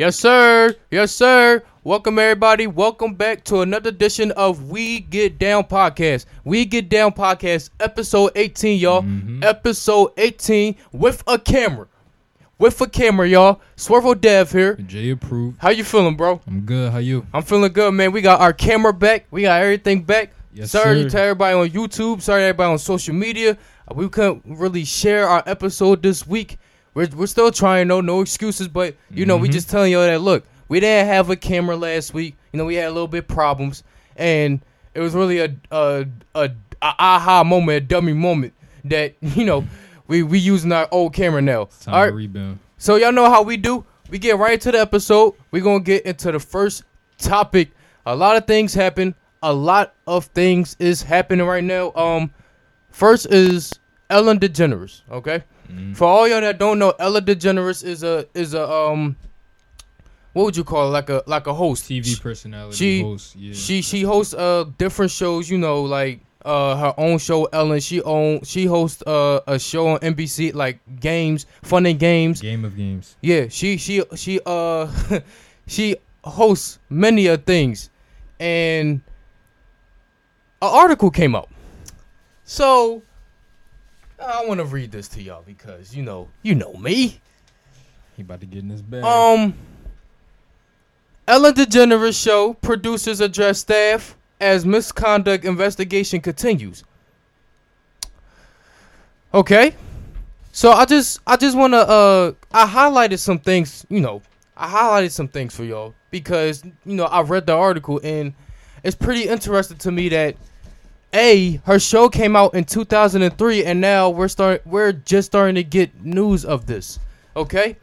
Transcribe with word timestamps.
Yes, 0.00 0.18
sir. 0.18 0.74
Yes, 0.90 1.12
sir. 1.12 1.62
Welcome, 1.84 2.18
everybody. 2.18 2.66
Welcome 2.66 3.12
back 3.16 3.44
to 3.44 3.60
another 3.60 3.90
edition 3.90 4.30
of 4.30 4.70
We 4.70 5.00
Get 5.00 5.38
Down 5.38 5.64
Podcast. 5.64 6.24
We 6.42 6.64
Get 6.64 6.88
Down 6.88 7.12
Podcast, 7.12 7.68
episode 7.80 8.32
18, 8.34 8.80
y'all. 8.80 9.02
Mm-hmm. 9.02 9.44
Episode 9.44 10.12
18 10.16 10.76
with 10.92 11.22
a 11.26 11.38
camera. 11.38 11.86
With 12.58 12.80
a 12.80 12.88
camera, 12.88 13.28
y'all. 13.28 13.60
Swervo 13.76 14.18
Dev 14.18 14.50
here. 14.50 14.76
Jay 14.76 15.10
approved. 15.10 15.58
How 15.60 15.68
you 15.68 15.84
feeling, 15.84 16.16
bro? 16.16 16.40
I'm 16.46 16.62
good. 16.62 16.92
How 16.92 16.98
you? 16.98 17.26
I'm 17.34 17.42
feeling 17.42 17.70
good, 17.70 17.92
man. 17.92 18.10
We 18.12 18.22
got 18.22 18.40
our 18.40 18.54
camera 18.54 18.94
back. 18.94 19.26
We 19.30 19.42
got 19.42 19.60
everything 19.60 20.04
back. 20.04 20.32
Yes, 20.54 20.70
sorry 20.70 21.02
sir. 21.02 21.10
to 21.10 21.20
everybody 21.20 21.54
on 21.54 21.68
YouTube. 21.68 22.22
Sorry 22.22 22.40
to 22.40 22.44
everybody 22.44 22.72
on 22.72 22.78
social 22.78 23.14
media. 23.14 23.58
We 23.94 24.08
couldn't 24.08 24.44
really 24.46 24.86
share 24.86 25.28
our 25.28 25.42
episode 25.44 26.02
this 26.02 26.26
week. 26.26 26.56
We're, 26.94 27.08
we're 27.14 27.26
still 27.26 27.50
trying, 27.52 27.88
no 27.88 28.00
no 28.00 28.20
excuses, 28.20 28.68
but 28.68 28.96
you 29.10 29.24
know 29.26 29.36
we 29.36 29.48
Mhm. 29.48 29.52
just 29.52 29.70
telling 29.70 29.92
y'all 29.92 30.02
that 30.02 30.20
look, 30.20 30.44
we 30.68 30.80
didn't 30.80 31.06
have 31.08 31.30
a 31.30 31.36
camera 31.36 31.76
last 31.76 32.12
week. 32.14 32.36
You 32.52 32.58
know 32.58 32.64
we 32.64 32.74
had 32.74 32.86
a 32.86 32.92
little 32.92 33.08
bit 33.08 33.28
problems, 33.28 33.82
and 34.16 34.60
it 34.94 35.00
was 35.00 35.14
really 35.14 35.38
a 35.38 35.54
a 35.70 36.06
a, 36.34 36.50
a 36.82 36.94
aha 36.98 37.44
moment, 37.44 37.76
a 37.76 37.80
dummy 37.80 38.12
moment 38.12 38.52
that 38.84 39.14
you 39.20 39.44
know 39.44 39.64
we 40.08 40.22
we 40.24 40.38
using 40.38 40.72
our 40.72 40.88
old 40.90 41.12
camera 41.14 41.40
now. 41.42 41.68
Time 41.80 41.94
All 41.94 42.06
to 42.08 42.12
rebound. 42.12 42.58
so 42.78 42.96
y'all 42.96 43.12
know 43.12 43.30
how 43.30 43.42
we 43.42 43.56
do. 43.56 43.84
We 44.10 44.18
get 44.18 44.38
right 44.38 44.54
into 44.54 44.72
the 44.72 44.80
episode. 44.80 45.34
We're 45.52 45.62
gonna 45.62 45.80
get 45.80 46.04
into 46.04 46.32
the 46.32 46.40
first 46.40 46.82
topic. 47.18 47.70
A 48.06 48.16
lot 48.16 48.36
of 48.36 48.46
things 48.46 48.74
happen. 48.74 49.14
A 49.42 49.52
lot 49.52 49.94
of 50.08 50.24
things 50.26 50.74
is 50.80 51.02
happening 51.02 51.46
right 51.46 51.62
now. 51.62 51.92
Um, 51.94 52.32
first 52.90 53.26
is 53.32 53.72
Ellen 54.10 54.40
DeGeneres. 54.40 55.02
Okay, 55.10 55.44
Mhm. 55.70 55.96
for 55.96 56.04
all 56.06 56.28
y'all 56.28 56.40
that 56.40 56.58
don't 56.58 56.78
know, 56.78 56.92
Ellen 56.98 57.24
DeGeneres 57.24 57.84
is 57.84 58.02
a 58.02 58.26
is 58.34 58.54
a 58.54 58.68
um, 58.70 59.16
what 60.32 60.44
would 60.44 60.56
you 60.56 60.64
call 60.64 60.88
it? 60.88 60.90
Like 60.90 61.10
a 61.10 61.22
like 61.26 61.46
a 61.46 61.54
host. 61.54 61.84
TV 61.88 62.20
personality 62.20 62.76
she- 62.76 63.02
host. 63.02 63.36
Yeah. 63.36 63.54
She 63.54 63.82
she 63.82 64.02
hosts 64.02 64.34
uh 64.34 64.64
different 64.78 65.10
shows, 65.10 65.48
you 65.50 65.58
know, 65.58 65.82
like 65.82 66.20
uh 66.44 66.76
her 66.76 66.94
own 66.96 67.18
show 67.18 67.44
Ellen. 67.46 67.80
She 67.80 68.00
own 68.02 68.42
she 68.44 68.64
hosts 68.66 69.02
uh 69.06 69.40
a 69.46 69.58
show 69.58 69.88
on 69.88 69.98
NBC 70.00 70.54
like 70.54 70.78
games, 71.00 71.46
fun 71.62 71.84
and 71.86 71.98
games. 71.98 72.40
Game 72.40 72.64
of 72.64 72.76
games. 72.76 73.16
Yeah, 73.22 73.48
she 73.48 73.76
she 73.76 74.02
she 74.16 74.40
uh 74.46 74.86
she 75.66 75.96
hosts 76.24 76.78
many 76.88 77.26
of 77.26 77.44
things, 77.44 77.90
and 78.38 79.00
an 80.62 80.68
article 80.68 81.10
came 81.10 81.34
out. 81.34 81.48
So 82.44 83.02
I 84.20 84.44
want 84.46 84.60
to 84.60 84.66
read 84.66 84.92
this 84.92 85.08
to 85.08 85.22
y'all 85.22 85.42
because 85.46 85.94
you 85.94 86.02
know 86.02 86.28
you 86.42 86.54
know 86.54 86.74
me. 86.74 87.20
He 88.16 88.22
about 88.22 88.40
to 88.40 88.46
get 88.46 88.62
in 88.62 88.68
his 88.68 88.82
bag. 88.82 89.02
Um, 89.02 89.54
Ellen 91.26 91.54
DeGeneres 91.54 92.20
show 92.20 92.54
producers 92.54 93.20
address 93.20 93.60
staff 93.60 94.16
as 94.40 94.66
misconduct 94.66 95.44
investigation 95.44 96.20
continues. 96.20 96.84
Okay, 99.32 99.74
so 100.52 100.72
I 100.72 100.84
just 100.84 101.20
I 101.26 101.36
just 101.36 101.56
want 101.56 101.72
to 101.72 101.78
uh 101.78 102.32
I 102.52 102.66
highlighted 102.66 103.20
some 103.20 103.38
things 103.38 103.86
you 103.88 104.00
know 104.00 104.22
I 104.56 104.66
highlighted 104.66 105.12
some 105.12 105.28
things 105.28 105.54
for 105.54 105.64
y'all 105.64 105.94
because 106.10 106.64
you 106.84 106.96
know 106.96 107.04
I 107.04 107.22
read 107.22 107.46
the 107.46 107.54
article 107.54 108.00
and 108.02 108.34
it's 108.82 108.96
pretty 108.96 109.28
interesting 109.28 109.78
to 109.78 109.92
me 109.92 110.08
that 110.10 110.36
a 111.12 111.60
her 111.64 111.78
show 111.78 112.08
came 112.08 112.36
out 112.36 112.54
in 112.54 112.64
2003 112.64 113.64
and 113.64 113.80
now 113.80 114.08
we're 114.10 114.28
start 114.28 114.62
we're 114.66 114.92
just 114.92 115.26
starting 115.26 115.56
to 115.56 115.64
get 115.64 116.04
news 116.04 116.44
of 116.44 116.66
this. 116.66 116.98
Okay. 117.36 117.76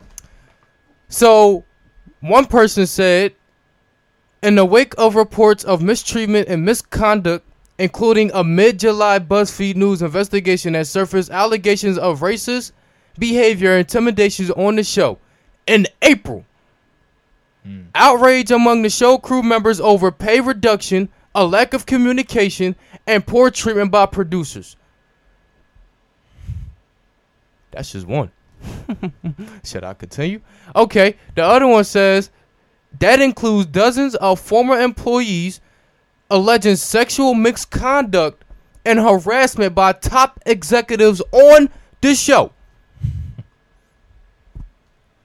So, 1.10 1.64
one 2.20 2.46
person 2.46 2.86
said, 2.86 3.34
in 4.44 4.56
the 4.56 4.66
wake 4.66 4.94
of 4.98 5.16
reports 5.16 5.64
of 5.64 5.82
mistreatment 5.82 6.48
and 6.50 6.66
misconduct, 6.66 7.46
including 7.80 8.32
a 8.34 8.44
mid 8.44 8.80
July 8.80 9.20
BuzzFeed 9.20 9.76
News 9.76 10.02
investigation 10.02 10.74
that 10.74 10.88
surfaced 10.88 11.30
allegations 11.30 11.98
of 11.98 12.20
racist 12.20 12.72
behavior 13.18 13.72
and 13.72 13.80
intimidations 13.80 14.52
on 14.52 14.76
the 14.76 14.84
show. 14.84 15.18
In 15.66 15.88
April, 16.02 16.46
Hmm. 17.66 17.82
outrage 17.96 18.52
among 18.52 18.82
the 18.82 18.90
show 18.90 19.18
crew 19.18 19.44
members 19.44 19.82
over 19.82 20.12
pay 20.12 20.40
reduction, 20.40 21.10
a 21.38 21.46
lack 21.46 21.76
of 21.76 21.86
communication, 21.86 22.76
and 23.06 23.26
poor 23.26 23.52
treatment 23.52 23.92
by 23.92 24.08
producers. 24.08 24.76
That's 27.70 27.92
just 27.92 28.08
one. 28.08 28.32
Should 29.64 29.84
I 29.84 29.94
continue? 29.94 30.42
Okay, 30.76 31.16
the 31.36 31.44
other 31.44 31.68
one 31.68 31.84
says 31.84 32.32
that 33.00 33.22
includes 33.22 33.68
dozens 33.68 34.16
of 34.16 34.40
former 34.40 34.82
employees 34.82 35.62
alleging 36.32 36.76
sexual 36.76 37.36
misconduct 37.36 38.44
and 38.84 38.98
harassment 38.98 39.76
by 39.76 39.92
top 39.92 40.40
executives 40.48 41.22
on 41.32 41.70
the 42.02 42.16
show. 42.16 42.52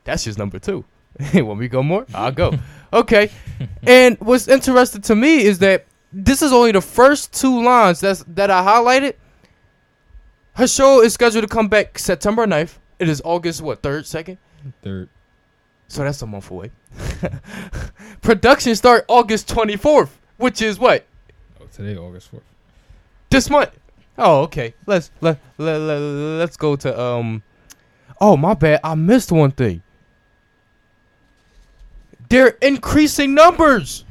That's 0.05 0.25
just 0.25 0.39
number 0.39 0.59
two. 0.59 0.85
Want 1.35 1.59
me 1.59 1.69
go 1.69 1.83
more? 1.83 2.05
I'll 2.13 2.33
go. 2.33 2.53
Okay. 2.93 3.31
and 3.87 4.19
what's 4.21 4.47
interesting 4.47 5.01
to 5.03 5.17
me 5.17 5.43
is 5.43 5.59
that 5.61 5.87
this 6.13 6.43
is 6.43 6.53
only 6.53 6.73
the 6.73 6.81
first 6.81 7.33
two 7.33 7.63
lines 7.63 8.01
that's 8.01 8.25
that 8.29 8.51
I 8.51 8.63
highlighted. 8.63 9.15
Her 10.55 10.67
show 10.67 11.03
is 11.03 11.15
scheduled 11.15 11.43
to 11.43 11.49
come 11.49 11.69
back 11.69 11.99
September 11.99 12.47
9th. 12.47 12.79
It 12.99 13.09
is 13.09 13.23
August 13.25 13.63
what 13.63 13.83
third, 13.83 14.07
second? 14.07 14.39
Third. 14.83 15.09
So 15.89 16.05
that's 16.05 16.21
a 16.23 16.27
month 16.27 16.51
away. 16.51 16.71
Production 18.23 18.75
start 18.77 19.05
August 19.09 19.49
24th, 19.49 20.11
which 20.37 20.63
is 20.63 20.79
what? 20.79 21.07
Oh, 21.61 21.67
today 21.73 21.97
August 21.97 22.29
fourth. 22.29 22.45
This 23.31 23.49
month. 23.49 23.71
Oh, 24.19 24.43
okay. 24.43 24.75
Let's 24.87 25.11
let, 25.23 25.39
let, 25.57 25.79
let 25.79 25.99
let's 25.99 26.57
go 26.57 26.77
to 26.77 27.01
um 27.01 27.43
Oh, 28.21 28.37
my 28.37 28.55
bad. 28.55 28.79
I 28.85 28.95
missed 28.95 29.33
one 29.33 29.51
thing. 29.51 29.83
They're 32.29 32.57
increasing 32.63 33.35
numbers. 33.35 34.05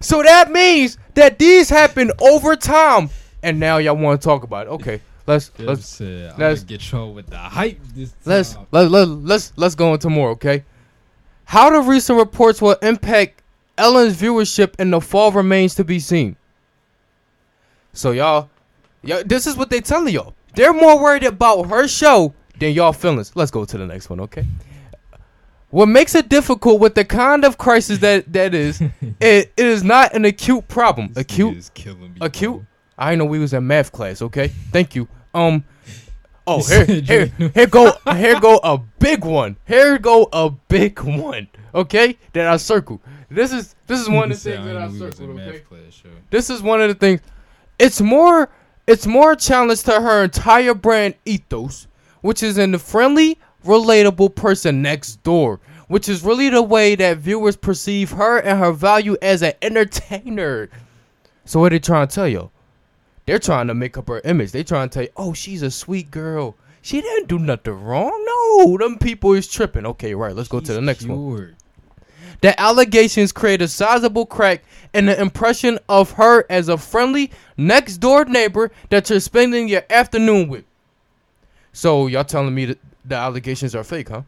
So 0.00 0.22
that 0.22 0.50
means 0.50 0.96
that 1.14 1.38
these 1.38 1.68
happen 1.68 2.10
over 2.20 2.56
time 2.56 3.10
and 3.42 3.60
now 3.60 3.78
y'all 3.78 3.94
want 3.96 4.20
to 4.20 4.24
talk 4.24 4.42
about 4.42 4.66
it. 4.66 4.70
Okay. 4.70 5.00
Let's 5.26 5.50
Let's 5.58 6.00
let's 6.00 6.64
get 6.64 6.92
y'all 6.92 7.14
with 7.14 7.28
the 7.28 7.38
hype. 7.38 7.80
This 7.94 8.12
let's 8.26 8.56
let, 8.72 8.90
let, 8.90 9.08
let's 9.08 9.52
let's 9.56 9.74
go 9.74 9.94
into 9.94 10.10
more, 10.10 10.30
okay? 10.30 10.64
How 11.44 11.70
the 11.70 11.80
recent 11.80 12.18
reports 12.18 12.60
will 12.60 12.76
impact 12.82 13.42
Ellen's 13.78 14.20
viewership 14.20 14.78
in 14.78 14.90
the 14.90 15.00
fall 15.00 15.32
remains 15.32 15.74
to 15.76 15.84
be 15.84 15.98
seen. 15.98 16.36
So 17.94 18.10
y'all, 18.10 18.50
y'all 19.02 19.22
this 19.24 19.46
is 19.46 19.56
what 19.56 19.70
they 19.70 19.80
telling 19.80 20.12
y'all. 20.12 20.34
They're 20.54 20.74
more 20.74 21.00
worried 21.02 21.24
about 21.24 21.64
her 21.64 21.88
show 21.88 22.34
than 22.58 22.72
y'all 22.72 22.92
feelings. 22.92 23.32
Let's 23.34 23.50
go 23.50 23.64
to 23.64 23.78
the 23.78 23.86
next 23.86 24.10
one, 24.10 24.20
okay? 24.20 24.44
What 25.74 25.86
makes 25.86 26.14
it 26.14 26.28
difficult 26.28 26.78
with 26.78 26.94
the 26.94 27.04
kind 27.04 27.44
of 27.44 27.58
crisis 27.58 27.98
that 27.98 28.32
that 28.32 28.54
is, 28.54 28.80
it, 29.00 29.00
it 29.20 29.52
is 29.56 29.82
not 29.82 30.14
an 30.14 30.24
acute 30.24 30.68
problem. 30.68 31.08
This 31.08 31.22
acute 31.22 31.56
is 31.56 31.70
killing 31.70 32.12
me. 32.12 32.18
acute? 32.20 32.58
bro. 32.58 32.66
I 32.96 33.16
know 33.16 33.24
we 33.24 33.40
was 33.40 33.52
in 33.52 33.66
math 33.66 33.90
class. 33.90 34.22
Okay, 34.22 34.46
thank 34.70 34.94
you. 34.94 35.08
Um, 35.34 35.64
oh 36.46 36.62
here, 36.62 36.84
here, 37.02 37.26
here 37.26 37.66
go, 37.66 37.92
here 38.12 38.38
go 38.38 38.60
a 38.62 38.78
big 39.00 39.24
one. 39.24 39.56
Here 39.66 39.98
go 39.98 40.28
a 40.32 40.48
big 40.48 41.00
one. 41.00 41.48
Okay, 41.74 42.18
that 42.34 42.46
I 42.46 42.56
circled. 42.56 43.00
This 43.28 43.52
is 43.52 43.74
this 43.88 44.00
is 44.00 44.08
one 44.08 44.30
of 44.30 44.40
the 44.40 44.50
things 44.52 44.64
that 44.64 44.76
I 44.76 44.84
I 44.84 44.92
circled. 44.92 45.30
Okay, 45.30 45.50
math 45.50 45.68
class, 45.68 46.02
yo. 46.04 46.10
this 46.30 46.50
is 46.50 46.62
one 46.62 46.82
of 46.82 46.88
the 46.88 46.94
things. 46.94 47.20
It's 47.80 48.00
more, 48.00 48.48
it's 48.86 49.08
more 49.08 49.32
a 49.32 49.36
challenge 49.36 49.82
to 49.82 50.00
her 50.00 50.22
entire 50.22 50.74
brand 50.74 51.16
ethos, 51.24 51.88
which 52.20 52.44
is 52.44 52.58
in 52.58 52.70
the 52.70 52.78
friendly, 52.78 53.40
relatable 53.64 54.34
person 54.34 54.82
next 54.82 55.22
door, 55.22 55.60
which 55.88 56.08
is 56.08 56.22
really 56.22 56.48
the 56.48 56.62
way 56.62 56.94
that 56.94 57.18
viewers 57.18 57.56
perceive 57.56 58.10
her 58.12 58.38
and 58.38 58.58
her 58.58 58.72
value 58.72 59.16
as 59.20 59.42
an 59.42 59.52
entertainer. 59.62 60.68
So 61.44 61.60
what 61.60 61.72
are 61.72 61.76
they 61.76 61.80
trying 61.80 62.08
to 62.08 62.14
tell 62.14 62.28
you? 62.28 62.50
They're 63.26 63.38
trying 63.38 63.68
to 63.68 63.74
make 63.74 63.96
up 63.96 64.08
her 64.08 64.20
image. 64.24 64.52
They 64.52 64.64
trying 64.64 64.88
to 64.88 64.94
tell 64.94 65.02
you, 65.04 65.10
oh, 65.16 65.32
she's 65.32 65.62
a 65.62 65.70
sweet 65.70 66.10
girl. 66.10 66.56
She 66.82 67.00
didn't 67.00 67.28
do 67.28 67.38
nothing 67.38 67.82
wrong. 67.82 68.12
No, 68.26 68.76
them 68.76 68.98
people 68.98 69.32
is 69.32 69.48
tripping. 69.48 69.86
Okay, 69.86 70.14
right. 70.14 70.36
Let's 70.36 70.48
go 70.48 70.60
to 70.60 70.72
the 70.72 70.82
next 70.82 71.06
one. 71.06 71.56
The 72.42 72.60
allegations 72.60 73.32
create 73.32 73.62
a 73.62 73.68
sizable 73.68 74.26
crack 74.26 74.64
in 74.92 75.06
the 75.06 75.18
impression 75.18 75.78
of 75.88 76.10
her 76.12 76.44
as 76.50 76.68
a 76.68 76.76
friendly 76.76 77.30
next 77.56 77.98
door 77.98 78.26
neighbor 78.26 78.70
that 78.90 79.08
you're 79.08 79.20
spending 79.20 79.68
your 79.68 79.84
afternoon 79.88 80.48
with. 80.48 80.64
So 81.72 82.06
y'all 82.06 82.24
telling 82.24 82.54
me 82.54 82.66
that 82.66 82.78
the 83.04 83.14
allegations 83.14 83.74
are 83.74 83.84
fake, 83.84 84.08
huh? 84.08 84.22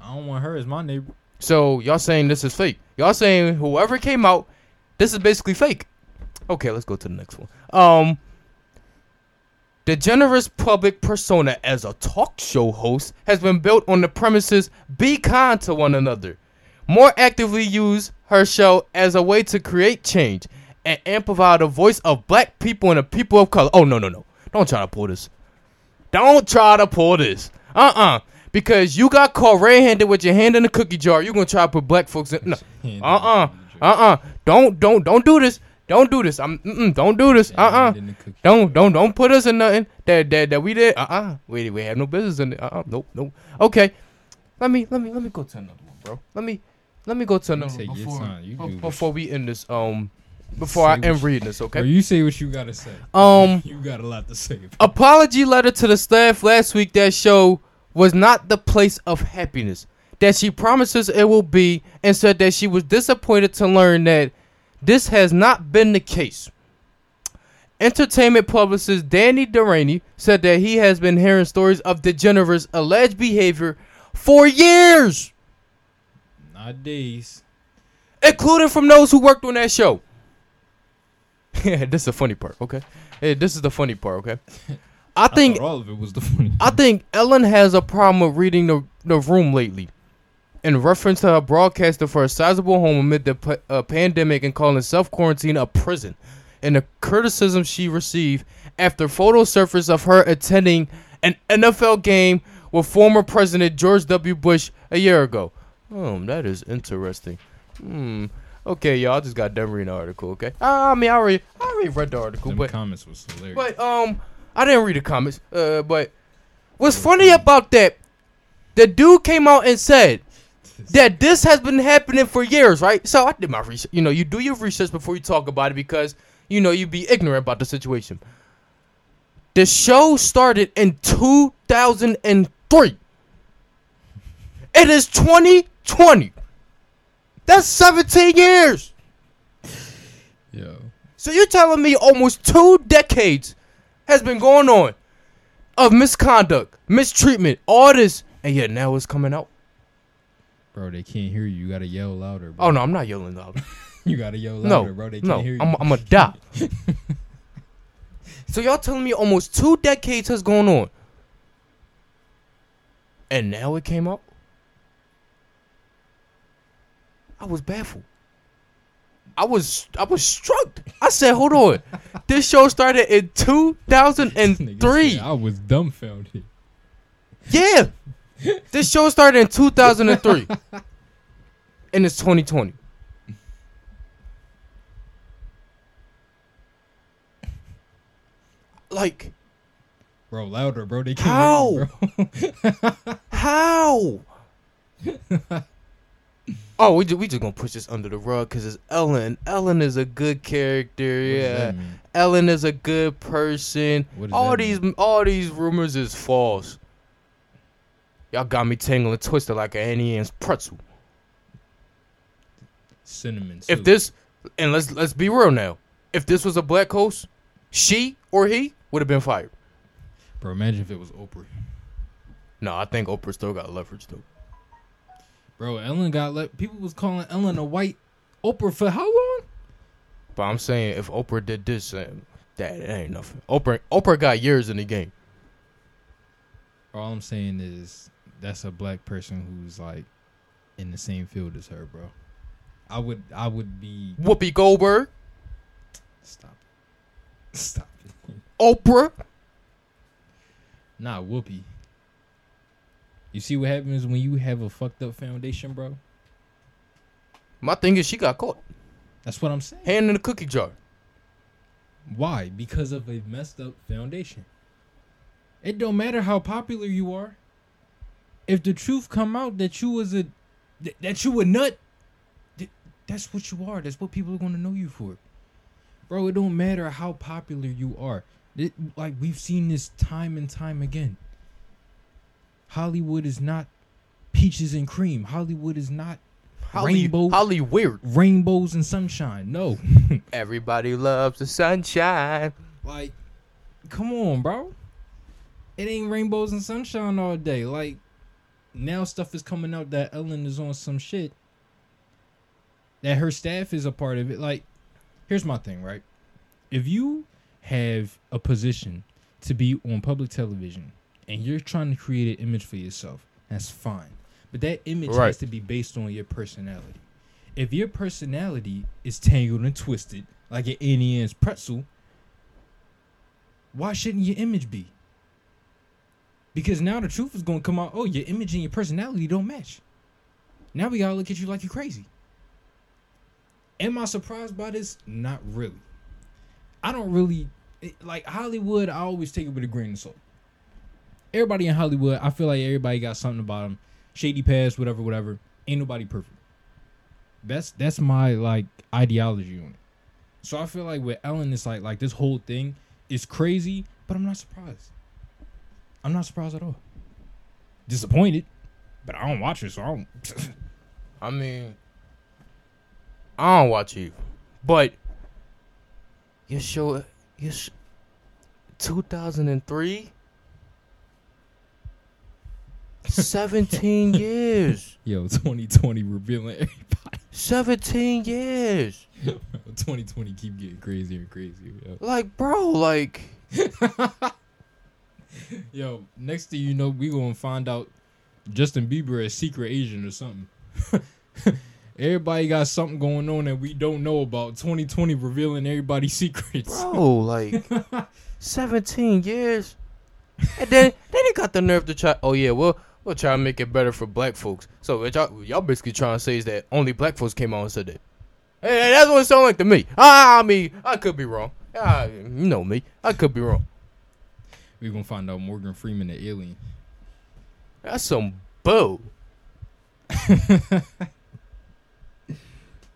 I 0.00 0.14
don't 0.14 0.26
want 0.26 0.42
her 0.44 0.56
as 0.56 0.66
my 0.66 0.82
neighbor. 0.82 1.12
So 1.38 1.80
y'all 1.80 1.98
saying 1.98 2.28
this 2.28 2.44
is 2.44 2.54
fake. 2.54 2.78
Y'all 2.96 3.14
saying 3.14 3.54
whoever 3.54 3.98
came 3.98 4.24
out, 4.26 4.48
this 4.98 5.12
is 5.12 5.18
basically 5.18 5.54
fake. 5.54 5.86
Okay, 6.48 6.70
let's 6.70 6.84
go 6.84 6.96
to 6.96 7.08
the 7.08 7.14
next 7.14 7.38
one. 7.38 7.48
Um 7.72 8.18
the 9.86 9.96
generous 9.96 10.46
public 10.46 11.00
persona 11.00 11.56
as 11.64 11.84
a 11.84 11.94
talk 11.94 12.38
show 12.38 12.70
host 12.70 13.14
has 13.26 13.40
been 13.40 13.58
built 13.58 13.82
on 13.88 14.02
the 14.02 14.08
premises 14.08 14.70
be 14.98 15.16
kind 15.16 15.60
to 15.62 15.74
one 15.74 15.94
another. 15.94 16.38
more 16.86 17.12
actively 17.16 17.62
use 17.62 18.12
her 18.26 18.44
show 18.44 18.86
as 18.94 19.14
a 19.14 19.22
way 19.22 19.42
to 19.44 19.58
create 19.58 20.04
change 20.04 20.46
and 20.84 21.00
amplify 21.06 21.56
the 21.56 21.66
voice 21.66 21.98
of 22.00 22.26
black 22.26 22.58
people 22.58 22.90
and 22.90 22.98
the 22.98 23.02
people 23.02 23.38
of 23.40 23.50
color. 23.50 23.70
Oh 23.72 23.84
no 23.84 23.98
no 23.98 24.08
no! 24.08 24.24
Don't 24.52 24.68
try 24.68 24.80
to 24.80 24.88
pull 24.88 25.06
this. 25.06 25.30
Don't 26.10 26.46
try 26.46 26.76
to 26.76 26.86
pull 26.86 27.16
this. 27.16 27.50
Uh 27.74 27.92
uh 27.94 28.20
Because 28.52 28.96
you 28.96 29.08
got 29.08 29.32
caught 29.34 29.60
red-handed 29.60 30.04
with 30.08 30.24
your 30.24 30.34
hand 30.34 30.56
in 30.56 30.62
the 30.64 30.68
cookie 30.68 30.96
jar. 30.96 31.22
You're 31.22 31.34
gonna 31.34 31.46
try 31.46 31.62
to 31.62 31.68
put 31.68 31.86
black 31.86 32.08
folks 32.08 32.32
in? 32.32 32.40
No. 32.50 32.56
Uh 33.02 33.16
uh. 33.16 33.48
Uh 33.80 33.84
uh. 33.86 34.16
Don't 34.44 34.78
don't 34.80 35.04
don't 35.04 35.24
do 35.24 35.40
this. 35.40 35.60
Don't 35.88 36.10
do 36.10 36.22
this. 36.22 36.38
I'm. 36.38 36.58
Mm-mm, 36.60 36.94
don't 36.94 37.16
do 37.18 37.32
this. 37.34 37.50
Uh 37.56 37.62
uh 37.62 37.92
Don't 38.44 38.72
don't 38.72 38.92
don't 38.92 39.14
put 39.14 39.30
us 39.32 39.46
in 39.46 39.58
nothing 39.58 39.86
that 40.04 40.30
that, 40.30 40.50
that 40.50 40.62
we 40.62 40.74
did. 40.74 40.94
Uh 40.96 41.06
uh 41.08 41.36
We 41.48 41.70
we 41.70 41.82
have 41.82 41.96
no 41.96 42.06
business 42.06 42.38
in 42.38 42.52
it. 42.54 42.62
Uh 42.62 42.70
uh 42.72 42.82
Nope 42.86 43.06
nope. 43.14 43.32
Okay. 43.60 43.92
Let 44.60 44.70
me 44.70 44.86
let 44.90 45.00
me 45.00 45.12
let 45.12 45.22
me 45.22 45.30
go 45.30 45.42
to 45.42 45.58
another 45.58 45.82
one, 45.84 45.96
bro. 46.04 46.20
Let 46.34 46.44
me 46.44 46.60
let 47.06 47.16
me 47.16 47.24
go 47.24 47.38
to 47.38 47.52
another 47.54 47.72
one 47.86 47.96
before. 47.96 48.20
Before 48.80 49.12
we 49.12 49.30
end 49.30 49.48
this. 49.48 49.68
Um, 49.70 50.10
before 50.58 50.86
I 50.86 50.94
end 50.98 51.22
reading 51.22 51.46
this. 51.46 51.58
Bro, 51.58 51.66
Okay. 51.66 51.84
you 51.84 52.02
say 52.02 52.22
what 52.22 52.40
you 52.40 52.50
gotta 52.50 52.74
say. 52.74 52.90
Um. 53.14 53.62
you 53.66 53.78
got 53.80 54.00
a 54.00 54.06
lot 54.06 54.28
to 54.28 54.34
say. 54.34 54.58
Apology 54.78 55.44
letter 55.44 55.70
to 55.70 55.86
the 55.86 55.96
staff 55.96 56.42
last 56.42 56.74
week 56.74 56.92
that 56.94 57.14
show 57.14 57.60
was 57.94 58.14
not 58.14 58.48
the 58.48 58.58
place 58.58 58.98
of 59.06 59.20
happiness 59.20 59.86
that 60.20 60.36
she 60.36 60.50
promises 60.50 61.08
it 61.08 61.24
will 61.24 61.42
be 61.42 61.82
and 62.02 62.14
said 62.14 62.38
that 62.38 62.52
she 62.52 62.66
was 62.66 62.84
disappointed 62.84 63.54
to 63.54 63.66
learn 63.66 64.04
that 64.04 64.30
this 64.82 65.08
has 65.08 65.32
not 65.32 65.72
been 65.72 65.92
the 65.92 66.00
case. 66.00 66.50
Entertainment 67.80 68.46
publicist 68.46 69.08
Danny 69.08 69.46
Deraney 69.46 70.02
said 70.18 70.42
that 70.42 70.60
he 70.60 70.76
has 70.76 71.00
been 71.00 71.16
hearing 71.16 71.46
stories 71.46 71.80
of 71.80 72.02
DeGeneres' 72.02 72.66
alleged 72.74 73.16
behavior 73.16 73.78
for 74.12 74.46
years, 74.46 75.32
nowadays. 76.52 77.42
including 78.22 78.68
from 78.68 78.86
those 78.88 79.10
who 79.10 79.20
worked 79.20 79.44
on 79.46 79.54
that 79.54 79.70
show. 79.70 80.02
Yeah, 81.64 81.84
this 81.84 82.02
is 82.02 82.06
the 82.06 82.12
funny 82.12 82.34
part, 82.34 82.56
okay? 82.60 82.80
Hey, 83.20 83.34
this 83.34 83.54
is 83.56 83.62
the 83.62 83.70
funny 83.70 83.94
part, 83.94 84.18
okay? 84.20 84.38
I 85.16 85.24
I 85.24 85.28
think 85.28 85.56
thought 85.58 85.64
all 85.64 85.76
of 85.80 85.88
it 85.88 85.98
was 85.98 86.12
the 86.12 86.20
funny. 86.20 86.52
I 86.60 86.70
think 86.70 87.04
Ellen 87.12 87.42
has 87.44 87.74
a 87.74 87.82
problem 87.82 88.20
with 88.20 88.36
reading 88.36 88.66
the, 88.66 88.84
the 89.04 89.18
room 89.18 89.52
lately. 89.52 89.88
In 90.62 90.80
reference 90.80 91.22
to 91.22 91.28
her 91.28 91.40
broadcaster 91.40 92.06
for 92.06 92.24
a 92.24 92.28
sizable 92.28 92.80
home 92.80 92.98
amid 92.98 93.24
the 93.24 93.34
pa- 93.34 93.56
uh, 93.68 93.82
pandemic 93.82 94.42
and 94.44 94.54
calling 94.54 94.80
self 94.82 95.10
quarantine 95.10 95.56
a 95.56 95.66
prison, 95.66 96.14
and 96.62 96.76
the 96.76 96.84
criticism 97.00 97.64
she 97.64 97.88
received 97.88 98.44
after 98.78 99.08
photos 99.08 99.50
surfaced 99.50 99.90
of 99.90 100.04
her 100.04 100.22
attending 100.22 100.88
an 101.22 101.34
NFL 101.48 102.02
game 102.02 102.40
with 102.72 102.86
former 102.86 103.22
President 103.22 103.76
George 103.76 104.06
W. 104.06 104.34
Bush 104.34 104.70
a 104.90 104.98
year 104.98 105.22
ago. 105.22 105.50
Hmm, 105.88 106.26
that 106.26 106.46
is 106.46 106.62
interesting. 106.64 107.38
Hmm. 107.78 108.26
Okay, 108.70 108.98
y'all, 108.98 109.14
I 109.14 109.20
just 109.20 109.34
got 109.34 109.52
done 109.52 109.72
reading 109.72 109.88
the 109.88 109.94
article. 109.94 110.30
Okay, 110.30 110.52
I 110.60 110.94
mean, 110.94 111.10
I 111.10 111.14
already, 111.14 111.42
I 111.60 111.64
already 111.64 111.88
read 111.88 112.12
the 112.12 112.20
article, 112.20 112.50
Them 112.52 112.58
but 112.58 112.70
comments 112.70 113.04
was 113.04 113.26
hilarious. 113.34 113.56
but 113.56 113.80
um, 113.80 114.20
I 114.54 114.64
didn't 114.64 114.84
read 114.84 114.94
the 114.94 115.00
comments. 115.00 115.40
Uh, 115.52 115.82
but 115.82 116.12
what's 116.76 116.96
funny 116.96 117.30
about 117.30 117.72
that? 117.72 117.98
The 118.76 118.86
dude 118.86 119.24
came 119.24 119.48
out 119.48 119.66
and 119.66 119.76
said 119.76 120.20
that 120.90 121.18
this 121.18 121.42
has 121.42 121.58
been 121.58 121.80
happening 121.80 122.26
for 122.26 122.44
years, 122.44 122.80
right? 122.80 123.04
So 123.08 123.26
I 123.26 123.32
did 123.32 123.50
my 123.50 123.58
research. 123.58 123.90
You 123.92 124.02
know, 124.02 124.10
you 124.10 124.24
do 124.24 124.38
your 124.38 124.54
research 124.54 124.92
before 124.92 125.16
you 125.16 125.20
talk 125.20 125.48
about 125.48 125.72
it 125.72 125.74
because 125.74 126.14
you 126.48 126.60
know 126.60 126.70
you'd 126.70 126.92
be 126.92 127.10
ignorant 127.10 127.42
about 127.42 127.58
the 127.58 127.64
situation. 127.64 128.20
The 129.54 129.66
show 129.66 130.16
started 130.16 130.70
in 130.76 130.96
2003. 131.02 132.96
It 134.72 134.88
is 134.88 135.06
2020. 135.08 136.32
That's 137.50 137.66
17 137.66 138.36
years. 138.36 138.92
Yo, 140.52 140.76
So 141.16 141.32
you're 141.32 141.48
telling 141.48 141.82
me 141.82 141.96
almost 141.96 142.44
two 142.44 142.78
decades 142.86 143.56
has 144.06 144.22
been 144.22 144.38
going 144.38 144.68
on 144.68 144.94
of 145.76 145.92
misconduct, 145.92 146.76
mistreatment, 146.86 147.58
all 147.66 147.92
this, 147.92 148.22
and 148.44 148.54
yet 148.54 148.70
now 148.70 148.94
it's 148.94 149.04
coming 149.04 149.34
out. 149.34 149.48
bro, 150.74 150.90
they 150.90 151.02
can't 151.02 151.32
hear 151.32 151.44
you. 151.44 151.66
You 151.66 151.68
gotta 151.68 151.88
yell 151.88 152.16
louder. 152.16 152.52
Bro. 152.52 152.66
Oh 152.66 152.70
no, 152.70 152.82
I'm 152.82 152.92
not 152.92 153.08
yelling 153.08 153.34
loud. 153.34 153.60
you 154.04 154.16
gotta 154.16 154.38
yell 154.38 154.54
louder, 154.54 154.68
No, 154.68 154.80
louder, 154.82 154.92
bro. 154.92 155.10
They 155.10 155.20
can't 155.20 155.28
no, 155.28 155.42
hear 155.42 155.54
you. 155.54 155.60
I'm 155.60 155.74
I'm 155.80 155.90
a 155.90 155.96
die. 155.96 156.34
so 158.46 158.60
y'all 158.60 158.78
telling 158.78 159.02
me 159.02 159.12
almost 159.12 159.56
two 159.56 159.76
decades 159.78 160.28
has 160.28 160.44
gone 160.44 160.68
on, 160.68 160.88
and 163.28 163.50
now 163.50 163.74
it 163.74 163.82
came 163.82 164.06
out. 164.06 164.20
I 167.40 167.46
was 167.46 167.60
baffled. 167.60 168.04
I 169.36 169.44
was 169.46 169.88
I 169.98 170.04
was 170.04 170.22
struck. 170.22 170.80
I 171.00 171.08
said, 171.08 171.34
"Hold 171.34 171.52
on, 171.52 171.82
this 172.26 172.48
show 172.48 172.68
started 172.68 173.12
in 173.14 173.28
Nigga 173.28 173.34
2003." 173.34 175.10
said, 175.12 175.20
I 175.20 175.32
was 175.32 175.58
dumbfounded. 175.58 176.44
Yeah. 177.48 177.86
this 178.70 178.90
show 178.90 179.08
started 179.08 179.40
in 179.40 179.46
2003. 179.48 180.46
and 181.92 182.06
it's 182.06 182.18
2020. 182.18 182.74
Like, 188.90 189.32
Bro, 190.30 190.46
louder, 190.46 190.86
bro. 190.86 191.02
They 191.02 191.14
can't 191.14 191.28
How? 191.28 191.70
hear 191.70 192.72
bro. 192.80 192.92
how? 193.32 194.20
Oh, 196.82 196.94
we 196.94 197.04
just, 197.04 197.18
we 197.18 197.28
just 197.28 197.42
gonna 197.42 197.52
push 197.52 197.74
this 197.74 197.90
under 197.90 198.08
the 198.08 198.16
rug 198.16 198.48
because 198.48 198.64
it's 198.64 198.78
Ellen. 198.88 199.36
Ellen 199.46 199.82
is 199.82 199.98
a 199.98 200.06
good 200.06 200.42
character. 200.42 201.20
Yeah. 201.20 201.72
Ellen 202.14 202.48
is 202.48 202.64
a 202.64 202.72
good 202.72 203.20
person. 203.20 204.06
All 204.32 204.56
these 204.56 204.80
mean? 204.80 204.94
all 204.96 205.22
these 205.22 205.50
rumors 205.50 205.94
is 205.94 206.14
false. 206.14 206.78
Y'all 208.32 208.44
got 208.44 208.66
me 208.66 208.76
tangled 208.76 209.12
and 209.12 209.20
twisted 209.20 209.56
like 209.56 209.74
an 209.74 209.82
Auntie 209.82 210.16
Anne's 210.16 210.30
pretzel. 210.30 210.78
cinnamon. 213.04 213.60
If 213.68 213.84
this 213.84 214.12
and 214.58 214.72
let's 214.72 214.90
let's 214.90 215.12
be 215.12 215.28
real 215.28 215.50
now. 215.50 215.76
If 216.14 216.24
this 216.24 216.46
was 216.46 216.56
a 216.56 216.62
black 216.62 216.90
host, 216.90 217.28
she 217.70 218.16
or 218.30 218.46
he 218.46 218.72
would 218.90 219.02
have 219.02 219.08
been 219.08 219.20
fired. 219.20 219.50
bro, 220.40 220.52
imagine 220.52 220.80
if 220.80 220.90
it 220.90 220.98
was 220.98 221.10
Oprah. 221.10 221.44
No, 222.62 222.74
I 222.74 222.86
think 222.86 223.08
Oprah 223.08 223.34
still 223.34 223.52
got 223.52 223.70
leverage 223.70 224.06
though. 224.06 224.22
Bro, 225.60 225.76
Ellen 225.76 226.10
got 226.10 226.32
let 226.32 226.56
people 226.56 226.78
was 226.78 226.94
calling 226.94 227.26
Ellen 227.28 227.58
a 227.58 227.64
white 227.64 227.98
Oprah 228.42 228.72
for 228.72 228.88
how 228.88 229.04
long? 229.04 229.40
But 230.34 230.44
I'm 230.44 230.56
saying 230.56 230.96
if 230.96 231.08
Oprah 231.08 231.44
did 231.44 231.66
this, 231.66 231.92
uh, 231.92 232.08
that 232.56 232.76
it 232.76 232.88
ain't 232.88 233.10
nothing. 233.10 233.42
Oprah 233.46 233.78
Oprah 233.92 234.18
got 234.18 234.40
years 234.40 234.70
in 234.70 234.78
the 234.78 234.86
game. 234.86 235.12
All 236.94 237.12
I'm 237.12 237.20
saying 237.20 237.60
is 237.60 238.08
that's 238.40 238.64
a 238.64 238.70
black 238.70 239.04
person 239.04 239.62
who's 239.62 239.78
like 239.78 240.06
in 240.78 240.90
the 240.90 240.96
same 240.96 241.26
field 241.26 241.54
as 241.58 241.66
her, 241.66 241.84
bro. 241.84 242.10
I 242.88 242.98
would 242.98 243.22
I 243.30 243.46
would 243.46 243.82
be 243.82 244.14
Whoopi 244.18 244.54
Goldberg, 244.54 245.10
stop. 246.22 246.56
it. 247.52 247.56
Stop 247.58 247.88
it. 248.06 248.34
Oprah. 248.58 249.12
Not 250.98 251.24
Whoopi. 251.24 251.64
You 253.32 253.40
see 253.40 253.56
what 253.56 253.68
happens 253.68 254.06
when 254.06 254.20
you 254.20 254.36
have 254.36 254.60
a 254.60 254.68
fucked 254.68 255.02
up 255.02 255.14
foundation, 255.14 255.72
bro? 255.72 255.96
My 257.60 257.74
thing 257.74 257.96
is 257.96 258.06
she 258.06 258.16
got 258.16 258.38
caught. 258.38 258.58
That's 259.22 259.40
what 259.40 259.52
I'm 259.52 259.60
saying. 259.60 259.84
Hand 259.84 260.08
in 260.08 260.14
the 260.14 260.18
cookie 260.18 260.46
jar. 260.46 260.70
Why? 262.16 262.48
Because 262.48 262.92
of 262.92 263.08
a 263.08 263.22
messed 263.26 263.60
up 263.60 263.74
foundation. 263.88 264.44
It 265.62 265.78
don't 265.78 265.96
matter 265.96 266.22
how 266.22 266.38
popular 266.38 266.86
you 266.86 267.12
are. 267.12 267.36
If 268.46 268.62
the 268.62 268.72
truth 268.72 269.08
come 269.08 269.36
out 269.36 269.58
that 269.58 269.80
you 269.82 269.90
was 269.90 270.14
a 270.14 270.26
th- 270.82 270.96
that 271.00 271.24
you 271.24 271.38
a 271.40 271.44
nut, 271.44 271.78
th- 272.56 272.70
that's 273.06 273.32
what 273.32 273.52
you 273.52 273.70
are. 273.70 273.80
That's 273.80 274.00
what 274.00 274.10
people 274.10 274.34
are 274.34 274.38
gonna 274.38 274.58
know 274.58 274.72
you 274.72 274.88
for. 274.88 275.18
Bro, 276.08 276.28
it 276.28 276.32
don't 276.32 276.56
matter 276.56 276.90
how 276.90 277.12
popular 277.12 277.68
you 277.68 277.96
are. 278.00 278.24
It, 278.56 278.72
like 278.96 279.14
we've 279.20 279.38
seen 279.38 279.68
this 279.68 279.90
time 279.98 280.36
and 280.36 280.50
time 280.50 280.82
again. 280.82 281.16
Hollywood 282.70 283.26
is 283.26 283.40
not 283.40 283.66
peaches 284.32 284.74
and 284.74 284.86
cream. 284.86 285.24
Hollywood 285.24 285.76
is 285.76 285.90
not 285.90 286.18
Holly, 286.62 286.94
Rainbow- 286.94 287.28
Holly 287.30 287.60
weird. 287.60 287.98
rainbows 288.02 288.74
and 288.74 288.86
sunshine. 288.86 289.50
No. 289.50 289.76
Everybody 290.32 290.94
loves 290.94 291.40
the 291.40 291.46
sunshine. 291.46 292.52
Like, 292.84 293.12
come 293.88 294.12
on, 294.12 294.40
bro. 294.42 294.72
It 295.76 295.88
ain't 295.88 296.10
rainbows 296.10 296.52
and 296.52 296.62
sunshine 296.62 297.18
all 297.18 297.36
day. 297.36 297.64
Like, 297.64 297.96
now 298.72 299.02
stuff 299.02 299.34
is 299.34 299.42
coming 299.42 299.74
out 299.74 299.90
that 299.90 300.14
Ellen 300.14 300.46
is 300.46 300.60
on 300.60 300.72
some 300.74 300.98
shit. 300.98 301.32
That 303.02 303.16
her 303.18 303.30
staff 303.32 303.74
is 303.74 303.84
a 303.84 303.92
part 303.92 304.18
of 304.18 304.30
it. 304.30 304.38
Like, 304.38 304.62
here's 305.26 305.44
my 305.44 305.56
thing, 305.56 305.82
right? 305.82 306.02
If 306.70 306.86
you 306.86 307.24
have 307.62 308.16
a 308.30 308.38
position 308.38 309.02
to 309.40 309.54
be 309.54 309.80
on 309.84 310.00
public 310.02 310.30
television 310.30 310.92
and 311.30 311.44
you're 311.44 311.60
trying 311.60 311.90
to 311.90 311.96
create 311.96 312.38
an 312.38 312.44
image 312.44 312.64
for 312.64 312.74
yourself, 312.76 313.24
that's 313.48 313.70
fine. 313.70 314.10
But 314.50 314.60
that 314.62 314.82
image 314.84 315.10
Right. 315.10 315.26
has 315.28 315.36
to 315.38 315.46
be 315.46 315.60
based 315.60 315.96
on 315.96 316.10
your 316.12 316.24
personality. 316.24 317.00
If 317.54 317.72
your 317.72 317.86
personality 317.88 318.84
is 319.04 319.20
tangled 319.20 319.60
and 319.62 319.74
twisted 319.76 320.26
like 320.50 320.66
an 320.66 320.74
Annie's 320.80 321.32
pretzel, 321.32 321.84
why 323.72 323.92
shouldn't 323.92 324.24
your 324.24 324.36
image 324.36 324.68
be? 324.70 324.86
Because 326.52 326.80
now 326.80 326.98
the 326.98 327.06
truth 327.06 327.36
is 327.36 327.42
going 327.42 327.60
to 327.60 327.62
come 327.62 327.78
out. 327.78 327.92
Oh, 327.94 328.04
your 328.06 328.24
image 328.26 328.54
and 328.54 328.62
your 328.64 328.70
personality 328.70 329.28
don't 329.28 329.46
match. 329.46 329.80
Now 330.74 330.88
we 330.88 330.98
gotta 330.98 331.14
look 331.14 331.30
at 331.30 331.38
you 331.38 331.46
like 331.46 331.62
you're 331.62 331.70
crazy. 331.70 332.04
Am 333.78 333.96
I 333.98 334.04
surprised 334.04 334.56
by 334.56 334.70
this? 334.72 334.98
Not 335.06 335.40
really. 335.54 335.80
I 336.82 336.90
don't 336.92 337.12
really 337.12 337.48
it- 337.80 338.04
like 338.04 338.24
Hollywood. 338.26 338.88
I 338.88 338.98
always 338.98 339.30
take 339.32 339.46
it 339.46 339.50
with 339.50 339.62
a 339.64 339.68
grain 339.68 339.92
of 339.92 339.98
salt. 340.00 340.16
Everybody 341.32 341.66
in 341.68 341.74
Hollywood, 341.74 342.18
I 342.22 342.30
feel 342.30 342.46
like 342.46 342.60
everybody 342.60 342.98
got 342.98 343.16
something 343.16 343.40
about 343.40 343.62
them. 343.62 343.78
Shady 344.14 344.42
past, 344.42 344.78
whatever, 344.78 345.02
whatever. 345.02 345.38
Ain't 345.68 345.78
nobody 345.78 346.04
perfect. 346.04 346.36
That's 347.44 347.70
that's 347.72 348.00
my 348.00 348.32
like 348.32 348.66
ideology 348.94 349.58
on 349.58 349.70
it. 349.70 349.76
So 350.42 350.58
I 350.58 350.66
feel 350.66 350.84
like 350.84 351.02
with 351.02 351.18
Ellen, 351.22 351.52
it's 351.52 351.66
like 351.66 351.82
like 351.82 351.98
this 351.98 352.12
whole 352.12 352.38
thing 352.38 352.74
is 353.08 353.24
crazy, 353.24 353.84
but 354.06 354.16
I'm 354.16 354.24
not 354.24 354.36
surprised. 354.36 354.90
I'm 356.02 356.12
not 356.12 356.24
surprised 356.24 356.54
at 356.56 356.62
all. 356.62 356.76
Disappointed, 357.88 358.44
but 359.04 359.14
I 359.14 359.28
don't 359.28 359.40
watch 359.40 359.62
it, 359.62 359.72
so 359.72 359.82
I 359.82 359.86
don't. 359.86 360.06
I 361.22 361.30
mean, 361.30 361.76
I 363.38 363.60
don't 363.60 363.70
watch 363.70 363.96
you, 363.96 364.12
but 364.64 364.94
your 366.48 366.60
show, 366.60 367.04
your 367.38 367.52
sh- 367.52 367.70
2003, 368.78 370.10
17 373.04 374.14
years, 374.14 374.98
Yo, 375.04 375.22
2020 375.22 376.02
revealing 376.02 376.54
everybody. 376.56 377.18
17 377.32 378.24
years. 378.24 379.06
2020 379.24 380.32
keep 380.34 380.58
getting 380.58 380.76
crazier 380.78 381.20
and 381.20 381.30
crazier. 381.30 381.72
Yo. 381.86 381.96
Like, 382.00 382.36
bro, 382.36 382.68
like, 382.70 383.22
Yo, 385.72 386.04
next 386.16 386.46
thing 386.46 386.60
you 386.60 386.74
know, 386.74 386.88
we 386.90 387.08
gonna 387.10 387.34
find 387.34 387.68
out 387.68 387.88
Justin 388.52 388.86
Bieber 388.86 389.24
is 389.24 389.34
secret 389.34 389.70
agent 389.70 390.04
or 390.06 390.10
something. 390.10 390.48
Everybody 391.98 392.48
got 392.48 392.66
something 392.66 392.98
going 392.98 393.28
on 393.28 393.44
that 393.44 393.56
we 393.56 393.74
don't 393.74 394.02
know 394.02 394.22
about. 394.22 394.56
2020 394.56 395.14
revealing 395.16 395.66
everybody's 395.66 396.14
secrets. 396.14 396.82
bro, 396.82 397.18
like, 397.18 397.62
17 398.38 399.22
years. 399.22 399.76
And 400.58 400.70
then, 400.70 400.92
then 401.10 401.22
they 401.26 401.32
got 401.34 401.52
the 401.52 401.60
nerve 401.60 401.84
to 401.86 401.94
try. 401.94 402.14
Oh 402.22 402.32
yeah, 402.32 402.52
we'll 402.52 402.78
we'll 403.10 403.16
try 403.16 403.32
to 403.32 403.38
make 403.38 403.58
it 403.58 403.72
better 403.72 403.90
for 403.90 404.06
black 404.06 404.36
folks. 404.36 404.68
So 404.82 405.00
what 405.00 405.12
y'all 405.16 405.42
y'all 405.42 405.60
basically 405.60 405.90
trying 405.90 406.14
to 406.14 406.20
say 406.20 406.38
is 406.38 406.44
that 406.44 406.66
only 406.70 406.92
black 406.92 407.16
folks 407.18 407.34
came 407.34 407.52
out 407.52 407.62
and 407.62 407.72
said 407.72 407.86
that. 407.86 408.00
Hey, 408.62 408.92
that's 408.92 409.10
what 409.10 409.22
it 409.22 409.24
sounded 409.24 409.46
like 409.46 409.58
to 409.58 409.64
me. 409.64 409.84
Ah, 409.98 410.38
I 410.38 410.42
mean, 410.44 410.70
I 410.84 410.96
could 410.96 411.16
be 411.16 411.24
wrong. 411.24 411.50
Ah, 411.76 412.04
you 412.04 412.28
know 412.28 412.62
me, 412.62 412.84
I 413.02 413.12
could 413.12 413.34
be 413.34 413.40
wrong. 413.40 413.66
we 414.80 414.90
gonna 414.90 415.02
find 415.02 415.28
out 415.28 415.40
Morgan 415.40 415.74
Freeman 415.74 416.06
the 416.06 416.28
alien. 416.28 416.54
That's 417.82 418.04
some 418.04 418.34
bull. 418.62 419.00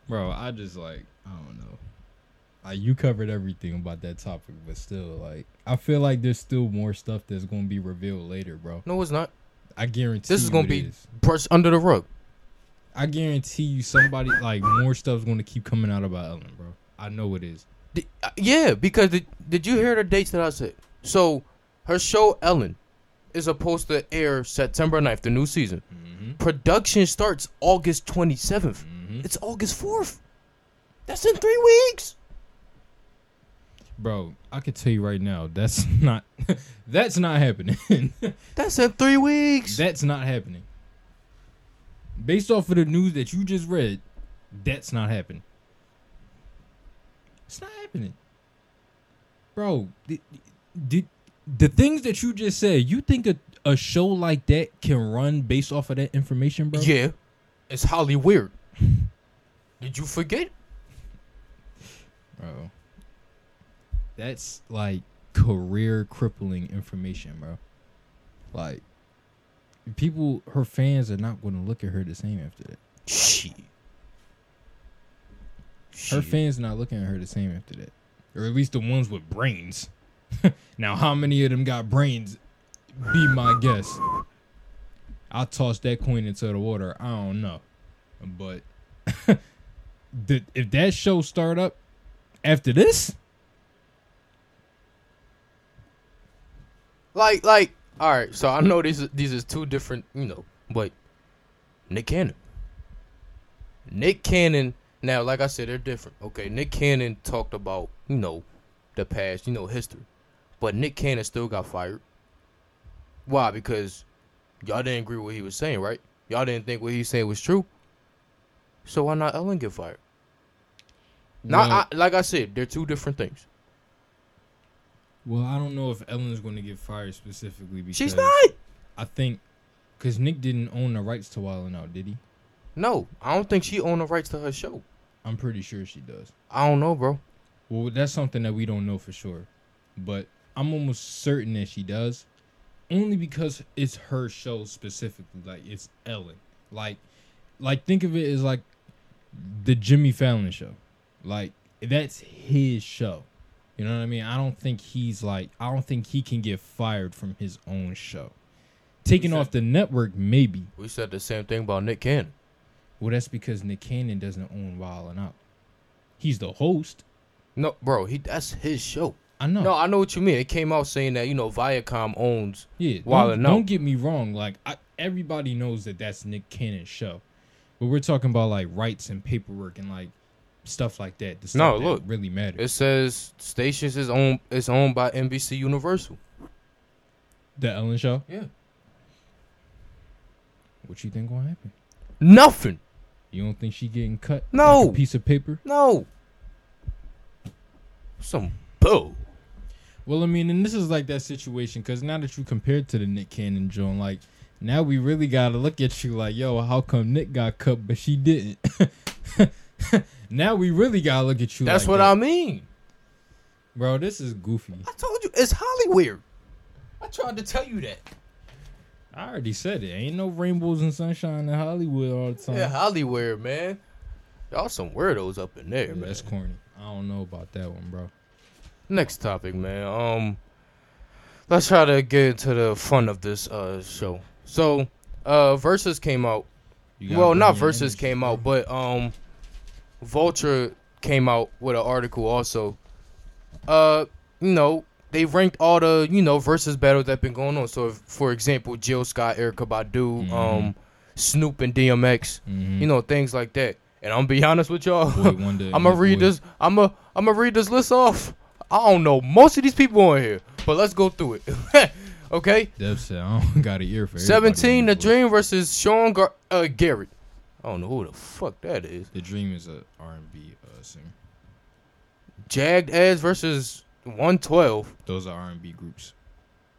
Bro, 0.09 0.30
I 0.30 0.52
just 0.52 0.76
like 0.76 1.02
I 1.26 1.30
don't 1.30 1.59
know. 1.59 1.76
Like 2.64 2.78
you 2.78 2.94
covered 2.94 3.30
everything 3.30 3.75
about 3.75 4.00
that 4.02 4.18
topic, 4.18 4.54
but 4.64 4.76
still, 4.76 5.16
like 5.16 5.47
I 5.66 5.75
feel 5.75 5.99
like 5.99 6.23
there's 6.23 6.38
still 6.38 6.68
more 6.68 6.92
stuff 6.94 7.23
that's 7.26 7.44
gonna 7.44 7.64
be 7.64 7.80
revealed 7.80 8.30
later, 8.30 8.54
bro. 8.54 8.85
No, 8.87 9.02
it's 9.02 9.11
not. 9.11 9.30
I 9.76 9.87
guarantee 9.87 10.28
This 10.33 10.43
is 10.43 10.50
gonna 10.50 10.69
be 10.69 10.81
is. 10.81 11.07
brushed 11.21 11.49
under 11.50 11.71
the 11.71 11.78
rug. 11.78 12.04
I 12.95 13.07
guarantee 13.07 13.64
you 13.64 13.83
somebody 13.83 14.31
like 14.40 14.62
more 14.62 14.95
stuff's 14.95 15.25
gonna 15.25 15.43
keep 15.43 15.64
coming 15.64 15.90
out 15.90 16.04
about 16.04 16.26
Ellen, 16.26 16.52
bro. 16.57 16.66
I 16.99 17.09
know 17.09 17.35
it 17.35 17.43
is. 17.43 17.66
Uh, 18.23 18.31
yeah, 18.37 18.75
because 18.75 19.11
did, 19.11 19.26
did 19.49 19.66
you 19.66 19.76
hear 19.76 19.95
the 19.95 20.04
dates 20.04 20.31
that 20.31 20.40
I 20.40 20.50
said? 20.50 20.75
So 21.02 21.43
her 21.85 21.99
show 21.99 22.38
Ellen 22.43 22.76
is 23.35 23.45
supposed 23.45 23.88
to 23.88 24.04
air 24.14 24.45
September 24.45 25.00
9th, 25.00 25.21
the 25.23 25.31
new 25.31 25.47
season. 25.47 25.83
Mm-hmm. 25.93 26.33
Production 26.35 27.07
starts 27.07 27.49
August 27.61 28.07
27th. 28.07 28.85
Mm-hmm. 28.85 29.21
It's 29.25 29.37
August 29.43 29.81
4th. 29.83 30.19
That's 31.07 31.25
in 31.25 31.35
three 31.37 31.61
weeks. 31.90 32.16
Bro, 33.98 34.34
I 34.50 34.60
can 34.60 34.72
tell 34.74 34.92
you 34.92 35.04
right 35.06 35.20
now, 35.20 35.48
that's 35.52 35.86
not 36.00 36.24
that's 36.86 37.16
not 37.18 37.38
happening. 37.38 37.76
That's 38.54 38.78
in 38.78 38.92
three 38.92 39.16
weeks. 39.16 39.76
that's 39.76 40.02
not 40.02 40.26
happening. 40.26 40.62
Based 42.24 42.50
off 42.50 42.68
of 42.68 42.76
the 42.76 42.84
news 42.84 43.12
that 43.14 43.32
you 43.32 43.44
just 43.44 43.66
read, 43.68 44.00
that's 44.64 44.92
not 44.92 45.10
happening. 45.10 45.42
It's 47.46 47.60
not 47.60 47.70
happening. 47.82 48.14
Bro, 49.54 49.88
the, 50.06 50.20
did 50.88 51.08
the 51.58 51.68
things 51.68 52.02
that 52.02 52.22
you 52.22 52.32
just 52.32 52.58
said, 52.58 52.88
you 52.88 53.00
think 53.00 53.26
a, 53.26 53.36
a 53.64 53.76
show 53.76 54.06
like 54.06 54.46
that 54.46 54.80
can 54.80 54.98
run 54.98 55.42
based 55.42 55.72
off 55.72 55.90
of 55.90 55.96
that 55.96 56.14
information, 56.14 56.70
bro? 56.70 56.80
yeah, 56.80 57.08
it's 57.68 57.84
highly 57.84 58.16
weird. 58.16 58.50
Did 59.80 59.98
you 59.98 60.04
forget? 60.06 60.48
Bro. 62.40 62.70
That's 64.16 64.62
like 64.68 65.02
career 65.33 66.06
crippling 66.09 66.71
information, 66.71 67.37
bro. 67.40 67.59
Like 68.52 68.83
people 69.97 70.42
her 70.52 70.64
fans 70.64 71.11
are 71.11 71.16
not 71.16 71.42
gonna 71.42 71.62
look 71.62 71.85
at 71.85 71.90
her 71.90 72.04
the 72.04 72.14
same 72.14 72.40
after 72.44 72.64
that. 72.64 72.78
Shit. 73.06 73.52
Her 75.92 76.23
Shit. 76.23 76.25
fans 76.25 76.59
not 76.59 76.78
looking 76.78 77.02
at 77.02 77.09
her 77.09 77.18
the 77.18 77.26
same 77.26 77.54
after 77.54 77.75
that. 77.75 77.92
Or 78.35 78.47
at 78.47 78.54
least 78.54 78.73
the 78.73 78.80
ones 78.80 79.09
with 79.09 79.28
brains. 79.30 79.90
now 80.78 80.97
how 80.97 81.14
many 81.14 81.44
of 81.44 81.50
them 81.50 81.64
got 81.64 81.88
brains? 81.90 82.38
Be 83.12 83.28
my 83.28 83.59
guess. 83.61 83.99
I'll 85.30 85.47
toss 85.47 85.80
that 85.80 86.00
coin 86.00 86.26
into 86.26 86.47
the 86.47 86.59
water. 86.59 86.97
I 87.00 87.09
don't 87.09 87.40
know. 87.40 87.61
But 88.23 88.62
the, 90.26 90.42
if 90.54 90.71
that 90.71 90.94
show 90.94 91.21
start 91.23 91.59
up 91.59 91.76
after 92.44 92.73
this, 92.73 93.14
Like, 97.14 97.44
like, 97.44 97.73
all 98.00 98.11
right. 98.11 98.35
So 98.35 98.49
I 98.49 98.61
know 98.61 98.83
these 98.83 99.09
these 99.11 99.33
is 99.33 99.44
two 99.44 99.66
different, 99.66 100.04
you 100.14 100.26
know, 100.26 100.44
but 100.71 100.92
Nick 101.88 102.06
Cannon. 102.06 102.35
Nick 103.90 104.23
Cannon. 104.23 104.75
Now, 105.02 105.23
like 105.23 105.40
I 105.40 105.47
said, 105.47 105.68
they're 105.68 105.78
different. 105.78 106.16
Okay, 106.23 106.49
Nick 106.49 106.71
Cannon 106.71 107.16
talked 107.23 107.54
about 107.54 107.88
you 108.09 108.16
know 108.16 108.42
the 108.97 109.04
past, 109.04 109.47
you 109.47 109.52
know, 109.52 109.66
history, 109.66 110.00
but 110.61 110.75
Nick 110.75 110.97
Cannon 110.97 111.25
still 111.25 111.47
got 111.47 111.66
fired. 111.66 112.00
Why? 113.26 113.50
Because 113.50 114.04
y'all 114.64 114.83
didn't 114.83 115.02
agree 115.02 115.16
with 115.16 115.25
what 115.26 115.35
he 115.35 115.42
was 115.42 115.56
saying, 115.56 115.80
right? 115.80 116.00
Y'all 116.28 116.44
didn't 116.44 116.66
think 116.66 116.83
what 116.83 116.92
he 116.92 117.04
said 117.04 117.25
was 117.25 117.40
true. 117.40 117.64
So 118.85 119.04
why 119.04 119.14
not 119.14 119.35
Ellen 119.35 119.59
get 119.59 119.73
fired? 119.73 119.99
Now, 121.42 121.61
I, 121.61 121.87
like 121.94 122.14
I 122.14 122.23
said, 122.23 122.54
they're 122.54 122.66
two 122.66 122.87
different 122.87 123.18
things. 123.18 123.47
Well, 125.26 125.45
I 125.45 125.59
don't 125.59 125.75
know 125.75 125.90
if 125.90 126.02
Ellen's 126.09 126.40
going 126.40 126.57
to 126.57 126.62
get 126.62 126.78
fired 126.78 127.14
specifically 127.14 127.83
because 127.83 127.97
She's 127.97 128.14
not. 128.14 128.33
I 128.97 129.04
think 129.04 129.40
because 129.99 130.19
Nick 130.19 130.40
didn't 130.40 130.71
own 130.73 130.93
the 130.95 131.00
rights 131.00 131.28
to 131.31 131.40
Wild 131.40 131.66
'N 131.66 131.75
Out, 131.75 131.93
did 131.93 132.07
he? 132.07 132.16
No, 132.76 133.07
I 133.23 133.35
don't 133.35 133.49
think 133.49 133.64
she 133.64 133.81
owned 133.81 134.00
the 134.00 134.07
rights 134.07 134.28
to 134.31 134.38
her 134.38 134.52
show. 134.52 134.83
I'm 135.25 135.37
pretty 135.37 135.62
sure 135.62 135.87
she 135.87 136.00
does. 136.00 136.31
I 136.50 136.69
don't 136.69 136.81
know, 136.81 136.95
bro. 136.95 137.19
Well, 137.71 137.90
that's 137.90 138.12
something 138.12 138.43
that 138.43 138.52
we 138.52 138.66
don't 138.66 138.87
know 138.87 138.99
for 138.99 139.12
sure, 139.12 139.47
but 139.97 140.26
I'm 140.57 140.73
almost 140.73 141.23
certain 141.23 141.54
that 141.54 141.69
she 141.69 141.83
does, 141.83 142.26
only 142.90 143.16
because 143.16 143.62
it's 143.76 143.97
her 143.97 144.28
show 144.28 144.64
specifically. 144.64 145.40
Like 145.45 145.66
it's 145.66 145.88
Ellen. 146.04 146.37
Like, 146.71 146.99
like 147.59 147.85
think 147.85 148.04
of 148.04 148.14
it 148.14 148.31
as 148.31 148.43
like 148.43 148.61
the 149.64 149.75
Jimmy 149.75 150.12
Fallon 150.12 150.50
show. 150.50 150.75
Like 151.25 151.52
that's 151.81 152.21
his 152.21 152.83
show. 152.83 153.23
You 153.76 153.85
know 153.85 153.97
what 153.97 154.02
I 154.02 154.07
mean? 154.07 154.23
I 154.23 154.37
don't 154.37 154.59
think 154.59 154.81
he's 154.81 155.23
like 155.23 155.50
I 155.59 155.71
don't 155.73 155.85
think 155.85 156.07
he 156.09 156.23
can 156.23 156.40
get 156.40 156.61
fired 156.61 157.14
from 157.14 157.37
his 157.38 157.59
own 157.66 157.95
show. 157.95 158.31
Taking 159.04 159.33
said- 159.33 159.38
off 159.40 159.50
the 159.50 159.61
network, 159.61 160.14
maybe. 160.14 160.66
We 160.76 160.88
said 160.88 161.11
the 161.11 161.21
same 161.21 161.45
thing 161.45 161.61
about 161.62 161.85
Nick 161.85 162.00
Cannon. 162.00 162.33
Well, 163.00 163.11
that's 163.11 163.28
because 163.28 163.62
Nick 163.64 163.81
Cannon 163.81 164.19
doesn't 164.19 164.50
own 164.52 164.78
Wild 164.78 165.11
'N 165.11 165.19
Out. 165.19 165.35
He's 166.16 166.38
the 166.38 166.52
host. 166.52 167.04
No, 167.57 167.76
bro, 167.83 168.07
he 168.07 168.19
that's 168.19 168.52
his 168.54 168.81
show. 168.81 169.14
I 169.40 169.47
know. 169.49 169.62
No, 169.62 169.75
I 169.75 169.87
know 169.88 169.99
what 169.99 170.14
you 170.16 170.23
mean. 170.23 170.37
It 170.38 170.49
came 170.49 170.73
out 170.73 170.87
saying 170.87 171.14
that 171.14 171.26
you 171.28 171.35
know 171.35 171.50
Viacom 171.50 172.14
owns. 172.16 172.66
Yeah, 172.78 173.00
Wild 173.04 173.31
don't, 173.31 173.40
'N 173.40 173.47
Out. 173.47 173.50
don't 173.50 173.66
get 173.66 173.81
me 173.81 173.97
wrong. 173.97 174.33
Like 174.33 174.54
I, 174.64 174.76
everybody 174.99 175.54
knows 175.54 175.85
that 175.85 175.99
that's 175.99 176.25
Nick 176.25 176.49
Cannon's 176.49 176.88
show, 176.88 177.21
but 177.81 177.87
we're 177.87 177.99
talking 178.00 178.31
about 178.31 178.49
like 178.50 178.69
rights 178.73 179.11
and 179.11 179.23
paperwork 179.23 179.78
and 179.78 179.90
like 179.90 180.09
stuff 180.64 180.99
like 180.99 181.16
that. 181.18 181.40
The 181.40 181.49
stuff 181.49 181.59
No, 181.59 181.78
that 181.78 181.85
look, 181.85 182.02
really 182.06 182.28
matters. 182.28 182.61
It 182.61 182.68
says 182.75 183.35
stations 183.38 183.97
is 183.97 184.11
owned 184.11 184.40
is 184.50 184.68
owned 184.68 184.94
by 184.94 185.11
NBC 185.11 185.59
Universal. 185.59 186.18
The 187.59 187.73
Ellen 187.73 187.97
Show. 187.97 188.23
Yeah. 188.28 188.44
What 190.87 191.02
you 191.04 191.11
think 191.11 191.30
gonna 191.30 191.49
happen? 191.49 191.73
Nothing. 192.21 192.78
You 193.30 193.44
don't 193.44 193.59
think 193.59 193.75
she 193.75 193.88
getting 193.88 194.18
cut? 194.18 194.44
No. 194.52 194.83
like 194.83 194.90
a 194.90 194.92
piece 194.92 195.14
of 195.14 195.25
paper. 195.25 195.59
No. 195.64 196.06
Some 198.21 198.52
bull. 198.80 199.14
Well, 200.06 200.23
I 200.23 200.26
mean, 200.26 200.50
and 200.50 200.64
this 200.64 200.75
is 200.75 200.90
like 200.90 201.06
that 201.06 201.21
situation 201.21 201.83
because 201.83 202.02
now 202.02 202.18
that 202.18 202.37
you 202.37 202.44
compared 202.44 202.88
to 202.88 202.99
the 202.99 203.06
Nick 203.06 203.30
Cannon 203.30 203.71
joint, 203.71 203.99
like 203.99 204.21
now 204.61 204.83
we 204.83 204.99
really 204.99 205.26
gotta 205.26 205.56
look 205.56 205.80
at 205.80 206.04
you 206.04 206.12
like, 206.12 206.37
yo, 206.37 206.61
how 206.61 206.80
come 206.80 207.12
Nick 207.12 207.33
got 207.33 207.59
cut 207.59 207.87
but 207.87 207.99
she 207.99 208.16
didn't? 208.16 208.59
now 210.35 210.55
we 210.55 210.71
really 210.71 211.00
gotta 211.00 211.26
look 211.26 211.41
at 211.41 211.59
you. 211.61 211.67
That's 211.67 211.85
like 211.85 211.88
what 211.91 211.97
that. 211.99 212.11
I 212.11 212.14
mean. 212.14 212.67
bro. 213.76 213.99
This 213.99 214.21
is 214.21 214.35
goofy. 214.35 214.75
I 214.87 214.93
told 214.97 215.19
you 215.23 215.31
it's 215.35 215.53
Hollywood. 215.57 216.21
I 217.00 217.07
tried 217.09 217.37
to 217.37 217.43
tell 217.43 217.64
you 217.64 217.81
that. 217.83 217.99
I 219.14 219.29
already 219.29 219.53
said 219.53 219.85
it. 219.85 219.91
Ain't 219.93 220.17
no 220.17 220.29
rainbows 220.29 220.83
and 220.83 220.93
sunshine 220.93 221.49
in 221.49 221.55
Hollywood 221.55 222.12
all 222.12 222.33
the 222.33 222.43
time. 222.43 222.57
Yeah, 222.57 222.69
Hollywood, 222.69 223.41
man. 223.41 223.79
Y'all 224.50 224.69
some 224.69 224.91
weirdos 224.91 225.38
up 225.38 225.57
in 225.57 225.71
there, 225.71 225.87
Yeah, 225.88 225.93
man. 225.95 226.00
that's 226.09 226.23
corny. 226.23 226.55
I 226.79 226.83
don't 226.83 227.09
know 227.09 227.23
about 227.23 227.53
that 227.53 227.71
one, 227.71 227.88
bro. 227.91 228.11
Next 228.88 229.19
topic, 229.19 229.55
man. 229.55 229.87
Um, 229.87 230.37
let's 231.49 231.69
try 231.69 231.85
to 231.85 232.03
get 232.03 232.31
into 232.31 232.55
the 232.55 232.75
fun 232.76 233.09
of 233.09 233.21
this 233.21 233.49
uh 233.49 233.83
show. 233.83 234.21
So, 234.45 234.87
uh, 235.25 235.57
verses 235.57 235.99
came 236.00 236.26
out. 236.26 236.47
Well, 237.11 237.35
not 237.35 237.57
verses 237.57 237.83
energy, 237.95 237.99
came 237.99 238.21
bro. 238.21 238.33
out, 238.33 238.43
but 238.45 238.71
um, 238.71 239.12
Vulture 240.04 240.75
came 241.00 241.28
out 241.28 241.50
with 241.61 241.76
an 241.76 241.82
article 241.82 242.26
also. 242.26 242.76
Uh, 243.66 244.04
you 244.40 244.52
know, 244.52 244.84
they 245.11 245.25
ranked 245.25 245.56
all 245.61 245.80
the 245.80 246.08
you 246.11 246.23
know 246.23 246.38
versus 246.38 246.76
battles 246.76 247.04
that 247.06 247.20
been 247.20 247.32
going 247.32 247.56
on. 247.56 247.68
So, 247.68 247.88
if, 247.88 247.94
for 247.96 248.32
example, 248.32 248.76
Jill 248.76 249.04
Scott, 249.04 249.37
Erykah 249.37 249.66
Badu, 249.68 250.28
Mhm. 250.28 250.32
um, 250.32 250.75
Snoop 251.14 251.61
and 251.61 251.73
DMX, 251.75 252.40
Mhm. 252.49 252.80
you 252.80 252.87
know, 252.87 253.00
things 253.00 253.32
like 253.32 253.52
that. 253.54 253.76
And 254.02 254.12
I'm 254.12 254.18
gonna 254.20 254.28
be 254.28 254.44
honest 254.44 254.68
with 254.70 254.84
y'all. 254.87 255.11
Boy 255.11 255.28
I'm 255.73 255.82
gonna 255.82 255.92
read 255.94 256.18
boy- 256.18 256.26
this. 256.26 256.40
I'm 256.61 256.75
gonna 256.75 256.92
I'm 257.16 257.25
gonna 257.25 257.38
read 257.38 257.54
this 257.54 257.70
list 257.70 257.92
off. 257.92 258.34
I 258.70 258.78
don't 258.90 259.02
know 259.04 259.20
most 259.20 259.56
of 259.56 259.62
these 259.62 259.75
people 259.75 260.00
on 260.02 260.20
here, 260.20 260.40
but 260.66 260.76
let's 260.76 260.92
go 260.94 261.08
through 261.08 261.34
it. 261.34 261.42
okay. 262.32 262.68
Dev 262.78 262.99
said, 263.00 263.18
I 263.18 263.40
don't 263.40 263.62
got 263.62 263.80
an 263.80 263.87
ear 263.88 264.06
for 264.06 264.18
Seventeen, 264.18 264.87
The. 264.87 264.94
Dream 264.96 265.28
versus 265.30 265.75
Sean 265.76 266.12
Gar- 266.12 266.32
uh, 266.50 266.66
Garrett. 266.66 267.08
I 267.64 267.68
don't 267.68 267.80
know 267.80 267.88
who 267.88 268.06
the 268.06 268.12
fuck 268.12 268.61
that 268.61 268.85
is. 268.85 269.09
The 269.09 269.21
Dream 269.23 269.54
is 269.54 269.68
a 269.68 269.80
R&B 269.99 270.52
uh, 270.64 270.83
singer. 270.83 271.04
Jagged 272.49 272.90
Edge 272.90 273.18
versus 273.18 273.85
112. 274.04 274.92
Those 275.06 275.26
are 275.26 275.38
R&B 275.38 275.73
groups. 275.73 276.12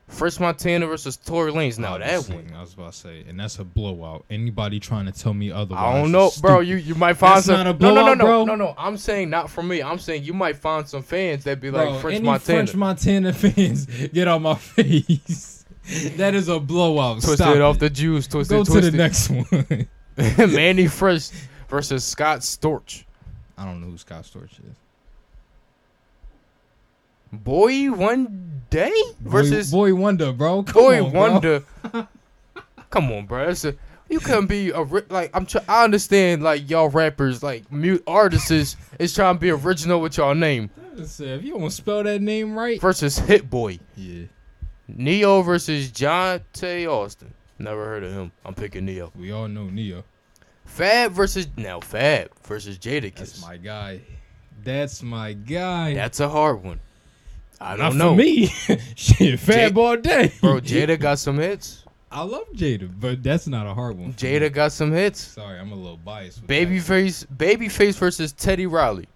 French 0.08 0.39
Montana 0.39 0.86
versus 0.86 1.18
Tory 1.18 1.51
Lanez. 1.51 1.80
Now 1.80 1.98
that 1.98 2.22
saying- 2.22 2.50
one. 2.51 2.56
I 2.56 2.62
was 2.62 2.75
about 2.75 2.94
to 2.94 2.98
say, 3.00 3.24
and 3.27 3.39
that's 3.39 3.58
a 3.58 3.63
blowout. 3.63 4.24
Anybody 4.30 4.80
trying 4.80 5.08
to 5.08 5.12
tell 5.12 5.34
me 5.34 5.51
otherwise? 5.51 5.84
I 5.96 6.00
don't 6.00 6.12
know, 6.12 6.30
bro. 6.42 6.60
You 6.60 6.75
you 6.75 6.94
might 6.94 7.15
find 7.15 7.38
That's 7.38 7.48
some. 7.48 7.56
not 7.63 7.75
a 7.75 7.80
no, 7.80 7.96
no, 7.96 8.06
no, 8.06 8.13
no, 8.13 8.24
bro. 8.24 8.46
no, 8.46 8.54
no. 8.56 8.75
I'm 8.77 8.98
saying 8.98 9.32
not 9.32 9.50
from 9.50 9.68
me. 9.68 9.82
I'm 9.82 9.98
saying 9.98 10.24
you 10.24 10.34
might 10.36 10.58
find 10.58 10.88
some 10.88 11.01
fans 11.01 11.44
that 11.46 11.60
be 11.60 11.72
Bro, 11.72 11.92
like 11.94 12.01
French 12.01 12.15
any 12.18 12.25
Montana. 12.25 12.58
French 12.60 12.75
Montana 12.75 13.34
fans 13.34 13.88
get 14.10 14.27
on 14.27 14.44
my 14.44 14.54
face. 14.54 15.65
that 16.18 16.36
is 16.36 16.50
a 16.50 16.60
blowout. 16.60 17.15
twisted 17.15 17.38
Stop 17.38 17.50
off 17.50 17.56
it. 17.56 17.62
Off 17.63 17.80
the 17.80 17.89
Jews. 17.89 18.27
Twisted, 18.27 18.56
Go 18.56 18.63
to 18.63 18.82
the 18.82 18.92
next 18.96 19.30
one. 19.32 19.88
Mannie 20.38 20.88
Fresh 20.88 21.29
versus 21.67 22.03
Scott 22.03 22.39
Storch. 22.39 23.03
I 23.57 23.65
don't 23.65 23.81
know 23.81 23.88
who 23.88 23.98
Scott 23.98 24.24
Storch 24.24 24.51
is. 24.51 24.75
Boi-1da 27.31 28.91
versus 29.19 29.72
Boy, 29.72 29.91
Boy 29.91 29.95
Wonder, 29.95 30.31
bro. 30.31 30.63
Come 30.63 30.74
Boy 30.74 31.03
on, 31.03 31.12
bro. 31.12 31.22
Wonder. 31.31 31.63
Come 32.89 33.12
on, 33.12 33.25
bro. 33.25 33.48
That's 33.48 33.65
a, 33.65 33.75
you 34.10 34.19
couldn't 34.19 34.48
be 34.48 34.69
a 34.69 34.81
like 34.81 35.31
I'm. 35.34 35.45
Try, 35.45 35.62
I 35.67 35.84
understand 35.84 36.43
like 36.43 36.69
y'all 36.69 36.89
rappers 36.89 37.43
like 37.43 37.69
mute 37.72 38.03
artists 38.07 38.51
is, 38.51 38.77
is 39.00 39.13
trying 39.13 39.36
to 39.36 39.39
be 39.39 39.50
original 39.50 40.00
with 40.00 40.17
y'all 40.17 40.36
name 40.36 40.69
Listen, 40.93 41.27
If 41.27 41.43
you 41.43 41.58
don't 41.58 41.69
spell 41.71 42.04
that 42.04 42.21
name 42.21 42.58
right, 42.58 42.80
versus 42.80 43.17
Hit 43.17 43.49
Boy. 43.49 43.80
yeah, 43.97 44.25
Ne-Yo 44.88 45.41
versus 45.41 45.91
John 45.91 46.41
Tay 46.54 46.86
Austin. 46.88 47.34
Never 47.58 47.86
heard 47.86 48.04
of 48.04 48.12
him. 48.13 48.32
I'm 48.44 48.54
picking 48.54 48.86
Ne-Yo. 48.86 49.12
we 49.18 49.32
all 49.32 49.48
know 49.48 49.65
Ne-Yo. 49.70 50.04
Fab 50.65 51.12
versus 51.12 51.48
now 51.58 51.80
Fab 51.80 52.30
versus 52.44 52.78
Jadakiss. 52.78 53.15
That's 53.18 53.41
my 53.41 53.58
guy. 53.58 54.02
That's 54.63 55.04
my 55.04 55.34
guy. 55.34 55.94
That's 55.94 56.20
a 56.20 56.28
hard 56.30 56.63
one. 56.63 56.80
I 57.62 57.78
don't 57.78 57.98
know. 57.98 58.12
for 58.12 58.18
me. 58.18 58.48
Shit, 58.96 59.39
Fab 59.39 59.78
all 59.78 59.96
day, 59.98 60.34
Bro, 60.41 60.62
Jada 60.62 61.00
got 61.00 61.20
some 61.20 61.38
hits. 61.38 61.84
I 62.12 62.22
love 62.24 62.48
Jada, 62.54 62.89
but 63.00 63.24
that's 63.24 63.48
not 63.48 63.68
a 63.68 63.74
hard 63.74 63.98
one. 63.98 64.12
for 64.13 64.26
me. 64.26 64.32
Jada 64.32 64.52
got 64.52 64.72
some 64.72 64.91
hits. 64.91 65.20
Sorry, 65.22 65.60
I'm 65.60 65.72
a 65.72 65.76
little 65.76 65.98
biased. 65.98 66.46
Babyface, 66.48 67.26
Babyface 67.28 67.96
versus 67.96 68.32
Teddy 68.34 68.65
Riley. 68.68 69.08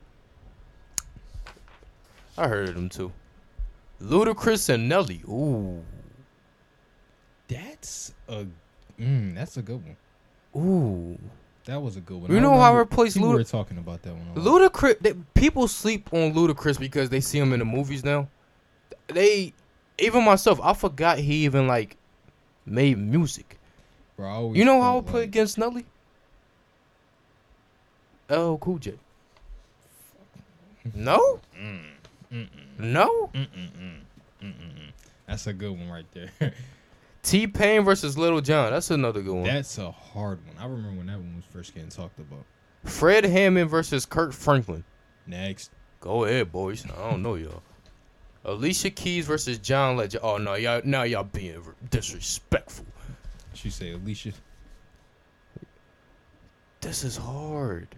I 2.38 2.48
heard 2.48 2.70
of 2.70 2.76
them 2.76 2.90
too. 2.90 3.12
Ludacris 4.02 4.70
and 4.70 4.88
Nelly. 4.88 5.22
Ooh, 5.28 5.84
That's 7.50 8.14
a 8.30 8.46
mm, 9.02 9.36
that's 9.36 9.58
a 9.58 9.62
good 9.62 9.82
one. 9.84 9.98
ooh. 10.64 11.18
That 11.66 11.82
was 11.82 11.98
a 11.98 12.02
good 12.02 12.22
one. 12.22 12.32
You 12.32 12.38
I 12.38 12.40
know 12.40 12.58
how 12.58 12.74
I 12.74 12.78
replaced 12.80 13.16
people 13.18 13.30
Luda- 13.32 13.36
were 13.36 13.44
talking 13.44 13.78
about 13.78 14.02
that 14.04 14.14
one. 14.16 14.34
Ludacris. 14.44 14.98
They, 15.00 15.14
people 15.36 15.68
sleep 15.68 16.12
on 16.14 16.34
Ludacris 16.34 16.80
because 16.80 17.10
they 17.10 17.20
see 17.20 17.38
him 17.38 17.54
in 17.54 17.60
the 17.60 17.66
movies 17.66 18.04
now. 18.04 18.28
They, 19.08 19.54
even 20.00 20.24
myself, 20.24 20.60
I 20.64 20.74
forgot 20.74 21.20
he 21.20 21.46
even 21.46 21.68
like 21.68 21.96
made 22.66 22.98
music. 22.98 23.58
Bro, 24.18 24.54
You 24.54 24.66
know 24.66 24.82
how 24.82 24.90
I 24.90 24.94
felt 24.94 25.04
would 25.04 25.12
play 25.12 25.20
like- 25.22 25.30
against 25.30 25.58
Nelly? 25.60 25.86
Oh, 28.30 28.58
Cool 28.60 28.78
J. 28.80 28.94
No, 30.96 31.40
Mm, 31.60 31.82
mm, 32.32 32.48
no. 32.80 33.30
mm, 33.34 33.42
mm, 33.42 33.48
mm, 33.48 34.00
mm, 34.42 34.48
mm, 34.48 34.54
mm. 34.54 34.92
That's 35.28 35.46
a 35.48 35.54
good 35.54 35.72
one 35.78 35.90
right 35.90 36.06
there. 36.14 36.32
T 37.30 37.46
Pain 37.46 37.84
versus 37.84 38.18
Little 38.18 38.42
John. 38.42 38.72
That's 38.72 38.90
another 38.90 39.22
good 39.22 39.36
one. 39.36 39.44
That's 39.44 39.78
a 39.78 39.92
hard 39.92 40.40
one. 40.48 40.56
I 40.58 40.64
remember 40.64 40.98
when 40.98 41.08
that 41.08 41.18
one 41.18 41.36
was 41.36 41.46
first 41.46 41.76
getting 41.76 41.90
talked 41.90 42.18
about. 42.18 42.44
Fred 42.86 43.24
Hammond 43.24 43.70
versus 43.70 44.06
Kirk 44.06 44.34
Franklin. 44.34 44.84
Next, 45.28 45.70
Go 46.00 46.24
ahead, 46.24 46.52
boys. 46.52 46.86
I 46.86 47.10
don't 47.10 47.22
know 47.22 47.36
y'all. 47.36 47.62
Alicia 48.46 48.90
Keys 48.90 49.28
versus 49.28 49.58
John 49.58 49.98
Legend. 49.98 50.24
Oh 50.24 50.38
no, 50.38 50.56
y'all 50.56 50.82
now 50.86 51.04
y'all 51.04 51.26
being 51.26 51.62
disrespectful. 51.90 52.86
she 53.54 53.70
say 53.70 53.92
Alicia. 53.92 54.32
This 56.82 57.04
is 57.04 57.18
hard. 57.18 57.90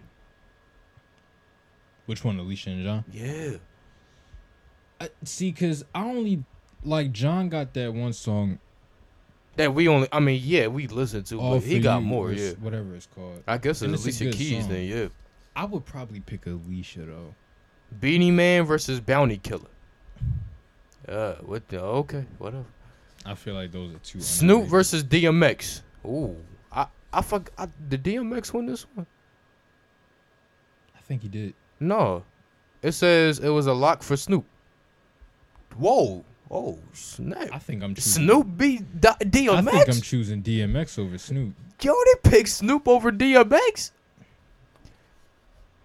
Which 2.06 2.24
one, 2.24 2.38
Alicia 2.38 2.70
and 2.70 2.84
John? 2.84 3.04
Yeah. 3.12 3.52
I, 5.00 5.08
see, 5.24 5.52
cause 5.52 5.84
I 5.94 6.02
only 6.02 6.44
like 6.84 7.12
John 7.12 7.48
got 7.48 7.72
that 7.74 7.94
one 7.94 8.12
song. 8.12 8.58
That 9.56 9.74
we 9.74 9.86
only 9.88 10.08
I 10.10 10.20
mean, 10.20 10.40
yeah, 10.42 10.66
we 10.68 10.86
listen 10.86 11.24
to, 11.24 11.40
All 11.40 11.58
but 11.58 11.64
he 11.66 11.78
got 11.80 11.98
You, 11.98 12.06
more, 12.06 12.32
yeah. 12.32 12.52
whatever 12.60 12.94
it's 12.94 13.06
called. 13.14 13.42
I 13.46 13.58
guess 13.58 13.82
And 13.82 13.92
it's 13.94 14.06
it's 14.06 14.20
Alicia 14.20 14.24
good 14.36 14.38
Keys 14.38 14.62
song. 14.64 14.72
then, 14.72 14.84
yeah. 14.86 15.08
I 15.54 15.64
would 15.66 15.84
probably 15.84 16.20
pick 16.20 16.46
Alicia 16.46 17.00
though. 17.00 17.34
Beenie 18.00 18.30
Man 18.30 18.64
versus 18.64 19.00
Bounty 19.00 19.36
Killer. 19.36 19.68
Uh, 21.06 21.34
what 21.42 21.68
the 21.68 21.80
okay, 21.82 22.24
whatever. 22.38 22.64
I 23.26 23.34
feel 23.34 23.54
like 23.54 23.70
those 23.72 23.94
are 23.94 23.98
two. 23.98 24.20
Snoop 24.20 24.66
versus 24.66 25.04
DMX. 25.04 25.82
Ooh. 26.06 26.36
I 26.72 26.86
I 27.12 27.20
fuck 27.20 27.50
I, 27.58 27.68
did 27.88 28.02
DMX 28.02 28.54
win 28.54 28.66
this 28.66 28.86
one? 28.94 29.06
I 30.96 31.00
think 31.02 31.22
he 31.22 31.28
did. 31.28 31.54
No. 31.78 32.24
It 32.80 32.92
says 32.92 33.38
it 33.40 33.48
was 33.50 33.66
a 33.66 33.72
lock 33.74 34.02
for 34.02 34.16
Snoop. 34.16 34.44
Whoa. 35.76 36.24
Oh, 36.52 36.78
snap. 36.92 37.48
I 37.50 37.58
think 37.58 37.82
I'm 37.82 37.94
choosing 37.94 38.24
Snoop 38.24 38.58
beat 38.58 38.82
I 39.06 39.14
think 39.14 39.48
I'm 39.88 40.00
choosing 40.02 40.42
DMX 40.42 40.98
over 40.98 41.16
Snoop. 41.16 41.54
Yo, 41.80 41.94
they 41.94 42.30
picked 42.30 42.50
Snoop 42.50 42.86
over 42.86 43.10
DMX? 43.10 43.90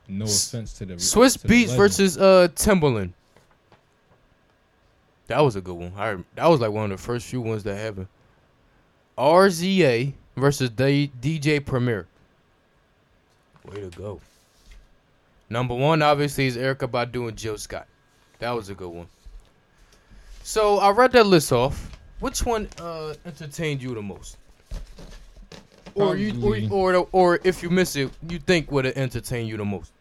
No 0.09 0.25
S- 0.25 0.47
offense 0.47 0.73
to 0.73 0.85
the 0.85 0.99
Swiss 0.99 1.33
to 1.33 1.39
the 1.43 1.47
Beats 1.47 1.71
legend. 1.71 1.77
versus 1.77 2.17
uh 2.17 2.47
Timbaland. 2.55 3.13
That 5.27 5.39
was 5.41 5.55
a 5.55 5.61
good 5.61 5.75
one. 5.75 5.93
I, 5.97 6.17
that 6.35 6.47
was 6.47 6.59
like 6.61 6.71
one 6.71 6.91
of 6.91 6.97
the 6.97 7.03
first 7.03 7.27
few 7.27 7.41
ones 7.41 7.63
that 7.63 7.75
happened. 7.75 8.07
RZA 9.17 10.13
versus 10.35 10.69
D- 10.69 11.11
DJ 11.21 11.65
Premier. 11.65 12.07
Way 13.65 13.81
to 13.81 13.89
go. 13.89 14.21
Number 15.49 15.75
one, 15.75 16.01
obviously, 16.01 16.47
is 16.47 16.55
Erykah 16.55 16.89
Badu 16.89 17.27
and 17.27 17.37
Jill 17.37 17.57
Scott. 17.57 17.87
That 18.39 18.51
was 18.51 18.69
a 18.69 18.75
good 18.75 18.89
one. 18.89 19.07
So 20.47 20.77
I 20.77 20.91
read 20.91 21.11
that 21.11 21.25
list 21.25 21.51
off. 21.51 21.91
Which 22.21 22.45
one 22.45 22.69
uh, 22.79 23.15
entertained 23.25 23.83
you 23.83 23.93
the 23.93 24.01
most? 24.01 24.37
Or 25.93 26.15
you, 26.15 26.31
or, 26.71 26.95
or 26.95 27.07
or 27.11 27.39
if 27.43 27.61
you 27.61 27.69
miss 27.69 27.97
it, 27.97 28.11
you 28.29 28.39
think 28.39 28.71
would 28.71 28.85
have 28.85 28.95
entertained 28.95 29.49
you 29.49 29.57
the 29.57 29.65
most? 29.65 29.91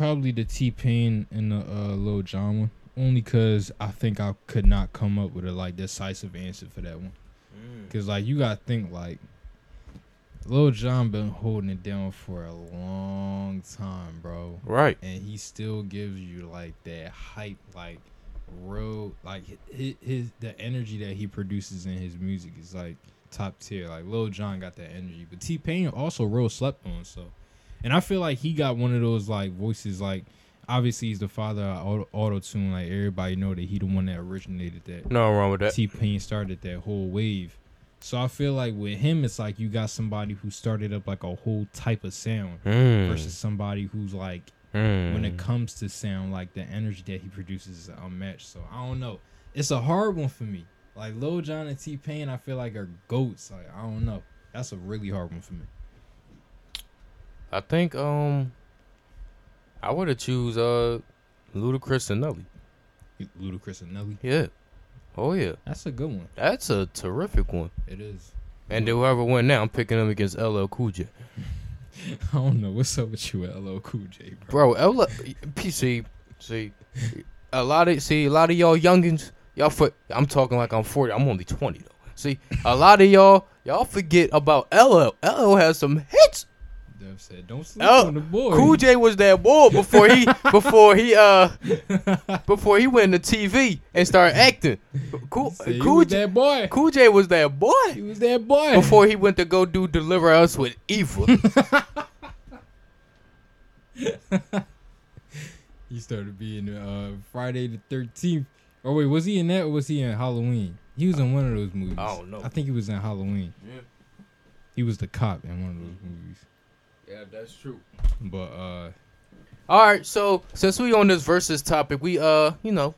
probably 0.00 0.32
the 0.32 0.44
T 0.44 0.70
Pain 0.70 1.26
and 1.30 1.52
the 1.52 1.58
uh, 1.58 1.94
Lil 1.94 2.22
John 2.22 2.60
one. 2.60 2.70
Only 2.96 3.20
cause 3.20 3.70
I 3.78 3.88
think 3.88 4.18
I 4.18 4.34
could 4.46 4.64
not 4.64 4.94
come 4.94 5.18
up 5.18 5.32
with 5.32 5.44
a 5.44 5.52
like 5.52 5.76
decisive 5.76 6.34
answer 6.34 6.66
for 6.74 6.80
that 6.80 6.96
one. 6.96 7.12
Cause 7.92 8.08
like 8.08 8.24
you 8.24 8.38
gotta 8.38 8.56
think 8.56 8.90
like 8.90 9.18
Lil 10.46 10.70
Jon 10.70 11.10
been 11.10 11.28
holding 11.28 11.68
it 11.68 11.82
down 11.82 12.12
for 12.12 12.46
a 12.46 12.52
long 12.52 13.62
time, 13.76 14.20
bro. 14.22 14.58
Right. 14.64 14.96
And 15.02 15.22
he 15.22 15.36
still 15.36 15.82
gives 15.82 16.18
you 16.18 16.46
like 16.46 16.72
that 16.84 17.10
hype, 17.10 17.58
like 17.74 18.00
real, 18.62 19.12
like 19.24 19.42
his, 19.70 19.94
his 20.00 20.30
the 20.40 20.58
energy 20.60 20.98
that 21.04 21.16
he 21.16 21.26
produces 21.26 21.86
in 21.86 21.92
his 21.92 22.16
music 22.16 22.52
is 22.60 22.74
like 22.74 22.96
top 23.30 23.58
tier. 23.60 23.88
Like 23.88 24.04
Lil 24.06 24.28
Jon 24.28 24.60
got 24.60 24.76
that 24.76 24.90
energy, 24.90 25.26
but 25.28 25.40
T 25.40 25.58
Pain 25.58 25.88
also 25.88 26.24
real 26.24 26.48
slept 26.48 26.86
on. 26.86 27.04
So, 27.04 27.26
and 27.84 27.92
I 27.92 28.00
feel 28.00 28.20
like 28.20 28.38
he 28.38 28.52
got 28.52 28.76
one 28.76 28.94
of 28.94 29.00
those 29.00 29.28
like 29.28 29.52
voices. 29.52 30.00
Like 30.00 30.24
obviously 30.68 31.08
he's 31.08 31.18
the 31.18 31.28
father 31.28 31.62
of 31.64 32.06
auto 32.12 32.38
tune. 32.40 32.72
Like 32.72 32.90
everybody 32.90 33.36
know 33.36 33.54
that 33.54 33.62
he 33.64 33.78
the 33.78 33.86
one 33.86 34.06
that 34.06 34.18
originated 34.18 34.82
that. 34.86 35.10
No 35.10 35.30
wrong 35.32 35.50
with 35.52 35.60
that. 35.60 35.74
T 35.74 35.86
Pain 35.86 36.20
started 36.20 36.60
that 36.62 36.78
whole 36.80 37.08
wave. 37.08 37.56
So 38.02 38.18
I 38.18 38.28
feel 38.28 38.54
like 38.54 38.72
with 38.74 38.98
him, 38.98 39.24
it's 39.24 39.38
like 39.38 39.58
you 39.58 39.68
got 39.68 39.90
somebody 39.90 40.32
who 40.32 40.50
started 40.50 40.92
up 40.94 41.06
like 41.06 41.22
a 41.22 41.34
whole 41.34 41.66
type 41.74 42.02
of 42.04 42.14
sound 42.14 42.58
Mm. 42.64 43.08
versus 43.08 43.36
somebody 43.36 43.84
who's 43.84 44.14
like 44.14 44.42
Mm. 44.74 45.14
when 45.14 45.24
it 45.24 45.36
comes 45.36 45.74
to 45.74 45.88
sound, 45.88 46.32
like 46.32 46.52
the 46.54 46.62
energy 46.62 47.02
that 47.06 47.20
he 47.20 47.28
produces 47.28 47.88
is 47.88 47.90
unmatched. 48.04 48.46
So 48.46 48.60
I 48.72 48.86
don't 48.86 49.00
know. 49.00 49.18
It's 49.52 49.70
a 49.72 49.80
hard 49.80 50.14
one 50.16 50.28
for 50.28 50.44
me. 50.44 50.64
Like 50.94 51.14
Lil 51.16 51.40
Jon 51.40 51.66
and 51.66 51.78
T 51.78 51.96
Pain, 51.96 52.28
I 52.28 52.36
feel 52.36 52.56
like 52.56 52.76
are 52.76 52.88
goats. 53.08 53.50
Like 53.50 53.68
I 53.76 53.82
don't 53.82 54.04
know. 54.04 54.22
That's 54.52 54.72
a 54.72 54.76
really 54.76 55.10
hard 55.10 55.30
one 55.32 55.40
for 55.40 55.54
me. 55.54 55.64
I 57.52 57.60
think 57.60 57.94
um, 57.96 58.52
I 59.82 59.90
would 59.90 60.06
have 60.08 60.18
choose 60.18 60.56
uh, 60.56 61.00
Ludacris 61.54 62.10
and 62.10 62.20
Nelly. 62.20 62.44
Ludacris 63.40 63.82
and 63.82 63.92
Nelly. 63.92 64.16
Yeah. 64.22 64.46
Oh 65.16 65.32
yeah, 65.32 65.52
That's 65.66 65.84
a 65.86 65.90
good 65.90 66.08
one. 66.08 66.28
that's 66.36 66.70
a 66.70 66.86
terrific 66.86 67.52
one. 67.52 67.70
It 67.88 68.00
is. 68.00 68.30
And 68.70 68.86
whoever 68.86 69.24
went 69.24 69.48
now, 69.48 69.60
I'm 69.62 69.68
picking 69.68 69.98
them 69.98 70.08
against 70.08 70.38
LL 70.38 70.66
Cool 70.68 70.90
J. 70.92 71.08
I 72.32 72.36
don't 72.36 72.60
know 72.60 72.70
what's 72.70 72.96
up 72.98 73.08
with 73.08 73.32
you 73.32 73.46
LL 73.46 73.80
Cool 73.80 74.06
J, 74.10 74.34
bro. 74.48 74.74
Bro, 74.74 74.90
LL, 74.90 75.06
PC, 75.54 76.04
see, 76.38 76.72
a 77.52 77.62
lot 77.62 77.88
of 77.88 78.02
see 78.02 78.26
a 78.26 78.30
lot 78.30 78.50
of 78.50 78.56
y'all 78.56 78.76
youngins, 78.76 79.32
y'all 79.54 79.70
for 79.70 79.92
I'm 80.10 80.26
talking 80.26 80.58
like 80.58 80.72
I'm 80.72 80.82
40. 80.84 81.12
I'm 81.12 81.28
only 81.28 81.44
20 81.44 81.78
though. 81.78 81.86
See, 82.14 82.38
a 82.64 82.74
lot 82.74 83.00
of 83.00 83.08
y'all 83.08 83.48
y'all 83.64 83.84
forget 83.84 84.30
about 84.32 84.68
LL. 84.72 85.14
LL 85.22 85.56
has 85.56 85.78
some 85.78 86.04
hits. 86.08 86.46
Said, 87.20 87.46
"Don't 87.46 87.66
sleep 87.66 87.86
Oh, 87.88 88.06
on 88.08 88.14
the 88.14 88.20
boy." 88.20 88.52
Cool 88.52 88.76
J 88.76 88.96
was 88.96 89.14
that 89.16 89.42
boy 89.42 89.68
before 89.68 90.08
he 90.08 90.24
before 90.50 90.96
he 90.96 91.14
uh 91.14 91.50
before 92.46 92.78
he 92.78 92.86
went 92.86 93.12
to 93.12 93.18
TV 93.18 93.78
and 93.92 94.08
started 94.08 94.36
acting. 94.38 94.78
Cool 95.28 95.54
Cool 95.80 95.96
was 95.96 96.06
J, 96.06 96.20
that 96.20 96.32
boy. 96.34 96.68
Cool 96.70 96.90
J 96.90 97.08
was 97.10 97.28
that 97.28 97.58
boy 97.58 97.72
He 97.92 98.00
was 98.02 98.18
that 98.20 98.48
boy. 98.48 98.74
before 98.74 99.06
he 99.06 99.16
went 99.16 99.36
to 99.36 99.44
go 99.44 99.66
do 99.66 99.86
Deliver 99.86 100.32
Us 100.32 100.56
with 100.56 100.76
Evil. 100.88 101.26
he 105.88 106.00
started 106.00 106.38
being 106.38 106.68
uh, 106.74 107.10
Friday 107.32 107.66
the 107.66 107.80
Thirteenth. 107.88 108.46
Or 108.82 108.94
wait, 108.94 109.06
was 109.06 109.26
he 109.26 109.38
in 109.38 109.48
that 109.48 109.64
or 109.64 109.68
was 109.68 109.88
he 109.88 110.00
in 110.00 110.16
Halloween? 110.16 110.78
He 110.96 111.06
was 111.06 111.18
in 111.18 111.32
one 111.34 111.44
of 111.46 111.54
those 111.54 111.74
movies. 111.74 111.98
I 111.98 112.06
don't 112.16 112.30
know. 112.30 112.40
I 112.42 112.48
think 112.48 112.66
he 112.66 112.70
was 112.72 112.88
in 112.88 112.96
Halloween. 112.96 113.52
Yeah. 113.66 113.80
He 114.74 114.82
was 114.82 114.98
the 114.98 115.06
cop 115.06 115.44
in 115.44 115.50
one 115.62 115.70
of 115.72 115.76
those 115.80 115.98
movies. 116.02 116.38
Yeah, 117.10 117.24
that's 117.30 117.54
true. 117.54 117.80
But 118.20 118.46
uh, 118.46 118.90
All 119.68 119.86
right, 119.86 120.04
so 120.06 120.42
since 120.54 120.78
we 120.78 120.92
on 120.92 121.08
this 121.08 121.24
versus 121.24 121.62
topic, 121.62 122.02
we 122.02 122.18
uh, 122.18 122.52
you 122.62 122.72
know, 122.72 122.94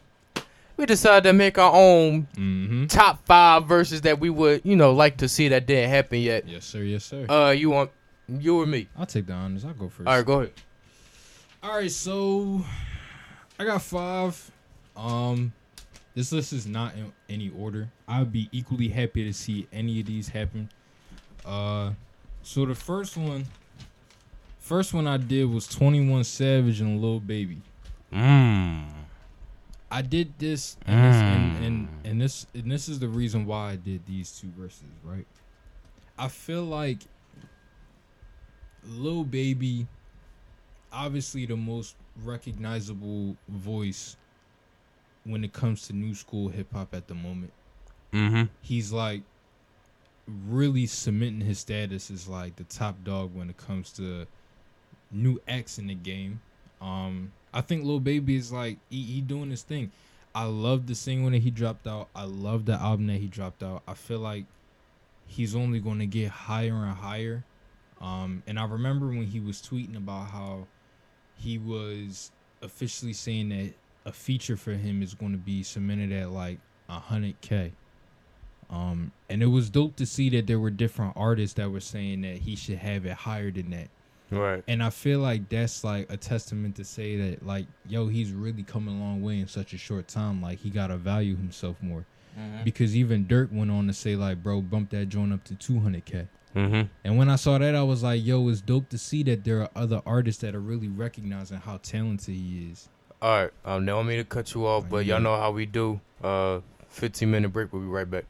we 0.77 0.87
decided 0.87 1.29
to 1.29 1.33
make 1.33 1.59
our 1.59 1.72
own 1.72 2.27
mm-hmm. 2.37 2.87
top 2.87 3.25
five 3.27 3.66
verses 3.66 4.03
that 4.03 4.20
we 4.20 4.31
would, 4.31 4.62
you 4.64 4.77
know, 4.77 4.92
like 4.92 5.16
to 5.18 5.29
see 5.29 5.48
that 5.48 5.66
didn't 5.66 5.90
happen 5.90 6.18
yet. 6.18 6.46
yes 6.46 6.64
sir, 6.64 6.81
yes 6.83 7.05
sir. 7.05 7.27
Uh, 7.29 7.51
you 7.51 7.70
want 7.70 7.90
you 8.29 8.61
or 8.61 8.66
me? 8.66 8.88
I'll 8.96 9.07
take 9.07 9.27
the 9.27 9.33
honors. 9.33 9.64
I'll 9.64 9.75
go 9.75 9.88
first. 9.88 10.09
All 10.09 10.16
right, 10.16 10.27
go 10.27 10.40
ahead. 10.40 10.53
All 11.62 11.77
right, 11.77 11.90
so 11.90 12.64
I 13.59 13.64
got 13.64 13.83
five. 13.83 14.51
Um, 14.96 15.53
this 16.14 16.33
list 16.33 16.53
is 16.53 16.66
not 16.66 16.94
in 16.94 17.12
any 17.29 17.51
order. 17.59 17.88
I'd 18.07 18.33
be 18.33 18.48
equally 18.53 18.88
happy 18.88 19.25
to 19.25 19.33
see 19.33 19.66
any 19.72 20.01
of 20.01 20.07
these 20.07 20.29
happen. 20.29 20.68
Uh, 21.44 21.92
so 22.42 22.66
the 22.66 22.75
first 22.75 23.16
one, 23.16 23.46
first 24.62 24.94
one 24.94 25.07
I 25.07 25.18
did 25.18 25.44
was 25.44 25.66
Twenty 25.66 26.09
One 26.09 26.25
Savage 26.25 26.81
and 26.81 27.03
Lil 27.03 27.20
Baby. 27.20 27.61
Mmm. 28.12 28.87
I 29.90 30.01
did 30.01 30.33
this, 30.38 30.79
and, 30.87 31.05
this 31.05 31.16
and, 31.20 31.64
and 31.64 31.88
and 32.05 32.20
this 32.20 32.46
and 32.55 32.72
this 32.72 32.88
is 32.88 32.98
the 32.98 33.09
reason 33.09 33.44
why 33.44 33.72
I 33.72 33.77
did 33.77 34.07
these 34.07 34.40
two 34.40 34.51
verses. 34.57 34.85
Right, 35.05 35.27
I 36.18 36.29
feel 36.29 36.64
like 36.64 37.01
Lil 38.88 39.25
Baby, 39.25 39.87
obviously 40.90 41.44
the 41.44 41.57
most 41.57 41.96
recognizable 42.25 43.37
voice 43.48 44.16
when 45.25 45.44
it 45.44 45.53
comes 45.53 45.87
to 45.88 45.92
new 45.92 46.14
school 46.14 46.48
hip 46.48 46.72
hop 46.72 46.94
at 46.94 47.07
the 47.07 47.14
moment. 47.14 47.53
Mm-hmm. 48.14 48.44
He's 48.62 48.92
like 48.92 49.22
really 50.48 50.87
cementing 50.87 51.46
his 51.46 51.59
status 51.59 52.11
as 52.11 52.29
like 52.29 52.57
the 52.57 52.64
top 52.64 52.96
dog 53.05 53.35
when 53.35 53.51
it 53.51 53.57
comes 53.59 53.92
to 53.92 54.27
new 55.12 55.40
acts 55.46 55.79
in 55.79 55.87
the 55.87 55.94
game. 55.94 56.40
Um, 56.81 57.33
I 57.53 57.61
think 57.61 57.85
Lil 57.85 58.01
Baby 58.01 58.37
is 58.37 58.53
like 58.53 58.79
he, 58.90 59.03
he 59.03 59.20
doing 59.20 59.51
his 59.51 59.62
thing. 59.62 59.90
I 60.35 60.44
love 60.44 60.87
the 60.87 60.94
single 60.94 61.31
that 61.31 61.42
he 61.42 61.51
dropped 61.51 61.87
out. 61.87 62.09
I 62.14 62.25
love 62.25 62.64
the 62.64 62.72
album 62.72 63.07
that 63.09 63.18
he 63.18 63.27
dropped 63.27 63.62
out. 63.62 63.83
I 63.87 63.94
feel 63.94 64.20
like 64.20 64.46
he's 65.27 65.55
only 65.55 65.79
going 65.79 65.98
to 65.98 66.07
get 66.07 66.31
higher 66.31 66.75
and 66.75 66.92
higher. 66.92 67.44
Um, 68.01 68.42
and 68.46 68.59
I 68.59 68.64
remember 68.64 69.09
when 69.09 69.27
he 69.27 69.40
was 69.40 69.61
tweeting 69.61 69.96
about 69.96 70.31
how 70.31 70.66
he 71.37 71.59
was 71.59 72.31
officially 72.62 73.12
saying 73.12 73.51
that 73.51 73.75
a 74.05 74.12
feature 74.12 74.57
for 74.57 74.72
him 74.72 75.03
is 75.03 75.14
going 75.14 75.33
to 75.33 75.38
be 75.38 75.62
cemented 75.62 76.12
at 76.12 76.31
like 76.31 76.59
a 76.88 76.98
hundred 76.98 77.40
k. 77.40 77.72
Um, 78.70 79.12
and 79.29 79.42
it 79.42 79.46
was 79.46 79.68
dope 79.68 79.96
to 79.96 80.07
see 80.07 80.31
that 80.31 80.46
there 80.46 80.59
were 80.59 80.70
different 80.70 81.12
artists 81.14 81.55
that 81.55 81.70
were 81.70 81.81
saying 81.81 82.22
that 82.22 82.38
he 82.38 82.57
should 82.57 82.79
have 82.79 83.05
it 83.05 83.12
higher 83.12 83.51
than 83.51 83.70
that. 83.70 83.88
Right. 84.32 84.64
And 84.66 84.82
I 84.82 84.90
feel 84.90 85.20
like 85.20 85.48
that's 85.48 85.84
like 85.84 86.10
a 86.10 86.16
testament 86.16 86.76
to 86.76 86.84
say 86.84 87.16
that 87.16 87.46
like, 87.46 87.66
yo, 87.86 88.08
he's 88.08 88.32
really 88.32 88.62
come 88.62 88.88
a 88.88 88.90
long 88.90 89.22
way 89.22 89.38
in 89.38 89.46
such 89.46 89.74
a 89.74 89.78
short 89.78 90.08
time. 90.08 90.40
Like 90.40 90.58
he 90.58 90.70
gotta 90.70 90.96
value 90.96 91.36
himself 91.36 91.76
more. 91.82 92.06
Because 92.64 92.96
even 92.96 93.26
Dirk 93.26 93.50
went 93.52 93.70
on 93.70 93.86
to 93.88 93.92
say 93.92 94.16
like, 94.16 94.42
bro, 94.42 94.62
bump 94.62 94.88
that 94.90 95.10
joint 95.10 95.34
up 95.34 95.44
to 95.44 95.54
200k. 95.54 96.28
Mm-hmm. 96.56 96.82
And 97.04 97.18
when 97.18 97.28
I 97.28 97.36
saw 97.36 97.58
that, 97.58 97.74
I 97.74 97.82
was 97.82 98.02
like, 98.02 98.24
yo, 98.24 98.48
it's 98.48 98.62
dope 98.62 98.88
to 98.88 98.98
see 98.98 99.22
that 99.24 99.44
there 99.44 99.60
are 99.60 99.70
other 99.76 100.00
artists 100.06 100.40
that 100.40 100.54
are 100.54 100.60
really 100.60 100.88
recognizing 100.88 101.58
how 101.58 101.78
talented 101.82 102.34
he 102.34 102.70
is. 102.72 102.88
All 103.20 103.42
right. 103.42 103.50
Um, 103.64 103.84
now 103.84 104.00
I 104.00 104.02
mean 104.02 104.16
to 104.16 104.24
cut 104.24 104.54
you 104.54 104.66
off, 104.66 104.88
but 104.88 105.04
y'all 105.04 105.20
know 105.20 105.36
how 105.36 105.50
we 105.50 105.66
do. 105.66 106.00
Uh, 106.22 106.60
15 106.88 107.30
minute 107.30 107.50
break. 107.50 107.72
We'll 107.72 107.82
be 107.82 107.88
right 107.88 108.10
back. 108.10 108.24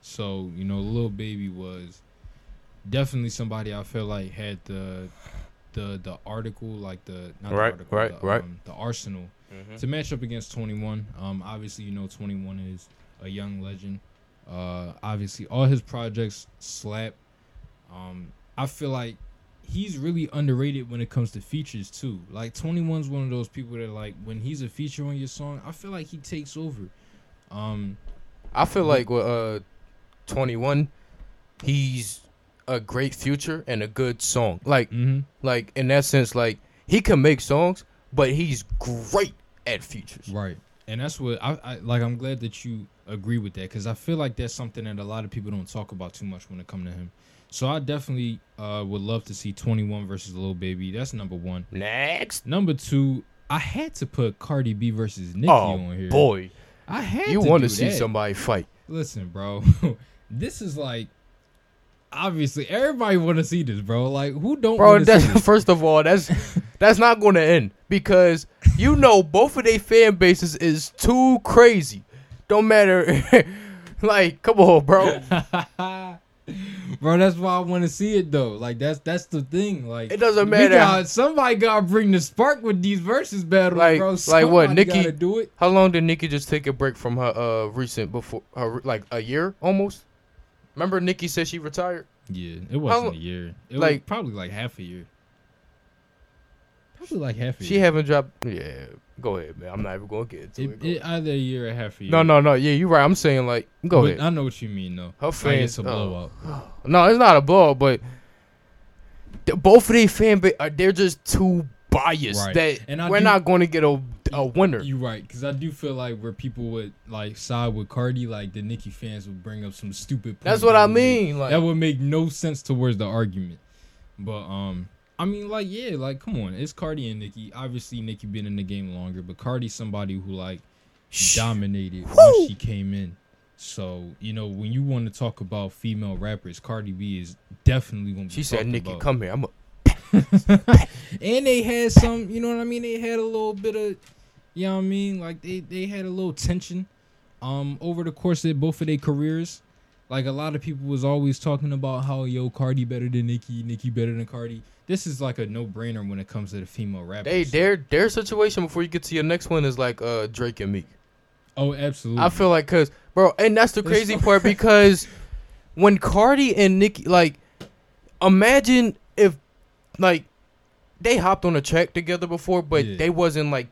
So 0.00 0.50
you 0.56 0.64
know, 0.64 0.78
Lil 0.78 1.08
Baby 1.10 1.48
was 1.48 2.02
definitely 2.88 3.30
somebody 3.30 3.74
I 3.74 3.82
feel 3.82 4.06
like 4.06 4.30
had 4.32 4.58
the 4.64 5.08
the 5.74 5.98
the 6.02 6.18
article, 6.26 6.68
like 6.68 7.04
the 7.04 7.32
not 7.42 7.52
Right, 7.52 7.76
the 7.78 7.96
article, 7.96 7.98
right, 7.98 8.20
the, 8.20 8.26
right. 8.26 8.42
um, 8.42 8.60
the 8.64 8.72
arsenal 8.72 9.24
Mm-hmm. 9.52 9.76
to 9.76 9.86
match 9.86 10.14
up 10.14 10.22
against 10.22 10.52
Twenty 10.52 10.72
One. 10.72 11.06
Um, 11.20 11.42
obviously, 11.44 11.84
you 11.84 11.90
know, 11.90 12.06
Twenty 12.06 12.34
One 12.36 12.58
is 12.58 12.88
a 13.22 13.28
young 13.28 13.60
legend. 13.60 14.00
Uh, 14.50 14.92
obviously, 15.02 15.46
all 15.46 15.66
his 15.66 15.82
projects 15.82 16.46
slap. 16.58 17.12
Um, 17.94 18.32
I 18.56 18.64
feel 18.66 18.88
like 18.88 19.16
he's 19.68 19.98
really 19.98 20.28
underrated 20.32 20.90
when 20.90 21.02
it 21.02 21.10
comes 21.10 21.32
to 21.32 21.42
features 21.42 21.90
too. 21.90 22.18
Like 22.30 22.54
Twenty 22.54 22.80
One's 22.80 23.10
one 23.10 23.24
of 23.24 23.28
those 23.30 23.46
people 23.46 23.76
that 23.76 23.90
like 23.90 24.14
when 24.24 24.40
he's 24.40 24.62
a 24.62 24.68
feature 24.70 25.04
on 25.04 25.16
your 25.18 25.28
song, 25.28 25.60
I 25.66 25.72
feel 25.72 25.90
like 25.90 26.06
he 26.06 26.16
takes 26.16 26.56
over. 26.56 26.88
Um, 27.50 27.98
I 28.54 28.64
feel 28.64 28.84
like 28.84 29.10
with 29.10 29.26
uh 29.26 29.60
21, 30.28 30.88
he's 31.62 32.20
a 32.72 32.80
great 32.80 33.14
future 33.14 33.64
and 33.66 33.82
a 33.82 33.86
good 33.88 34.22
song. 34.22 34.60
Like 34.64 34.90
mhm. 34.90 35.24
like 35.42 35.72
in 35.76 35.88
that 35.88 36.04
sense, 36.04 36.34
like 36.34 36.58
he 36.86 37.00
can 37.00 37.20
make 37.20 37.40
songs, 37.40 37.84
but 38.12 38.30
he's 38.30 38.64
great 38.78 39.34
at 39.66 39.84
features. 39.84 40.28
Right. 40.28 40.56
And 40.88 41.00
that's 41.00 41.20
what 41.20 41.42
I, 41.42 41.58
I 41.62 41.74
like. 41.76 42.02
I'm 42.02 42.16
glad 42.16 42.40
that 42.40 42.64
you 42.64 42.86
agree 43.06 43.38
with 43.38 43.52
that 43.54 43.62
because 43.62 43.86
I 43.86 43.94
feel 43.94 44.16
like 44.16 44.36
that's 44.36 44.54
something 44.54 44.84
that 44.84 44.98
a 44.98 45.04
lot 45.04 45.24
of 45.24 45.30
people 45.30 45.50
don't 45.50 45.68
talk 45.70 45.92
about 45.92 46.14
too 46.14 46.24
much 46.24 46.48
when 46.50 46.58
it 46.60 46.66
comes 46.66 46.86
to 46.90 46.92
him. 46.92 47.12
So 47.50 47.68
I 47.68 47.78
definitely 47.80 48.40
uh, 48.58 48.82
would 48.86 49.02
love 49.02 49.24
to 49.24 49.34
see 49.34 49.52
21 49.52 50.06
versus 50.06 50.34
Lil 50.34 50.54
Baby. 50.54 50.90
That's 50.90 51.12
number 51.12 51.36
one. 51.36 51.66
Next. 51.70 52.46
Number 52.46 52.72
two, 52.72 53.22
I 53.50 53.58
had 53.58 53.94
to 53.96 54.06
put 54.06 54.38
Cardi 54.38 54.72
B 54.72 54.90
versus 54.90 55.34
Nicki 55.34 55.50
Oh 55.50 55.74
on 55.74 55.96
here. 55.98 56.08
boy, 56.08 56.50
I 56.88 57.02
had 57.02 57.28
you 57.28 57.40
want 57.42 57.62
to 57.62 57.68
see 57.68 57.84
that. 57.86 57.92
somebody 57.92 58.32
fight? 58.32 58.66
Listen, 58.88 59.28
bro. 59.28 59.62
this 60.30 60.62
is 60.62 60.76
like 60.78 61.08
obviously 62.12 62.68
everybody 62.68 63.16
want 63.16 63.38
to 63.38 63.44
see 63.44 63.62
this, 63.62 63.80
bro. 63.80 64.10
Like 64.10 64.32
who 64.34 64.56
don't 64.56 64.76
Bro, 64.76 64.90
want 64.92 65.06
see 65.06 65.12
that's 65.12 65.26
this? 65.26 65.44
first 65.44 65.68
of 65.68 65.82
all, 65.82 66.02
that's 66.02 66.30
that's 66.78 66.98
not 66.98 67.20
going 67.20 67.34
to 67.34 67.42
end 67.42 67.72
because 67.88 68.46
you 68.76 68.96
know 68.96 69.22
both 69.22 69.56
of 69.56 69.64
their 69.64 69.78
fan 69.78 70.16
bases 70.16 70.56
is 70.56 70.90
too 70.96 71.38
crazy. 71.44 72.04
Don't 72.48 72.68
matter. 72.68 73.22
Like, 74.04 74.42
come 74.42 74.58
on, 74.58 74.84
bro. 74.84 75.20
bro, 77.00 77.18
that's 77.18 77.36
why 77.36 77.54
I 77.56 77.58
want 77.60 77.82
to 77.84 77.88
see 77.88 78.16
it 78.16 78.32
though. 78.32 78.50
Like 78.54 78.78
that's 78.80 78.98
that's 78.98 79.26
the 79.26 79.42
thing. 79.42 79.86
Like 79.88 80.10
It 80.12 80.18
doesn't 80.18 80.48
matter. 80.50 80.74
got- 80.74 81.06
somebody 81.08 81.54
gotta 81.54 81.82
bring 81.82 82.10
the 82.10 82.20
spark 82.20 82.62
with 82.62 82.82
these 82.82 82.98
verses 82.98 83.44
battles, 83.44 83.78
Like- 83.78 83.98
bro. 83.98 84.16
like 84.26 84.48
what, 84.48 84.70
Nikki 84.72 85.10
do 85.12 85.38
it. 85.38 85.52
How 85.56 85.68
long 85.68 85.92
did 85.92 86.02
Nikki 86.04 86.26
just 86.28 86.48
take 86.48 86.66
a 86.66 86.72
break 86.72 86.96
from 86.96 87.16
her 87.16 87.32
uh 87.36 87.66
recent 87.66 88.10
before 88.10 88.42
her 88.56 88.80
like 88.84 89.04
a 89.12 89.20
year 89.20 89.54
almost? 89.60 90.04
Remember 90.74 91.00
Nikki 91.00 91.28
said 91.28 91.48
she 91.48 91.58
retired. 91.58 92.06
Yeah, 92.28 92.56
it 92.70 92.76
wasn't 92.76 93.04
How- 93.04 93.10
a 93.12 93.14
year. 93.16 93.54
It 93.68 93.78
like- 93.78 93.92
was 94.02 94.06
probably 94.06 94.32
like 94.32 94.50
half 94.50 94.78
a 94.78 94.82
year. 94.82 95.04
Probably 96.96 97.18
like 97.18 97.36
half 97.36 97.60
a 97.60 97.64
She 97.64 97.70
year. 97.74 97.78
She 97.78 97.80
haven't 97.80 98.06
dropped. 98.06 98.44
Yeah, 98.44 98.86
go 99.20 99.36
ahead, 99.36 99.58
man. 99.58 99.70
I'm 99.72 99.82
not 99.82 99.94
even 99.96 100.06
gonna 100.06 100.24
get 100.24 100.42
into 100.44 100.62
it. 100.62 100.84
it, 100.84 100.96
it, 100.96 101.04
either 101.04 101.32
a 101.32 101.36
year 101.36 101.68
or 101.68 101.74
half 101.74 102.00
a 102.00 102.04
year. 102.04 102.10
no, 102.12 102.22
no, 102.22 102.40
no. 102.40 102.54
Yeah, 102.54 102.72
you're 102.72 102.88
right. 102.88 103.02
I'm 103.04 103.14
saying 103.16 103.46
like, 103.46 103.68
go 103.88 104.02
But 104.02 104.06
ahead. 104.12 104.20
I 104.20 104.30
know 104.30 104.44
what 104.44 104.62
you 104.62 104.68
mean 104.68 104.96
though. 104.96 105.12
Her 105.20 105.26
Like 105.26 105.34
fans. 105.34 105.64
it's 105.64 105.78
a 105.78 105.82
oh. 105.82 105.84
blowout. 105.84 106.86
No, 106.86 107.04
it's 107.06 107.18
not 107.18 107.36
a 107.36 107.40
blow, 107.40 107.74
but 107.74 108.00
both 109.56 109.88
of 109.88 109.94
these 109.94 110.16
fan 110.16 110.38
base, 110.38 110.54
uh, 110.60 110.70
they're 110.74 110.92
just 110.92 111.24
too 111.24 111.68
biased 111.90 112.46
Right. 112.46 112.54
that 112.54 112.80
And 112.88 113.02
I 113.02 113.10
we're 113.10 113.18
do- 113.18 113.24
not 113.24 113.44
going 113.44 113.60
to 113.60 113.66
get 113.66 113.82
a, 113.84 114.00
a 114.32 114.44
winner. 114.44 114.80
You're 114.80 114.98
right, 114.98 115.22
because 115.22 115.44
I 115.44 115.52
do 115.52 115.70
feel 115.70 115.94
like 115.94 116.18
where 116.20 116.32
people 116.32 116.64
would 116.70 116.92
like 117.08 117.36
side 117.36 117.74
with 117.74 117.88
Cardi, 117.88 118.26
like 118.26 118.52
the 118.52 118.62
Nicki 118.62 118.90
fans 118.90 119.26
would 119.26 119.42
bring 119.42 119.64
up 119.64 119.74
some 119.74 119.92
stupid. 119.92 120.36
That's 120.40 120.62
what 120.62 120.72
that 120.72 120.78
I 120.78 120.86
would 120.86 120.94
make- 120.94 121.22
mean. 121.26 121.38
Like, 121.38 121.50
that 121.50 121.60
would 121.62 121.76
make 121.76 122.00
no 122.00 122.28
sense 122.28 122.62
towards 122.62 122.96
the 122.96 123.04
argument. 123.06 123.58
But 124.18 124.42
um, 124.42 124.88
I 125.18 125.24
mean, 125.24 125.48
like, 125.48 125.66
yeah, 125.70 125.96
like, 125.96 126.20
come 126.20 126.40
on, 126.42 126.54
it's 126.54 126.72
Cardi 126.72 127.10
and 127.10 127.20
Nicki. 127.20 127.52
Obviously, 127.54 128.00
Nicki 128.00 128.26
been 128.26 128.46
in 128.46 128.56
the 128.56 128.62
game 128.62 128.94
longer, 128.94 129.22
but 129.22 129.36
Cardi's 129.38 129.74
somebody 129.74 130.14
who 130.18 130.32
like 130.32 130.60
Shh. 131.10 131.36
dominated 131.36 132.04
Woo! 132.08 132.14
once 132.16 132.48
she 132.48 132.54
came 132.54 132.94
in. 132.94 133.16
So 133.56 134.10
you 134.20 134.32
know, 134.32 134.46
when 134.48 134.72
you 134.72 134.82
want 134.82 135.12
to 135.12 135.16
talk 135.18 135.40
about 135.40 135.72
female 135.72 136.16
rappers, 136.16 136.58
Cardi 136.58 136.92
B 136.92 137.20
is 137.20 137.36
definitely 137.64 138.12
gonna 138.12 138.26
be. 138.26 138.32
she 138.34 138.42
said, 138.42 138.66
"Nikki, 138.66 138.90
about. 138.90 139.00
come 139.00 139.20
here. 139.22 139.30
I'm 139.32 139.44
a 139.44 139.48
and 141.22 141.46
they 141.46 141.62
had 141.62 141.90
some, 141.92 142.28
you 142.28 142.40
know 142.40 142.48
what 142.54 142.60
I 142.60 142.64
mean? 142.64 142.82
They 142.82 143.00
had 143.00 143.18
a 143.18 143.24
little 143.24 143.54
bit 143.54 143.74
of, 143.76 143.96
you 144.54 144.66
know 144.66 144.74
what 144.76 144.80
I 144.80 144.84
mean? 144.84 145.20
Like 145.20 145.40
they 145.40 145.60
they 145.60 145.86
had 145.86 146.04
a 146.04 146.10
little 146.10 146.32
tension, 146.32 146.86
um, 147.40 147.78
over 147.80 148.04
the 148.04 148.12
course 148.12 148.44
of 148.44 148.60
both 148.60 148.80
of 148.80 148.86
their 148.86 148.96
careers. 148.98 149.62
Like 150.08 150.26
a 150.26 150.32
lot 150.32 150.54
of 150.54 150.60
people 150.60 150.86
was 150.86 151.04
always 151.04 151.38
talking 151.38 151.72
about 151.72 152.04
how 152.04 152.24
yo 152.24 152.50
Cardi 152.50 152.84
better 152.84 153.08
than 153.08 153.26
Nicki, 153.28 153.62
Nicki 153.62 153.88
better 153.90 154.12
than 154.14 154.26
Cardi. 154.26 154.62
This 154.86 155.06
is 155.06 155.20
like 155.22 155.38
a 155.38 155.46
no 155.46 155.64
brainer 155.64 156.06
when 156.06 156.18
it 156.18 156.28
comes 156.28 156.50
to 156.50 156.60
the 156.60 156.66
female 156.66 157.04
rappers. 157.04 157.24
They 157.32 157.44
their 157.44 157.76
their 157.88 158.08
situation 158.10 158.64
before 158.64 158.82
you 158.82 158.88
get 158.88 159.04
to 159.04 159.14
your 159.14 159.24
next 159.24 159.48
one 159.48 159.64
is 159.64 159.78
like 159.78 160.02
uh 160.02 160.26
Drake 160.26 160.60
and 160.60 160.72
Meek. 160.72 160.86
oh, 161.56 161.72
absolutely. 161.72 162.22
I 162.22 162.28
feel 162.28 162.50
like 162.50 162.66
cause 162.66 162.90
bro, 163.14 163.32
and 163.38 163.56
that's 163.56 163.72
the 163.72 163.82
crazy 163.82 164.18
part 164.18 164.42
because 164.52 165.06
when 165.76 165.96
Cardi 165.96 166.54
and 166.56 166.78
Nicki 166.78 167.04
like 167.04 167.34
imagine 168.20 168.96
if 169.16 169.36
like 169.98 170.24
they 171.00 171.16
hopped 171.16 171.44
on 171.44 171.56
a 171.56 171.60
track 171.62 171.92
together 171.94 172.26
before, 172.26 172.62
but 172.62 172.84
Yeah. 172.84 172.96
they 172.96 173.10
wasn't 173.10 173.50
like 173.50 173.68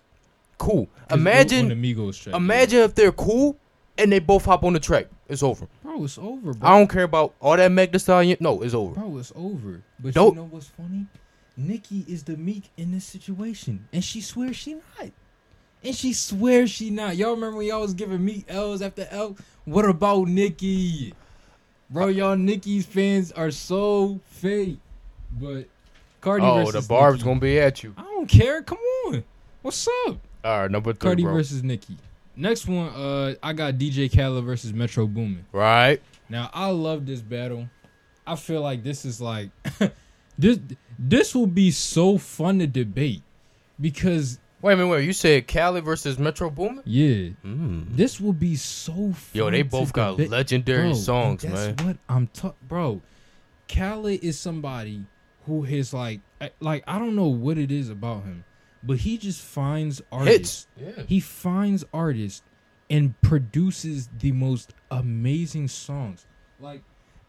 cool. 0.61 0.89
Imagine 1.11 1.73
on 1.73 1.81
the 1.81 1.95
Migos 1.95 2.23
track, 2.23 2.33
yeah. 2.33 2.37
imagine 2.37 2.81
if 2.81 2.95
they're 2.95 3.11
cool 3.13 3.57
and 3.99 4.13
they 4.13 4.21
both 4.21 4.45
hop 4.45 4.63
on 4.63 4.73
the 4.73 4.81
track. 4.81 5.07
It's 5.29 5.43
over. 5.43 5.67
bro, 5.83 6.05
it's 6.05 6.19
over, 6.19 6.55
bro. 6.55 6.69
I 6.69 6.79
don't 6.79 6.89
care 6.89 7.05
about 7.05 7.35
all 7.41 7.57
that 7.57 7.71
Meg 7.73 7.93
Thee 7.93 7.99
Stallion. 7.99 8.37
No, 8.41 8.63
it's 8.63 8.75
over. 8.75 8.95
Bro, 8.95 9.19
it's 9.19 9.33
over. 9.35 9.83
But 9.99 10.15
Don't- 10.15 10.35
you 10.35 10.41
know 10.41 10.49
what's 10.49 10.69
funny? 10.69 11.07
Nikki 11.57 12.05
is 12.09 12.23
the 12.23 12.37
meek 12.37 12.65
in 12.77 12.93
this 12.93 13.05
situation, 13.05 13.87
and 13.93 14.03
she 14.03 14.21
swears 14.21 14.57
she 14.57 14.75
not. 14.75 15.11
And 15.83 15.95
she 15.95 16.13
swears 16.13 16.71
she 16.71 16.91
not. 16.91 17.17
Y'all 17.17 17.35
remember 17.35 17.59
when 17.59 17.67
y'all 17.67 17.81
was 17.81 17.95
giving 17.95 18.25
me 18.25 18.45
L's 18.49 18.83
after 18.83 19.07
L? 19.11 19.37
What 19.65 19.85
about 19.85 20.29
Nikki? 20.29 21.15
Bro, 21.91 22.05
uh, 22.05 22.09
y'all 22.09 22.37
Nikki's 22.37 22.87
fans 22.87 23.33
are 23.33 23.51
so 23.51 24.21
fake. 24.27 24.79
But 25.33 25.67
Cardi 26.21 26.45
oh, 26.45 26.71
the 26.71 26.83
barb's 26.83 27.19
Nicki. 27.19 27.25
gonna 27.29 27.41
be 27.41 27.59
at 27.59 27.83
you. 27.83 27.95
I 27.97 28.03
don't 28.03 28.29
care. 28.29 28.63
Come 28.63 28.79
on. 29.07 29.25
What's 29.63 29.89
up? 30.07 30.17
All 30.45 30.61
right, 30.63 30.71
number 30.71 30.93
three, 30.93 30.99
Cardi 31.09 31.23
bro. 31.25 31.33
versus 31.35 31.63
Nikki. 31.63 31.97
Next 32.37 32.67
one, 32.67 32.89
uh, 32.89 33.35
I 33.43 33.53
got 33.53 33.75
DJ 33.75 34.11
Khaled 34.15 34.45
versus 34.45 34.73
Metro 34.73 35.07
Boomin. 35.07 35.45
right. 35.53 36.01
Now 36.29 36.49
I 36.55 36.71
love 36.71 37.07
this 37.07 37.21
battle. 37.21 37.69
I 38.27 38.37
feel 38.37 38.63
like 38.63 38.83
this 38.85 39.05
is 39.05 39.21
like 39.21 39.51
this 40.39 40.59
this 40.99 41.35
will 41.35 41.47
be 41.49 41.71
so 41.73 42.19
fun 42.19 42.61
to 42.61 42.67
debate 42.67 43.23
because 43.81 44.39
Wait 44.63 44.75
a 44.75 44.77
minute, 44.77 44.91
wait. 44.91 45.05
You 45.07 45.13
said 45.15 45.47
Cali 45.47 45.81
versus 45.81 46.19
Metro 46.19 46.51
Boomin? 46.51 46.83
yeah, 46.85 47.31
Mm. 47.45 47.97
this 47.97 48.21
will 48.21 48.35
be 48.35 48.57
so 48.57 48.93
fun. 48.93 49.15
Yo, 49.33 49.51
they 49.51 49.63
both 49.63 49.91
got 49.93 50.13
debate. 50.19 50.31
legendary 50.31 50.89
Bro, 50.91 50.95
songs, 50.95 51.45
man. 51.45 51.55
that's 51.55 51.83
what 51.83 51.97
I'm 52.11 52.27
talking, 52.29 52.59
bro. 52.69 53.01
Khaled 53.69 54.23
is 54.23 54.39
somebody 54.39 55.03
who 55.47 55.63
has 55.63 55.93
like 55.95 56.21
like 56.61 56.85
I 56.87 56.99
don't 56.99 57.17
know 57.17 57.29
what 57.29 57.57
it 57.59 57.71
is 57.71 57.89
about 57.91 58.25
him, 58.25 58.45
but 58.83 58.99
he 58.99 59.19
just 59.19 59.43
finds 59.43 60.01
artists. 60.11 60.67
Hits. 60.77 60.97
Yeah. 60.99 61.05
He 61.07 61.21
finds 61.21 61.85
artists 61.93 62.43
and 62.89 63.21
produces 63.23 64.09
the 64.19 64.33
most 64.33 64.75
amazing 64.91 65.69
songs. 65.69 66.27
Like, 66.59 66.83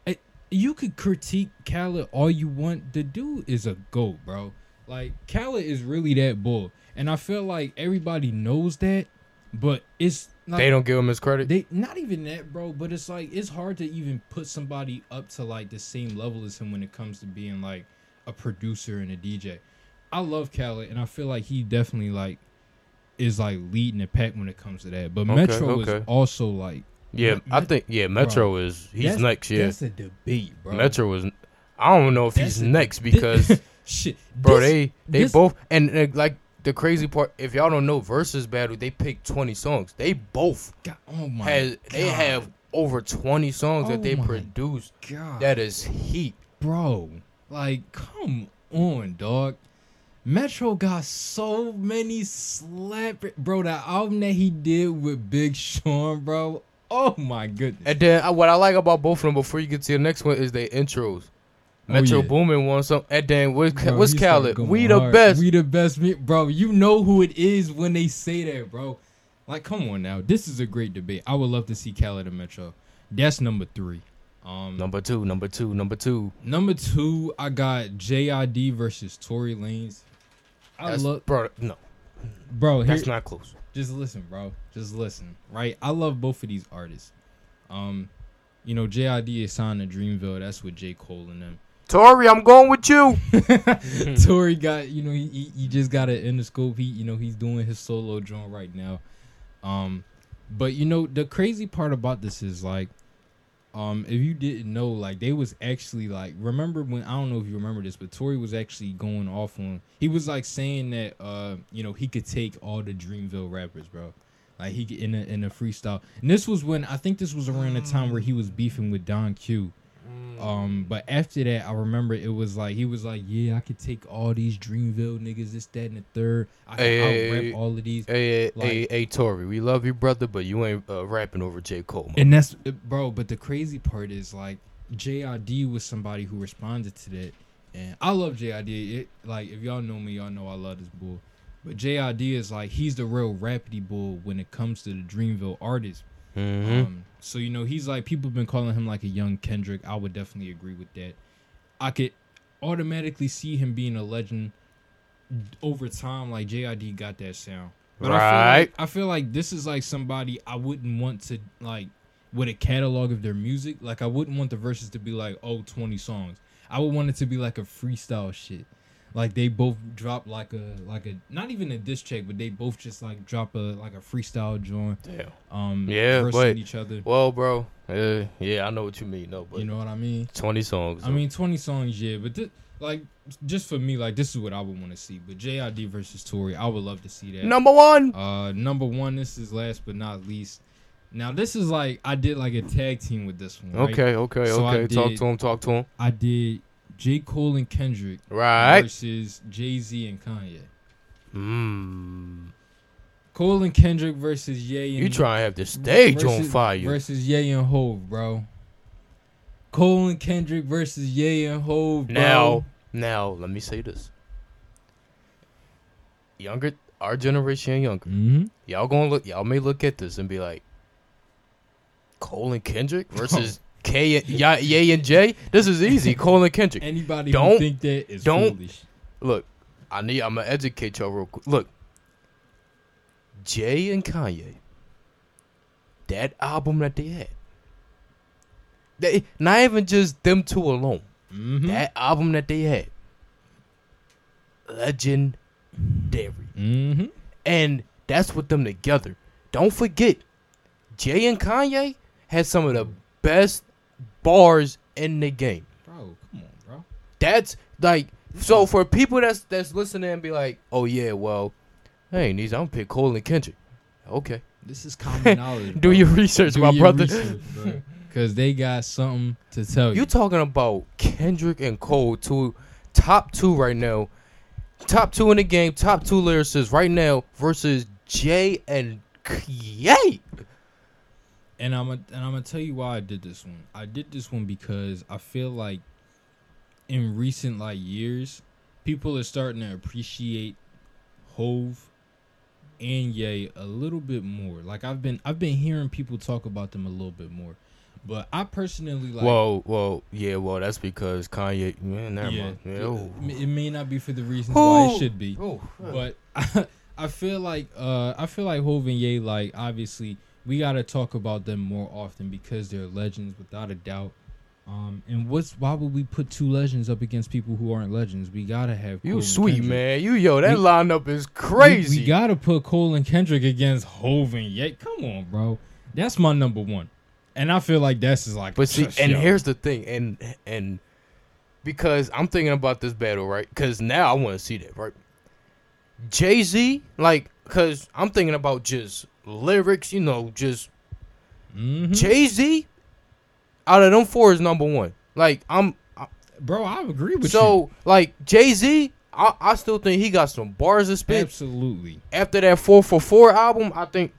eh, 0.06 0.14
you 0.50 0.74
could 0.74 0.96
critique 0.96 1.50
Khaled 1.64 2.08
all 2.12 2.30
you 2.30 2.48
want. 2.48 2.92
The 2.92 3.02
dude 3.02 3.48
is 3.48 3.66
a 3.66 3.74
goat, 3.90 4.18
bro. 4.24 4.52
Like, 4.86 5.12
Khaled 5.28 5.64
is 5.64 5.82
really 5.82 6.14
that 6.14 6.42
bull, 6.42 6.72
and 6.96 7.08
I 7.08 7.16
feel 7.16 7.44
like 7.44 7.72
everybody 7.76 8.32
knows 8.32 8.76
that, 8.78 9.06
but 9.54 9.82
it's 9.98 10.28
like, 10.48 10.58
They 10.58 10.70
don't 10.70 10.84
give 10.84 10.98
him 10.98 11.06
his 11.08 11.20
credit. 11.20 11.48
they 11.48 11.66
not 11.70 11.96
even 11.98 12.24
that, 12.24 12.52
bro. 12.52 12.72
But 12.72 12.92
it's 12.92 13.08
like 13.08 13.32
it's 13.32 13.48
hard 13.48 13.78
to 13.78 13.84
even 13.90 14.20
put 14.28 14.46
somebody 14.48 15.04
up 15.10 15.28
to 15.30 15.44
like 15.44 15.70
the 15.70 15.78
same 15.78 16.16
level 16.16 16.44
as 16.44 16.58
him 16.58 16.72
when 16.72 16.82
it 16.82 16.90
comes 16.90 17.20
to 17.20 17.26
being 17.26 17.62
like 17.62 17.86
a 18.26 18.32
producer 18.32 18.98
and 18.98 19.10
a 19.12 19.16
DJ. 19.16 19.58
I 20.12 20.20
love 20.20 20.52
Khaled, 20.52 20.90
and 20.90 20.98
I 21.00 21.04
feel 21.06 21.26
like 21.26 21.44
he 21.44 21.62
definitely 21.62 22.10
like 22.10 22.38
is 23.18 23.38
like 23.38 23.58
leading 23.70 24.00
the 24.00 24.06
pack 24.06 24.34
when 24.34 24.48
it 24.48 24.56
comes 24.56 24.82
to 24.82 24.90
that. 24.90 25.14
But 25.14 25.22
Okay, 25.22 25.34
Metro 25.34 25.80
is 25.80 26.02
also 26.06 26.46
like 26.48 26.82
yeah, 27.12 27.34
Me- 27.36 27.40
I 27.50 27.60
think 27.62 27.84
yeah, 27.88 28.06
Metro 28.08 28.56
is 28.56 28.88
he's 28.92 29.18
next. 29.18 29.50
Yeah, 29.50 29.66
That's 29.66 29.82
a 29.82 29.90
debate, 29.90 30.52
bro. 30.62 30.74
Metro 30.74 31.12
is. 31.14 31.24
I 31.78 31.98
don't 31.98 32.14
know 32.14 32.26
if 32.28 32.34
That's 32.34 32.56
he's 32.56 32.62
a- 32.62 32.66
next 32.66 32.98
because 33.10 33.60
shit, 33.84 34.16
bro, 34.36 34.60
this- 34.60 34.70
they 34.70 34.92
they 35.08 35.18
this- 35.24 35.32
both 35.32 35.54
and, 35.70 35.90
and 35.90 36.14
like 36.14 36.36
the 36.62 36.72
crazy 36.72 37.06
part. 37.08 37.32
If 37.38 37.54
y'all 37.54 37.70
don't 37.70 37.86
know 37.86 38.00
versus 38.00 38.46
battle, 38.46 38.76
they 38.76 38.90
picked 38.90 39.26
twenty 39.26 39.54
songs. 39.54 39.94
They 39.96 40.12
both 40.12 40.72
God, 40.84 40.96
oh 41.08 41.28
my 41.28 41.44
has 41.50 41.76
they 41.90 42.08
have 42.08 42.50
over 42.72 43.00
twenty 43.02 43.50
songs 43.50 43.86
Oh 43.88 43.92
that 43.92 44.02
they 44.02 44.16
produced. 44.16 44.92
God. 45.10 45.40
That 45.40 45.58
is 45.58 45.82
heat. 45.82 46.34
bro. 46.60 47.10
Like, 47.50 47.90
come 47.92 48.48
on, 48.72 49.16
dog. 49.18 49.56
Metro 50.24 50.74
got 50.74 51.04
so 51.04 51.72
many 51.72 52.22
slap, 52.24 53.24
bro. 53.36 53.62
That 53.64 53.86
album 53.86 54.20
that 54.20 54.32
he 54.32 54.50
did 54.50 54.88
with 54.88 55.28
Big 55.28 55.56
Sean, 55.56 56.20
bro. 56.20 56.62
Oh 56.90 57.14
my 57.18 57.46
goodness. 57.48 57.82
And 57.86 57.98
then 57.98 58.22
uh, 58.24 58.30
what 58.32 58.48
I 58.48 58.54
like 58.54 58.76
about 58.76 59.02
both 59.02 59.18
of 59.18 59.22
them 59.22 59.34
before 59.34 59.58
you 59.60 59.66
get 59.66 59.82
to 59.82 59.92
the 59.94 59.98
next 59.98 60.24
one 60.24 60.36
is 60.36 60.52
their 60.52 60.68
intros. 60.68 61.24
Metro 61.88 62.18
Oh, 62.18 62.22
yeah. 62.22 62.28
Boomin 62.28 62.66
won 62.66 62.82
some. 62.84 63.04
And 63.10 63.26
then 63.26 63.54
what's, 63.54 63.72
Bro, 63.82 63.96
what's 63.98 64.14
Khaled? 64.14 64.56
We 64.58 64.86
the 64.86 65.00
hard. 65.00 65.12
best. 65.12 65.40
We 65.40 65.50
the 65.50 65.64
best, 65.64 65.98
me- 65.98 66.14
bro. 66.14 66.46
You 66.48 66.72
know 66.72 67.02
who 67.02 67.22
it 67.22 67.36
is 67.36 67.72
when 67.72 67.92
they 67.92 68.06
say 68.06 68.44
that, 68.44 68.70
bro. 68.70 68.98
Like, 69.48 69.64
come 69.64 69.88
on 69.90 70.02
now. 70.02 70.20
This 70.24 70.46
is 70.46 70.60
a 70.60 70.66
great 70.66 70.92
debate. 70.94 71.22
I 71.26 71.34
would 71.34 71.50
love 71.50 71.66
to 71.66 71.74
see 71.74 71.92
Khaled 71.92 72.28
and 72.28 72.38
Metro. 72.38 72.72
That's 73.10 73.40
number 73.40 73.64
three. 73.74 74.00
Um, 74.44 74.76
Number 74.76 75.00
two, 75.00 75.24
number 75.24 75.46
two, 75.46 75.72
number 75.72 75.94
two. 75.94 76.32
number 76.42 76.74
two, 76.74 77.32
I 77.38 77.48
got 77.48 77.90
JID 77.90 78.74
versus 78.74 79.16
Tory 79.16 79.54
Lanez. 79.54 80.00
I 80.82 80.90
That's, 80.90 81.02
love, 81.02 81.24
bro. 81.26 81.48
No, 81.58 81.76
bro. 82.50 82.78
Here, 82.78 82.86
that's 82.86 83.06
not 83.06 83.24
close. 83.24 83.54
just 83.72 83.92
listen, 83.92 84.26
bro. 84.28 84.52
Just 84.72 84.94
listen, 84.94 85.36
right? 85.50 85.76
I 85.80 85.90
love 85.90 86.20
both 86.20 86.42
of 86.42 86.48
these 86.48 86.64
artists. 86.72 87.12
Um, 87.70 88.08
you 88.64 88.74
know, 88.74 88.86
JID 88.86 89.44
is 89.44 89.52
signed 89.52 89.80
to 89.80 89.86
Dreamville. 89.86 90.40
That's 90.40 90.62
with 90.62 90.76
J. 90.76 90.94
Cole 90.94 91.28
and 91.30 91.42
them. 91.42 91.58
Tori, 91.88 92.28
I'm 92.28 92.42
going 92.42 92.70
with 92.70 92.88
you. 92.88 93.16
Tory 94.24 94.54
got, 94.54 94.88
you 94.88 95.02
know, 95.02 95.10
he, 95.10 95.26
he, 95.28 95.52
he 95.56 95.68
just 95.68 95.90
got 95.90 96.08
it 96.08 96.24
in 96.24 96.36
the 96.36 96.44
scope. 96.44 96.78
He, 96.78 96.84
you 96.84 97.04
know, 97.04 97.16
he's 97.16 97.34
doing 97.34 97.66
his 97.66 97.78
solo 97.78 98.20
joint 98.20 98.50
right 98.50 98.74
now. 98.74 99.00
Um, 99.62 100.04
but 100.50 100.72
you 100.74 100.84
know, 100.84 101.06
the 101.06 101.24
crazy 101.24 101.66
part 101.66 101.92
about 101.92 102.20
this 102.22 102.42
is 102.42 102.64
like, 102.64 102.88
um, 103.74 104.04
if 104.06 104.20
you 104.20 104.34
didn't 104.34 104.72
know, 104.72 104.88
like 104.88 105.18
they 105.18 105.32
was 105.32 105.54
actually 105.62 106.08
like, 106.08 106.34
remember 106.38 106.82
when 106.82 107.02
I 107.04 107.12
don't 107.12 107.30
know 107.32 107.40
if 107.40 107.46
you 107.46 107.54
remember 107.54 107.82
this, 107.82 107.96
but 107.96 108.10
Tory 108.10 108.36
was 108.36 108.52
actually 108.52 108.92
going 108.92 109.28
off 109.28 109.58
on. 109.58 109.80
He 109.98 110.08
was 110.08 110.28
like 110.28 110.44
saying 110.44 110.90
that, 110.90 111.14
uh, 111.18 111.56
you 111.70 111.82
know, 111.82 111.92
he 111.92 112.06
could 112.06 112.26
take 112.26 112.54
all 112.60 112.82
the 112.82 112.92
Dreamville 112.92 113.50
rappers, 113.50 113.86
bro. 113.86 114.12
Like 114.58 114.72
he 114.72 114.82
in 115.02 115.14
a 115.14 115.22
in 115.22 115.44
a 115.44 115.50
freestyle, 115.50 116.02
and 116.20 116.30
this 116.30 116.46
was 116.46 116.62
when 116.62 116.84
I 116.84 116.96
think 116.96 117.18
this 117.18 117.34
was 117.34 117.48
around 117.48 117.74
the 117.74 117.80
time 117.80 118.12
where 118.12 118.20
he 118.20 118.32
was 118.32 118.50
beefing 118.50 118.90
with 118.90 119.04
Don 119.04 119.34
Q. 119.34 119.72
Um, 120.40 120.86
but 120.88 121.04
after 121.08 121.44
that, 121.44 121.66
I 121.68 121.72
remember 121.72 122.14
it 122.14 122.26
was 122.32 122.56
like 122.56 122.74
he 122.74 122.84
was 122.84 123.04
like, 123.04 123.22
"Yeah, 123.26 123.56
I 123.56 123.60
could 123.60 123.78
take 123.78 124.10
all 124.10 124.34
these 124.34 124.58
Dreamville 124.58 125.20
niggas, 125.20 125.52
this, 125.52 125.66
that, 125.66 125.84
and 125.84 125.98
the 125.98 126.04
third. 126.14 126.48
I 126.66 126.76
can 126.76 126.84
Hey, 126.84 127.00
out 127.28 127.32
rap 127.34 127.42
hey. 127.44 127.52
all 127.52 127.78
of 127.78 127.84
these." 127.84 128.06
Hey, 128.06 128.28
hey, 128.46 128.50
Like- 128.56 128.68
hey, 128.68 128.86
hey, 128.90 129.06
Tori, 129.06 129.46
we 129.46 129.60
love 129.60 129.84
you, 129.86 129.94
brother, 129.94 130.26
but 130.26 130.44
you 130.44 130.64
ain't 130.66 130.82
uh, 130.90 131.06
rapping 131.06 131.42
over 131.42 131.60
J. 131.60 131.82
Cole. 131.84 132.06
man. 132.08 132.14
And 132.18 132.32
that's 132.32 132.54
bro. 132.54 133.10
But 133.12 133.28
the 133.28 133.36
crazy 133.36 133.78
part 133.78 134.10
is 134.10 134.34
like 134.34 134.58
JID 134.96 135.70
was 135.70 135.84
somebody 135.84 136.24
who 136.24 136.38
responded 136.38 136.94
to 136.96 137.10
that, 137.10 137.32
and 137.74 137.96
I 138.00 138.10
love 138.10 138.34
JID. 138.36 138.68
It 138.98 139.08
like 139.24 139.48
if 139.48 139.60
y'all 139.62 139.80
know 139.82 140.00
me, 140.00 140.12
y'all 140.12 140.30
know 140.30 140.48
I 140.48 140.54
love 140.54 140.78
this 140.80 140.88
bull. 140.88 141.20
But 141.64 141.76
JID 141.76 142.32
is 142.32 142.50
like 142.50 142.70
he's 142.70 142.96
the 142.96 143.04
real 143.04 143.34
rapidy 143.34 143.86
bull 143.86 144.18
when 144.24 144.40
it 144.40 144.50
comes 144.50 144.82
to 144.82 144.90
the 144.90 145.02
Dreamville 145.02 145.58
artists. 145.60 146.02
Mhm. 146.36 146.86
Um, 146.86 147.04
so 147.20 147.38
you 147.38 147.50
know 147.50 147.64
he's 147.64 147.86
like 147.86 148.04
people 148.04 148.28
have 148.28 148.34
been 148.34 148.46
calling 148.46 148.74
him 148.74 148.86
like 148.86 149.02
a 149.02 149.08
young 149.08 149.36
Kendrick. 149.36 149.86
I 149.86 149.94
would 149.94 150.12
definitely 150.12 150.50
agree 150.50 150.74
with 150.74 150.92
that. 150.94 151.14
I 151.80 151.90
could 151.90 152.12
automatically 152.62 153.28
see 153.28 153.56
him 153.56 153.74
being 153.74 153.96
a 153.96 154.02
legend 154.02 154.52
over 155.62 155.88
time. 155.88 156.30
Like 156.30 156.48
JID 156.48 156.96
got 156.96 157.18
that 157.18 157.36
sound. 157.36 157.70
But 157.98 158.12
I 158.12 158.18
feel 158.18 158.38
like 158.60 158.74
I 158.78 158.86
feel 158.86 159.06
like 159.06 159.32
this 159.32 159.52
is 159.52 159.66
like 159.66 159.82
somebody 159.82 160.40
I 160.46 160.56
wouldn't 160.56 161.00
want 161.00 161.22
to 161.22 161.38
like 161.60 161.88
with 162.32 162.48
a 162.48 162.54
catalog 162.54 163.12
of 163.12 163.22
their 163.22 163.34
music. 163.34 163.76
Like 163.80 164.02
I 164.02 164.06
wouldn't 164.06 164.36
want 164.36 164.50
the 164.50 164.56
verses 164.56 164.90
to 164.90 164.98
be 164.98 165.12
like 165.12 165.36
oh 165.42 165.62
20 165.62 165.96
songs. 165.98 166.38
I 166.70 166.78
would 166.80 166.92
want 166.92 167.10
it 167.10 167.16
to 167.16 167.26
be 167.26 167.36
like 167.36 167.58
a 167.58 167.62
freestyle 167.62 168.32
shit. 168.32 168.64
Like 169.14 169.34
they 169.34 169.48
both 169.48 169.76
drop 169.94 170.26
like 170.26 170.52
a 170.52 170.74
like 170.86 171.06
a 171.06 171.16
not 171.28 171.50
even 171.50 171.70
a 171.72 171.78
diss 171.78 172.02
check, 172.02 172.26
but 172.26 172.38
they 172.38 172.48
both 172.48 172.78
just 172.78 173.02
like 173.02 173.24
drop 173.26 173.54
a 173.54 173.58
like 173.58 173.94
a 173.94 173.98
freestyle 173.98 174.60
joint. 174.60 174.98
Damn. 175.02 175.30
Um 175.50 175.86
Yeah, 175.88 176.28
but- 176.32 176.56
each 176.56 176.74
other. 176.74 177.02
Well, 177.04 177.32
bro, 177.32 177.66
uh, 177.88 178.24
yeah, 178.38 178.66
I 178.66 178.70
know 178.70 178.84
what 178.84 179.00
you 179.00 179.06
mean, 179.06 179.30
no, 179.30 179.44
but 179.44 179.58
You 179.58 179.66
know 179.66 179.76
what 179.78 179.88
I 179.88 179.94
mean? 179.96 180.28
20 180.32 180.62
songs. 180.62 181.02
I 181.04 181.10
mean, 181.10 181.28
20 181.28 181.56
songs, 181.56 182.00
yeah, 182.00 182.16
but 182.16 182.38
like, 182.80 183.02
just 183.46 183.68
for 183.68 183.78
me, 183.78 183.96
like, 183.96 184.16
this 184.16 184.30
is 184.34 184.38
what 184.38 184.52
I 184.52 184.60
would 184.60 184.78
want 184.78 184.90
to 184.90 184.96
see. 184.96 185.20
But 185.24 185.38
JID 185.38 185.88
versus 185.88 186.24
Tory, 186.24 186.56
I 186.56 186.66
would 186.66 186.82
love 186.82 187.00
to 187.02 187.08
see 187.08 187.30
that. 187.36 187.44
number 187.44 187.70
one. 187.70 188.12
Uh, 188.14 188.50
number 188.52 188.84
one, 188.84 189.14
this 189.14 189.38
is 189.38 189.52
last 189.52 189.82
but 189.86 189.94
not 189.94 190.26
least. 190.26 190.62
Now, 191.12 191.30
this 191.30 191.54
is 191.54 191.68
like, 191.68 192.00
I 192.04 192.14
did 192.16 192.38
like 192.38 192.54
a 192.54 192.62
tag 192.62 192.98
team 193.00 193.26
with 193.26 193.38
this 193.38 193.62
one. 193.62 193.72
Right? 193.72 193.90
Okay, 193.92 194.16
okay, 194.16 194.46
So 194.46 194.66
okay. 194.66 194.92
Talk 194.92 195.14
to 195.14 195.24
him. 195.26 195.36
Talk 195.36 195.60
to 195.60 195.70
him. 195.70 195.86
I 195.98 196.10
did 196.10 196.62
J. 197.02 197.18
Cole 197.18 197.56
and 197.56 197.68
Kendrick 197.68 198.20
Right. 198.30 198.82
versus 198.82 199.42
Jay 199.50 199.80
Z 199.80 200.08
and 200.08 200.24
Kanye. 200.24 200.60
Hmm. 201.32 202.46
Cole 203.34 203.64
and 203.64 203.74
Kendrick 203.74 204.14
versus 204.14 204.70
Ye 204.70 204.94
and 204.98 205.02
You 205.02 205.08
trying 205.08 205.40
to 205.40 205.42
have 205.44 205.54
the 205.56 205.66
stage 205.66 206.22
on 206.22 206.44
fire? 206.44 206.78
versus 206.78 207.26
Ye 207.26 207.50
and 207.50 207.66
Hove, 207.66 208.08
bro. 208.08 208.44
Cole 209.72 210.10
and 210.10 210.20
Kendrick 210.20 210.64
versus 210.64 211.06
Ye 211.10 211.46
and 211.46 211.62
Hove, 211.64 212.06
bro. 212.06 212.14
Now, 212.14 212.64
now, 212.92 213.28
let 213.30 213.50
me 213.50 213.58
say 213.58 213.80
this. 213.80 214.12
Younger, 216.38 216.72
our 217.00 217.16
generation 217.16 217.72
and 217.74 217.82
younger, 217.82 218.08
hmm 218.10 218.44
y'all 218.66 218.86
gonna 218.86 219.08
look, 219.08 219.26
y'all 219.26 219.42
may 219.42 219.58
look 219.58 219.82
at 219.82 219.98
this 219.98 220.18
and 220.18 220.28
be 220.28 220.38
like, 220.38 220.62
Cole 222.20 222.52
and 222.52 222.62
Kendrick 222.62 223.10
versus 223.12 223.58
K 223.82 224.16
and 224.16 224.28
Ye 224.28 224.92
and 224.92 225.04
J. 225.04 225.34
This 225.50 225.66
is 225.66 225.82
easy. 225.82 226.14
Cole 226.16 226.42
and 226.44 226.52
Kendrick. 226.52 226.84
Anybody 226.84 227.32
Don't- 227.32 227.58
think 227.58 227.80
that 227.80 228.10
is 228.12 228.22
don't- 228.24 228.56
foolish. 228.56 228.82
Look, 229.20 229.44
I 229.90 230.02
need. 230.02 230.20
I'm 230.22 230.34
gonna 230.36 230.46
educate 230.46 230.98
y'all 230.98 231.10
real 231.10 231.26
quick. 231.26 231.46
Look, 231.46 231.68
Jay 233.44 233.90
and 233.92 234.04
Kanye. 234.04 234.54
That 236.08 236.34
album 236.40 236.78
that 236.80 236.96
they 236.96 237.08
had. 237.08 237.28
They 238.98 239.24
not 239.38 239.60
even 239.60 239.86
just 239.86 240.22
them 240.22 240.42
two 240.42 240.62
alone. 240.62 241.02
Mm-hmm. 241.32 241.66
That 241.68 241.92
album 241.96 242.32
that 242.32 242.48
they 242.48 242.62
had. 242.62 242.86
Legendary. 244.68 245.36
mm-hmm. 246.56 247.04
And 247.44 247.82
that's 248.06 248.34
with 248.34 248.48
them 248.48 248.64
together. 248.64 249.16
Don't 249.50 249.72
forget, 249.72 250.18
Jay 250.96 251.26
and 251.26 251.38
Kanye 251.38 251.94
had 252.28 252.46
some 252.46 252.66
of 252.66 252.74
the 252.74 252.86
best 253.22 253.64
bars 254.22 254.78
in 254.96 255.20
the 255.20 255.30
game. 255.30 255.66
Bro, 255.86 255.94
come 255.96 256.16
on, 256.34 256.42
bro. 256.66 256.84
That's 257.18 257.56
like 257.80 258.08
so 258.38 258.66
for 258.66 258.84
people 258.84 259.20
that's 259.20 259.40
that's 259.40 259.74
listening 259.74 260.10
and 260.10 260.22
be 260.22 260.30
like, 260.30 260.58
oh 260.70 260.84
yeah, 260.84 261.12
well, 261.12 261.52
hey, 262.10 262.32
these 262.32 262.52
I'm 262.52 262.68
pick 262.68 262.88
Cole 262.88 263.14
and 263.14 263.24
Kendrick. 263.24 263.56
Okay, 264.10 264.42
This 264.66 264.84
is 264.84 264.96
common 264.96 265.36
knowledge. 265.38 265.80
do 265.80 265.92
your 265.92 266.08
research, 266.08 266.54
Do 266.54 266.60
my 266.60 266.70
your 266.70 266.82
brother. 266.82 267.04
research, 267.04 267.40
bro. 267.54 267.82
Cause 268.12 268.34
they 268.34 268.52
got 268.52 268.84
something 268.84 269.36
to 269.52 269.64
tell 269.64 269.90
you. 269.94 270.00
You 270.00 270.06
talking 270.06 270.40
about 270.40 270.84
Kendrick 270.98 271.60
and 271.60 271.80
Cole, 271.80 272.16
two 272.16 272.54
top 272.92 273.32
two 273.32 273.54
right 273.54 273.76
now, 273.76 274.10
top 274.86 275.12
two 275.12 275.30
in 275.30 275.38
the 275.38 275.44
game, 275.44 275.72
top 275.72 276.04
two 276.04 276.20
lyricists 276.20 276.72
right 276.72 276.90
now 276.90 277.24
versus 277.36 277.86
Jay 278.06 278.62
and 278.68 279.00
Ye. 279.46 280.20
And 281.62 281.76
I'm 281.76 281.88
a, 281.90 281.92
and 281.92 282.16
I'm 282.16 282.32
gonna 282.32 282.42
tell 282.42 282.60
you 282.60 282.74
why 282.74 282.96
I 282.96 283.00
did 283.00 283.22
this 283.22 283.46
one. 283.46 283.62
I 283.72 283.86
did 283.86 284.10
this 284.10 284.32
one 284.32 284.46
because 284.46 285.04
I 285.08 285.18
feel 285.18 285.48
like 285.48 285.80
in 286.88 287.16
recent 287.16 287.60
like 287.60 287.78
years, 287.80 288.42
people 288.84 289.16
are 289.16 289.22
starting 289.22 289.62
to 289.62 289.72
appreciate 289.72 290.56
Hove 291.36 291.80
and 292.80 293.14
Ye 293.14 293.48
a 293.54 293.64
little 293.64 294.00
bit 294.00 294.24
more. 294.24 294.58
Like 294.58 294.82
I've 294.82 295.00
been 295.00 295.20
I've 295.24 295.38
been 295.38 295.54
hearing 295.54 295.88
people 295.88 296.18
talk 296.18 296.46
about 296.46 296.72
them 296.72 296.84
a 296.84 296.90
little 296.90 297.12
bit 297.12 297.30
more. 297.30 297.54
But 298.04 298.26
I 298.32 298.42
personally 298.42 299.12
like 299.12 299.24
Whoa, 299.24 299.62
whoa, 299.64 300.02
yeah, 300.10 300.34
well, 300.34 300.58
that's 300.58 300.78
because 300.78 301.28
Kanye. 301.28 301.80
Man, 301.80 302.16
never 302.16 302.30
yeah, 302.30 302.42
mind. 302.42 302.58
Yeah, 302.64 303.34
it, 303.36 303.42
it 303.42 303.46
may 303.46 303.70
not 303.70 303.88
be 303.88 304.00
for 304.00 304.12
the 304.12 304.24
reasons 304.24 304.56
why 304.56 304.86
it 304.86 304.98
should 304.98 305.16
be. 305.16 305.36
Ooh. 305.40 305.60
But 305.78 306.16
I, 306.34 306.66
I 306.98 307.06
feel 307.06 307.38
like 307.38 307.68
uh 307.76 308.14
I 308.18 308.26
feel 308.26 308.46
like 308.46 308.62
Hov 308.62 308.88
and 308.88 308.96
Ye 308.96 309.20
like 309.20 309.52
obviously 309.54 310.16
we 310.46 310.58
gotta 310.58 310.82
talk 310.82 311.14
about 311.14 311.44
them 311.44 311.60
more 311.60 311.88
often 311.92 312.28
because 312.28 312.68
they're 312.70 312.86
legends 312.86 313.38
without 313.38 313.70
a 313.70 313.74
doubt. 313.74 314.12
Um 314.66 315.02
and 315.08 315.28
what's 315.28 315.52
why 315.58 315.74
would 315.74 315.92
we 315.92 316.04
put 316.04 316.30
two 316.30 316.48
legends 316.50 316.88
up 316.88 317.02
against 317.02 317.30
people 317.30 317.56
who 317.56 317.72
aren't 317.72 317.92
legends? 317.92 318.30
We 318.30 318.44
gotta 318.44 318.76
have 318.76 319.00
You 319.02 319.20
sweet 319.22 319.62
man. 319.64 320.00
You 320.00 320.12
yo, 320.14 320.40
that 320.40 320.58
We- 320.58 320.64
lineup 320.64 321.08
is 321.08 321.26
crazy. 321.26 322.00
We, 322.00 322.06
gotta 322.06 322.36
put 322.36 322.62
Cole 322.62 322.94
and 322.94 323.04
Kendrick 323.04 323.42
against 323.44 323.84
Hov 323.86 324.34
and 324.34 324.46
Ye. 324.46 324.72
Come 324.72 325.04
on, 325.04 325.26
bro. 325.30 325.58
That's 325.94 326.18
my 326.18 326.32
number 326.32 326.60
one. 326.60 326.90
And 327.34 327.50
I 327.50 327.60
feel 327.60 327.80
like 327.80 327.98
that's 328.00 328.26
is 328.26 328.36
like 328.36 328.54
but 328.54 328.68
see, 328.68 328.86
and 329.00 329.12
yo. 329.12 329.18
here's 329.18 329.42
the 329.42 329.54
thing, 329.54 329.86
and 329.86 330.18
and 330.46 330.78
because 331.64 332.10
I'm 332.12 332.28
thinking 332.28 332.52
about 332.52 332.80
this 332.80 332.92
battle, 332.92 333.26
right? 333.26 333.48
Because 333.48 333.80
now 333.80 334.10
I 334.10 334.12
want 334.12 334.34
to 334.34 334.38
see 334.38 334.58
that, 334.58 334.76
right? 334.76 334.92
Jay 336.10 336.42
Z, 336.42 336.82
like, 336.98 337.30
because 337.44 337.88
I'm 337.94 338.10
thinking 338.10 338.34
about 338.34 338.64
just 338.64 339.06
lyrics, 339.24 339.92
you 339.92 340.00
know, 340.00 340.30
just 340.34 340.68
Mhm. 341.56 341.94
Jay 341.94 342.26
Z. 342.26 342.66
Out 343.66 343.82
of 343.82 343.92
them 343.92 344.04
four 344.06 344.32
is 344.32 344.40
number 344.40 344.64
one. 344.64 344.94
Like 345.14 345.42
I'm 345.48 345.74
bro, 346.40 346.64
I 346.64 346.82
agree 346.82 347.14
with 347.14 347.24
you. 347.24 347.28
so 347.28 347.70
like 347.84 348.14
Jay 348.24 348.52
Z. 348.54 348.92
I, 349.14 349.34
I 349.40 349.54
still 349.56 349.76
think 349.78 350.00
he 350.02 350.08
got 350.08 350.26
some 350.30 350.52
bars 350.52 350.88
to 350.88 350.96
spit. 350.96 351.22
Absolutely. 351.24 352.00
after 352.10 352.40
that 352.40 352.58
4 352.58 352.82
for 352.82 352.98
4 352.98 353.30
album, 353.32 353.70
I 353.74 353.84
think. 353.84 354.14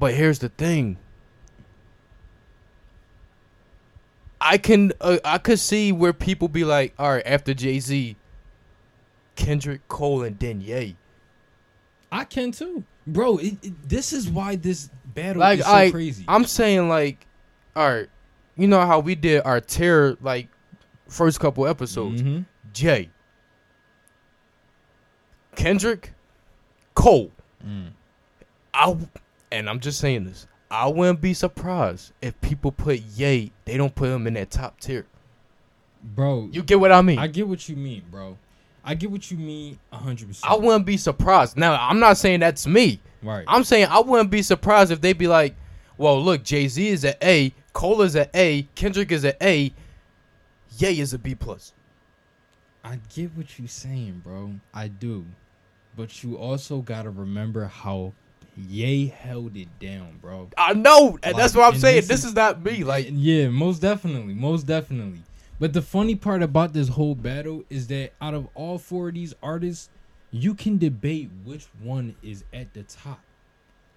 But 0.00 0.14
here's 0.14 0.40
the 0.40 0.48
thing. 0.48 0.96
I 4.40 4.58
can 4.58 4.92
uh, 5.00 5.18
I 5.24 5.38
could 5.38 5.58
see 5.58 5.92
where 5.92 6.12
people 6.12 6.48
be 6.48 6.64
like, 6.64 6.92
all 6.98 7.10
right, 7.12 7.22
after 7.26 7.54
Jay 7.54 7.78
Z, 7.80 8.16
Kendrick 9.34 9.86
Cole 9.88 10.22
and 10.22 10.42
Ye. 10.62 10.96
I 12.12 12.24
can 12.24 12.52
too, 12.52 12.84
bro. 13.06 13.38
It, 13.38 13.54
it- 13.62 13.88
this 13.88 14.12
is 14.12 14.28
why 14.28 14.56
this 14.56 14.90
battle 15.14 15.40
Like 15.40 15.60
is 15.60 15.64
so 15.66 15.72
I, 15.72 15.90
crazy. 15.90 16.24
I'm 16.28 16.44
saying 16.44 16.88
like, 16.88 17.26
all 17.74 17.88
right, 17.92 18.08
you 18.56 18.66
know 18.68 18.84
how 18.86 19.00
we 19.00 19.14
did 19.14 19.42
our 19.44 19.60
terror 19.60 20.16
like 20.20 20.48
first 21.08 21.40
couple 21.40 21.66
episodes. 21.66 22.22
Mhm. 22.22 22.44
Jay, 22.72 23.10
Kendrick, 25.54 26.12
Cole. 26.94 27.30
Mm. 27.66 27.90
I 28.74 28.96
and 29.52 29.70
I'm 29.70 29.80
just 29.80 29.98
saying 30.00 30.24
this. 30.24 30.46
I 30.70 30.88
wouldn't 30.88 31.20
be 31.20 31.32
surprised 31.32 32.12
if 32.20 32.38
people 32.40 32.72
put 32.72 33.00
Ye. 33.00 33.52
They 33.64 33.76
don't 33.76 33.94
put 33.94 34.08
him 34.10 34.26
in 34.26 34.34
that 34.34 34.50
top 34.50 34.80
tier. 34.80 35.06
bro. 36.02 36.48
You 36.52 36.62
get 36.62 36.78
what 36.80 36.92
I 36.92 37.00
mean? 37.02 37.18
I, 37.18 37.26
get 37.28 37.46
what 37.48 37.68
you 37.68 37.76
mean, 37.76 38.02
bro. 38.10 38.36
I 38.88 38.94
get 38.94 39.10
what 39.10 39.30
you 39.30 39.36
mean, 39.36 39.78
hundred 39.92 40.28
percent. 40.28 40.50
I 40.50 40.54
wouldn't 40.56 40.86
be 40.86 40.96
surprised. 40.96 41.56
Now 41.56 41.74
I'm 41.74 41.98
not 41.98 42.16
saying 42.16 42.40
that's 42.40 42.66
me. 42.66 43.00
Right. 43.22 43.44
I'm 43.48 43.64
saying 43.64 43.88
I 43.90 43.98
wouldn't 44.00 44.30
be 44.30 44.42
surprised 44.42 44.92
if 44.92 45.00
they'd 45.00 45.18
be 45.18 45.26
like, 45.26 45.56
"Well, 45.98 46.22
look, 46.22 46.44
Jay 46.44 46.68
Z 46.68 46.86
is 46.88 47.04
at 47.04 47.22
A, 47.22 47.52
Cole 47.72 48.02
is 48.02 48.14
at 48.14 48.30
A, 48.34 48.62
Kendrick 48.76 49.10
is 49.10 49.24
at 49.24 49.42
A, 49.42 49.72
Ye 50.78 51.00
is 51.00 51.12
a 51.12 51.18
B 51.18 51.34
plus." 51.34 51.72
I 52.84 53.00
get 53.12 53.36
what 53.36 53.58
you're 53.58 53.66
saying, 53.66 54.20
bro. 54.22 54.52
I 54.72 54.86
do, 54.86 55.24
but 55.96 56.22
you 56.22 56.36
also 56.38 56.78
gotta 56.78 57.10
remember 57.10 57.64
how 57.64 58.12
Ye 58.56 59.08
held 59.08 59.54
it 59.56 59.68
down, 59.80 60.16
bro. 60.22 60.48
I 60.56 60.72
know, 60.72 61.18
and 61.22 61.36
that's 61.36 61.54
what 61.54 61.74
I'm 61.74 61.78
saying. 61.78 61.96
this 61.96 62.06
This 62.08 62.18
is- 62.20 62.26
is 62.26 62.34
not 62.34 62.64
me. 62.64 62.84
Like, 62.84 63.08
yeah, 63.10 63.48
most 63.48 63.82
definitely, 63.82 64.32
most 64.32 64.66
definitely. 64.66 65.20
But 65.58 65.72
the 65.72 65.82
funny 65.82 66.14
part 66.14 66.42
about 66.42 66.72
this 66.72 66.88
whole 66.88 67.14
battle 67.14 67.64
is 67.70 67.86
that 67.88 68.12
out 68.20 68.34
of 68.34 68.48
all 68.54 68.78
four 68.78 69.08
of 69.08 69.14
these 69.14 69.34
artists, 69.42 69.88
you 70.30 70.54
can 70.54 70.76
debate 70.78 71.30
which 71.44 71.66
one 71.82 72.14
is 72.22 72.44
at 72.52 72.74
the 72.74 72.82
top. 72.82 73.20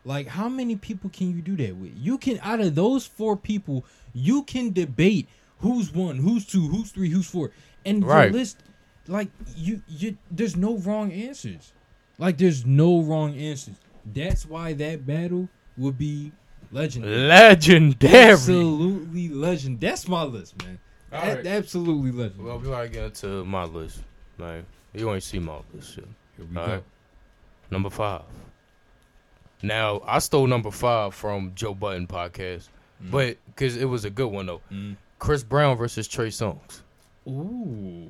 Like, 0.05 0.27
how 0.27 0.47
many 0.47 0.77
people 0.77 1.09
can 1.09 1.35
you 1.35 1.41
do 1.41 1.57
that 1.57 1.75
with? 1.75 1.91
You 1.97 2.17
can, 2.17 2.39
out 2.41 2.61
of 2.61 2.75
those 2.75 3.05
four 3.05 3.35
people, 3.35 3.83
you 4.13 4.43
can 4.43 4.71
debate 4.71 5.27
who's 5.59 5.93
one, 5.93 6.15
who's 6.17 6.45
two, 6.45 6.65
who's 6.67 6.91
three, 6.91 7.09
who's 7.09 7.27
four, 7.27 7.51
and 7.85 8.05
Right. 8.05 8.25
your 8.25 8.33
list. 8.39 8.59
Like, 9.07 9.27
you, 9.57 9.81
you, 9.87 10.17
there's 10.31 10.55
no 10.55 10.77
wrong 10.77 11.11
answers. 11.11 11.73
Like, 12.17 12.37
there's 12.37 12.65
no 12.65 13.01
wrong 13.01 13.35
answers. 13.37 13.75
That's 14.05 14.45
why 14.45 14.73
that 14.73 15.05
battle 15.05 15.49
would 15.77 15.97
be 15.97 16.31
legendary. 16.71 17.17
Legendary. 17.27 18.13
Absolutely 18.31 19.27
legend. 19.29 19.81
That's 19.81 20.07
my 20.07 20.23
list, 20.23 20.63
man. 20.63 20.79
A- 21.11 21.47
Absolutely 21.47 22.11
legend. 22.11 22.43
Well, 22.43 22.59
we 22.59 22.67
gotta 22.69 22.89
get 22.89 23.15
to 23.15 23.43
my 23.45 23.63
list, 23.63 24.01
man. 24.37 24.65
You 24.93 25.11
ain't 25.13 25.23
see 25.23 25.39
my 25.39 25.59
list 25.73 25.97
yet. 25.97 26.05
Here 26.37 26.45
we 26.51 26.57
All 26.57 26.65
go. 26.65 26.71
right. 26.73 26.83
Number 27.71 27.89
five. 27.89 28.23
Now 29.61 30.01
I 30.05 30.19
stole 30.19 30.47
number 30.47 30.71
five 30.71 31.13
from 31.13 31.51
Joe 31.55 31.73
Budden 31.73 32.07
podcast, 32.07 32.69
Mm. 33.03 33.11
but 33.11 33.37
because 33.47 33.77
it 33.77 33.85
was 33.85 34.05
a 34.05 34.09
good 34.09 34.27
one 34.27 34.45
though. 34.45 34.61
Mm. 34.71 34.95
Chris 35.19 35.43
Brown 35.43 35.77
versus 35.77 36.07
Trey 36.07 36.29
Songz. 36.29 36.81
Ooh. 37.27 38.07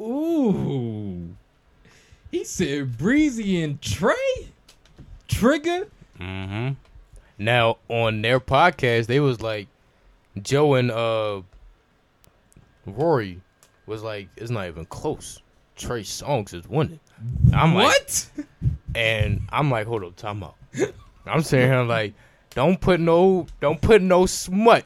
Ooh. 0.00 1.34
He 2.30 2.44
said 2.44 2.98
Breezy 2.98 3.62
and 3.62 3.80
Trey? 3.80 4.48
Trigger? 5.28 5.86
Mm-hmm. 6.18 6.72
Now 7.38 7.78
on 7.88 8.22
their 8.22 8.40
podcast, 8.40 9.06
they 9.06 9.20
was 9.20 9.40
like 9.40 9.68
Joe 10.42 10.74
and 10.74 10.90
uh 10.90 11.42
Rory 12.86 13.40
was 13.86 14.02
like, 14.02 14.28
it's 14.36 14.50
not 14.50 14.66
even 14.66 14.84
close. 14.86 15.40
Trey 15.76 16.02
Songz 16.02 16.54
is 16.54 16.68
winning. 16.68 17.00
I'm 17.52 17.74
like, 17.74 17.84
what? 17.86 18.28
and 18.94 19.42
I'm 19.50 19.70
like, 19.70 19.86
hold 19.86 20.04
up, 20.04 20.16
time 20.16 20.42
out. 20.42 20.56
I'm 21.26 21.42
saying 21.42 21.70
here 21.70 21.82
like, 21.82 22.14
don't 22.50 22.80
put 22.80 23.00
no, 23.00 23.46
don't 23.60 23.80
put 23.80 24.02
no 24.02 24.26
smut 24.26 24.84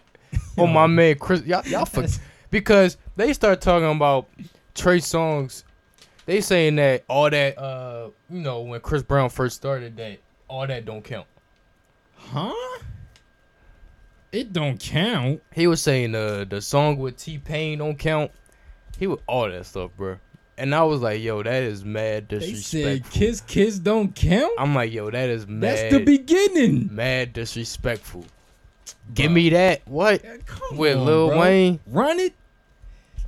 on 0.56 0.72
my 0.72 0.86
man 0.86 1.16
Chris. 1.18 1.44
Y'all, 1.44 1.66
y'all 1.66 1.84
fuck, 1.84 2.08
because 2.50 2.96
they 3.16 3.32
start 3.32 3.60
talking 3.60 3.90
about 3.90 4.28
Trey 4.74 4.98
Songz. 4.98 5.64
They 6.26 6.40
saying 6.40 6.76
that 6.76 7.04
all 7.08 7.30
that, 7.30 7.58
uh, 7.58 8.10
you 8.30 8.40
know, 8.40 8.60
when 8.60 8.80
Chris 8.80 9.02
Brown 9.02 9.30
first 9.30 9.56
started, 9.56 9.96
that 9.96 10.18
all 10.46 10.66
that 10.66 10.84
don't 10.84 11.02
count. 11.02 11.26
huh? 12.16 12.52
It 14.32 14.52
don't 14.52 14.78
count. 14.78 15.42
He 15.52 15.66
was 15.66 15.80
saying 15.82 16.12
the 16.12 16.46
the 16.48 16.60
song 16.60 16.98
with 16.98 17.16
T 17.16 17.38
Pain 17.38 17.78
don't 17.78 17.98
count. 17.98 18.30
He 18.98 19.06
was 19.06 19.20
all 19.26 19.48
that 19.48 19.64
stuff, 19.66 19.90
bro. 19.96 20.16
And 20.58 20.74
I 20.74 20.82
was 20.82 21.00
like, 21.00 21.22
yo, 21.22 21.42
that 21.42 21.62
is 21.62 21.84
mad 21.84 22.26
disrespectful. 22.28 22.80
They 22.80 22.96
said 22.98 23.10
Kiss 23.10 23.40
Kiss 23.42 23.78
don't 23.78 24.14
count? 24.14 24.52
I'm 24.58 24.74
like, 24.74 24.92
yo, 24.92 25.10
that 25.10 25.28
is 25.28 25.46
mad. 25.46 25.62
That's 25.78 25.94
the 25.94 26.04
beginning. 26.04 26.94
mad 26.94 27.32
disrespectful. 27.32 28.24
Give 29.14 29.26
Bro. 29.26 29.34
me 29.34 29.50
that. 29.50 29.82
What? 29.86 30.22
Yeah, 30.24 30.36
With 30.72 30.96
on, 30.96 31.04
Lil 31.06 31.28
bro. 31.28 31.40
Wayne? 31.40 31.80
Run 31.86 32.18
it. 32.18 32.34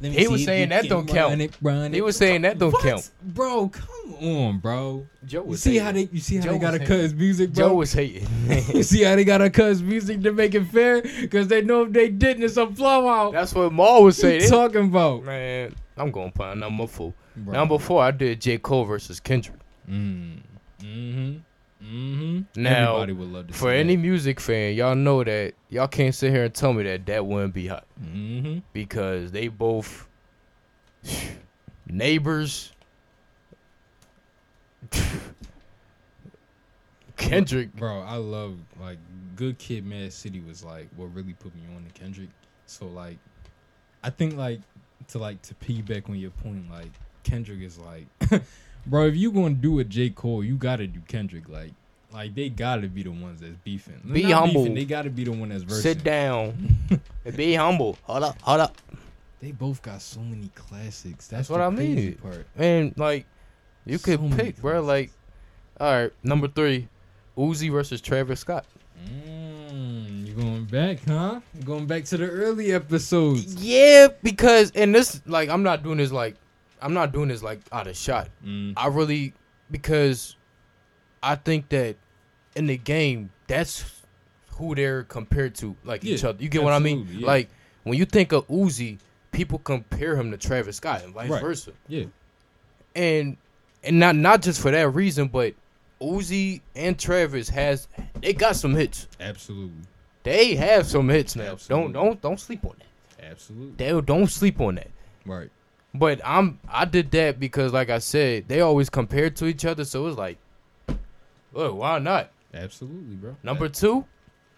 Let 0.03 0.13
me 0.13 0.17
He 0.17 0.23
see 0.25 0.29
was 0.29 0.45
saying 0.45 0.69
that 0.71 0.89
don't 0.89 1.07
count. 1.07 1.31
Run 1.31 1.41
it, 1.43 1.53
run 1.61 1.93
He 1.93 1.99
it. 1.99 2.05
was 2.05 2.17
saying 2.17 2.43
that 2.43 2.59
don't 2.59 2.73
What? 2.73 2.83
count. 2.83 3.11
Bro, 3.23 3.69
come 3.69 4.15
on, 4.21 4.59
bro. 4.59 5.07
Joe 5.27 5.43
You 5.43 5.49
was 5.51 5.63
see 5.63 5.71
hating. 5.73 5.85
how 5.85 5.93
they 5.93 6.09
you 6.11 6.21
see 6.21 6.37
how 6.37 6.43
Joe 6.45 6.53
they 6.53 6.59
gotta 6.59 6.79
was 6.79 6.89
cut 6.89 6.95
hating. 6.97 7.03
his 7.03 7.15
music, 7.15 7.53
bro? 7.53 7.69
Joe 7.69 7.75
was 7.75 7.93
hating. 7.93 8.27
you 8.75 8.83
see 8.83 9.03
how 9.03 9.15
they 9.17 9.25
gotta 9.25 9.51
cut 9.51 9.67
his 9.69 9.83
music 9.83 10.23
to 10.23 10.33
make 10.33 10.55
it 10.55 10.65
fair? 10.69 11.03
Because 11.03 11.49
they 11.49 11.61
know 11.63 11.83
if 11.83 11.93
they 11.93 12.09
didn't, 12.09 12.43
it's 12.45 12.57
a 12.57 12.65
blowout. 12.67 13.33
That's 13.33 13.55
what 13.55 13.73
Mal 13.73 14.03
was 14.03 14.23
What 14.23 14.33
you 14.35 14.41
saying. 14.41 14.51
talking 14.51 14.85
about? 14.87 15.25
Man, 15.25 15.75
I'm 15.99 16.11
going 16.11 16.33
to 16.33 16.39
find 16.39 16.61
number 16.61 16.87
four. 16.87 17.13
Bro. 17.37 17.53
Number 17.53 17.79
four, 17.79 18.03
I 18.03 18.11
did 18.11 18.41
J. 18.41 18.57
Cole 18.57 18.85
versus 18.87 19.21
Kendrick. 19.21 19.59
Mm. 19.89 20.39
Mm-hmm. 20.83 21.39
Mm-hmm. 21.83 22.63
Now, 22.63 22.97
Everybody 22.97 23.13
would 23.13 23.29
love 23.33 23.47
to 23.49 23.55
For 23.55 23.71
any 23.71 23.97
music 23.97 24.39
fan, 24.39 24.75
y'all 24.75 24.95
know 24.95 25.25
that 25.25 25.55
y'all 25.71 25.89
can't 25.89 26.15
sit 26.15 26.31
here 26.31 26.45
and 26.45 26.55
tell 26.55 26.73
me 26.73 26.83
that 26.85 27.07
that 27.07 27.25
wouldn't 27.25 27.55
be 27.55 27.67
hot. 27.69 27.87
Mm-hmm. 28.03 28.59
because 28.73 29.33
they 29.33 29.49
both 29.49 30.07
neighbors. 31.87 32.73
Kendrick, 37.17 37.75
Bro, 37.77 38.01
I 38.01 38.17
love 38.17 38.57
like 38.81 38.99
Good 39.37 39.59
Kid, 39.59 39.85
Mad 39.85 40.13
City 40.13 40.41
was 40.41 40.65
like 40.65 40.89
what 40.97 41.15
really 41.15 41.35
put 41.35 41.55
me 41.55 41.63
on 41.77 41.85
to 41.85 41.93
Kendrick. 42.01 42.31
So 42.67 42.87
like, 42.87 43.19
I 44.03 44.11
think 44.11 44.37
like 44.37 44.61
to 45.09 45.19
like 45.19 45.43
to 45.43 45.55
piggyback 45.55 46.09
on 46.09 46.17
your 46.17 46.31
point, 46.31 46.71
like 46.71 46.91
Kendrick 47.23 47.61
is 47.61 47.79
like, 47.79 48.07
bro, 48.87 49.07
if 49.07 49.17
you 49.17 49.33
gonna 49.33 49.55
do 49.55 49.79
a 49.79 49.85
J 49.85 50.11
Cole, 50.11 50.45
you 50.45 50.57
gotta 50.57 50.87
do 50.87 51.01
Kendrick. 51.09 51.49
Like, 51.49 51.73
like 52.13 52.35
they 52.35 52.49
gotta 52.49 52.89
be 52.89 53.03
the 53.03 53.11
ones 53.11 53.41
that's 53.41 53.57
beefing. 53.65 54.01
Be 54.13 54.23
Not 54.25 54.33
humble. 54.47 54.63
Beefing, 54.63 54.75
they 54.75 54.85
gotta 54.85 55.11
be 55.11 55.25
the 55.25 55.33
one 55.33 55.49
that's 55.51 55.63
versing. 55.63 55.83
sit 55.83 56.05
down 56.05 56.77
be 57.37 57.55
humble. 57.55 57.97
Hold 58.05 58.25
up, 58.25 58.41
hold 58.43 58.61
up. 58.61 58.77
They 59.41 59.53
both 59.53 59.81
got 59.81 60.03
so 60.03 60.21
many 60.21 60.51
classics. 60.55 61.27
That's, 61.27 61.27
That's 61.29 61.49
the 61.49 61.55
what 61.55 61.61
I 61.63 61.71
mean. 61.71 62.15
Part. 62.17 62.47
And 62.57 62.93
like, 62.99 63.27
you 63.87 63.97
So 63.99 64.19
could 64.19 64.37
pick, 64.37 64.61
bro. 64.61 64.83
Like, 64.83 65.11
all 65.81 65.93
right, 65.93 66.13
number 66.23 66.47
three, 66.49 66.89
Uzi 67.39 67.71
versus 67.73 68.01
Travis 68.03 68.41
Scott. 68.41 68.67
Mm, 69.09 70.27
you 70.27 70.35
going 70.35 70.65
back, 70.67 70.99
huh? 71.07 71.41
Going 71.65 71.87
back 71.87 72.05
to 72.07 72.19
the 72.19 72.29
early 72.29 72.73
episodes. 72.73 73.55
Yeah, 73.57 74.09
because 74.23 74.73
and 74.73 74.95
this 74.95 75.23
like 75.27 75.49
I'm 75.49 75.63
not 75.63 75.83
doing 75.83 75.97
this 75.99 76.13
like 76.13 76.37
I'm 76.83 76.95
not 76.95 77.13
doing 77.13 77.29
this 77.29 77.43
like 77.43 77.61
out 77.73 77.87
of 77.87 77.97
shot. 77.97 78.29
Mm. 78.45 78.75
I 78.77 78.87
really 78.89 79.33
because 79.71 80.37
I 81.23 81.35
think 81.37 81.69
that 81.71 81.97
in 82.57 82.67
the 82.67 82.77
game 82.77 83.31
that's 83.47 83.85
who 84.53 84.75
they're 84.75 85.05
compared 85.05 85.55
to, 85.57 85.75
like 85.85 86.05
each 86.05 86.25
other. 86.25 86.43
You 86.43 86.49
get 86.49 86.63
what 86.63 86.73
I 86.73 86.79
mean? 86.79 87.07
yeah. 87.11 87.27
Like 87.27 87.49
when 87.85 87.97
you 87.99 88.05
think 88.05 88.33
of 88.33 88.47
Uzi, 88.49 88.99
people 89.33 89.59
compare 89.59 90.17
him 90.17 90.31
to 90.33 90.37
Travis 90.37 90.77
Scott 90.77 91.03
and 91.03 91.15
vice 91.15 91.31
Right. 91.31 91.41
versa. 91.41 91.73
Yeah. 91.89 92.05
And 92.95 93.37
and 93.83 93.99
not 93.99 94.17
not 94.17 94.43
just 94.43 94.61
for 94.61 94.71
that 94.71 94.89
reason, 94.91 95.29
but 95.29 95.55
Uzi 96.01 96.61
and 96.75 96.99
Travis 96.99 97.49
has 97.51 97.89
they 98.21 98.33
got 98.33 98.57
some 98.57 98.75
hits. 98.75 99.07
Absolutely. 99.21 99.83
They 100.23 100.55
have 100.57 100.87
some 100.87 101.09
hits 101.09 101.37
now. 101.37 101.53
Absolutely. 101.53 101.93
Don't 101.93 102.05
don't 102.05 102.21
don't 102.23 102.41
sleep 102.41 102.65
on 102.65 102.75
that. 102.79 103.25
Absolutely. 103.31 103.75
They 103.77 104.01
don't 104.01 104.27
sleep 104.29 104.61
on 104.61 104.75
that. 104.77 104.89
Right. 105.25 105.51
But 105.95 106.21
I'm 106.25 106.59
I 106.69 106.85
did 106.85 107.11
that 107.13 107.41
because 107.41 107.73
like 107.73 107.91
I 107.91 107.99
said, 107.99 108.47
they 108.49 108.61
always 108.61 108.91
compared 108.91 109.37
to 109.37 109.47
each 109.47 109.65
other, 109.65 109.85
so 109.85 110.07
it's 110.07 110.17
like, 110.17 110.39
look, 111.53 111.75
why 111.77 111.99
not? 111.99 112.31
Absolutely, 112.55 113.17
bro. 113.17 113.37
Number 113.43 113.69
two, 113.69 114.05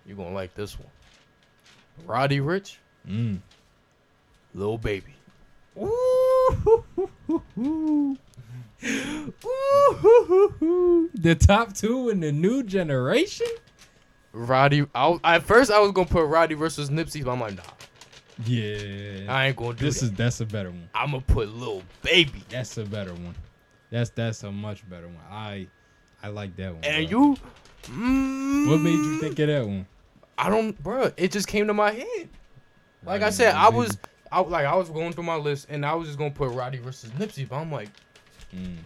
you're 0.07 0.17
gonna 0.17 0.35
like 0.35 0.55
this 0.55 0.79
one. 0.79 0.89
Roddy 2.07 2.41
Ricch, 2.41 2.77
Mm. 3.09 3.41
Lil 4.55 4.79
Baby. 4.79 5.15
Ooh. 5.79 6.85
Ooh. 7.59 8.17
The 11.15 11.37
top 11.39 11.73
two 11.75 12.09
in 12.09 12.21
the 12.21 12.33
new 12.33 12.63
generation? 12.63 13.47
Roddy, 14.33 14.87
I, 14.95 15.19
at 15.25 15.43
first 15.45 15.71
I 15.71 15.79
was 15.79 15.93
gonna 15.93 16.09
put 16.09 16.27
Roddy 16.27 16.55
versus 16.55 16.91
Nipsey, 16.91 17.25
but 17.25 17.33
I'm 17.33 17.41
like, 17.41 17.57
nah, 17.57 17.63
Yeah. 18.45 19.27
I 19.33 19.49
ain't 19.49 19.57
gonna 19.57 19.75
do 19.75 19.85
this 19.85 20.01
that. 20.01 20.07
is 20.07 20.13
that's 20.13 20.41
a 20.41 20.47
better 20.47 20.71
one. 20.71 20.89
I'm 20.95 21.11
gonna 21.13 21.23
put 21.23 21.49
Lil 21.55 21.83
Baby. 22.03 22.43
That's 22.49 22.77
a 22.79 22.85
better 22.85 23.13
one. 23.13 23.35
That's 23.91 24.11
that's 24.11 24.43
a 24.43 24.51
much 24.51 24.89
better 24.89 25.07
one. 25.07 25.17
I 25.31 25.67
I 26.23 26.29
like 26.29 26.57
that 26.57 26.73
one. 26.75 26.85
And 26.85 27.09
bro. 27.11 27.21
you, 27.21 27.37
mm, 27.85 28.69
What 28.69 28.81
made 28.81 28.95
you 28.95 29.17
think 29.19 29.39
of 29.39 29.47
that 29.49 29.67
one? 29.67 29.87
I 30.39 30.49
don't, 30.51 30.81
bro. 30.83 31.11
It 31.17 31.31
just 31.33 31.47
came 31.47 31.67
to 31.67 31.75
my 31.75 31.91
head. 31.93 32.29
Like 33.05 33.23
I 33.23 33.31
said, 33.31 33.55
I 33.55 33.67
Baby. 33.67 33.77
was, 33.79 33.99
I 34.31 34.41
like 34.41 34.65
I 34.67 34.75
was 34.77 34.89
going 34.89 35.13
through 35.13 35.25
my 35.25 35.37
list, 35.37 35.67
and 35.69 35.85
I 35.85 35.95
was 35.95 36.09
just 36.09 36.19
gonna 36.19 36.31
put 36.31 36.51
Roddy 36.53 36.79
versus 36.79 37.11
Nipsey, 37.11 37.49
but 37.49 37.57
I'm 37.57 37.71
like, 37.71 37.89
Mm, 38.55 38.77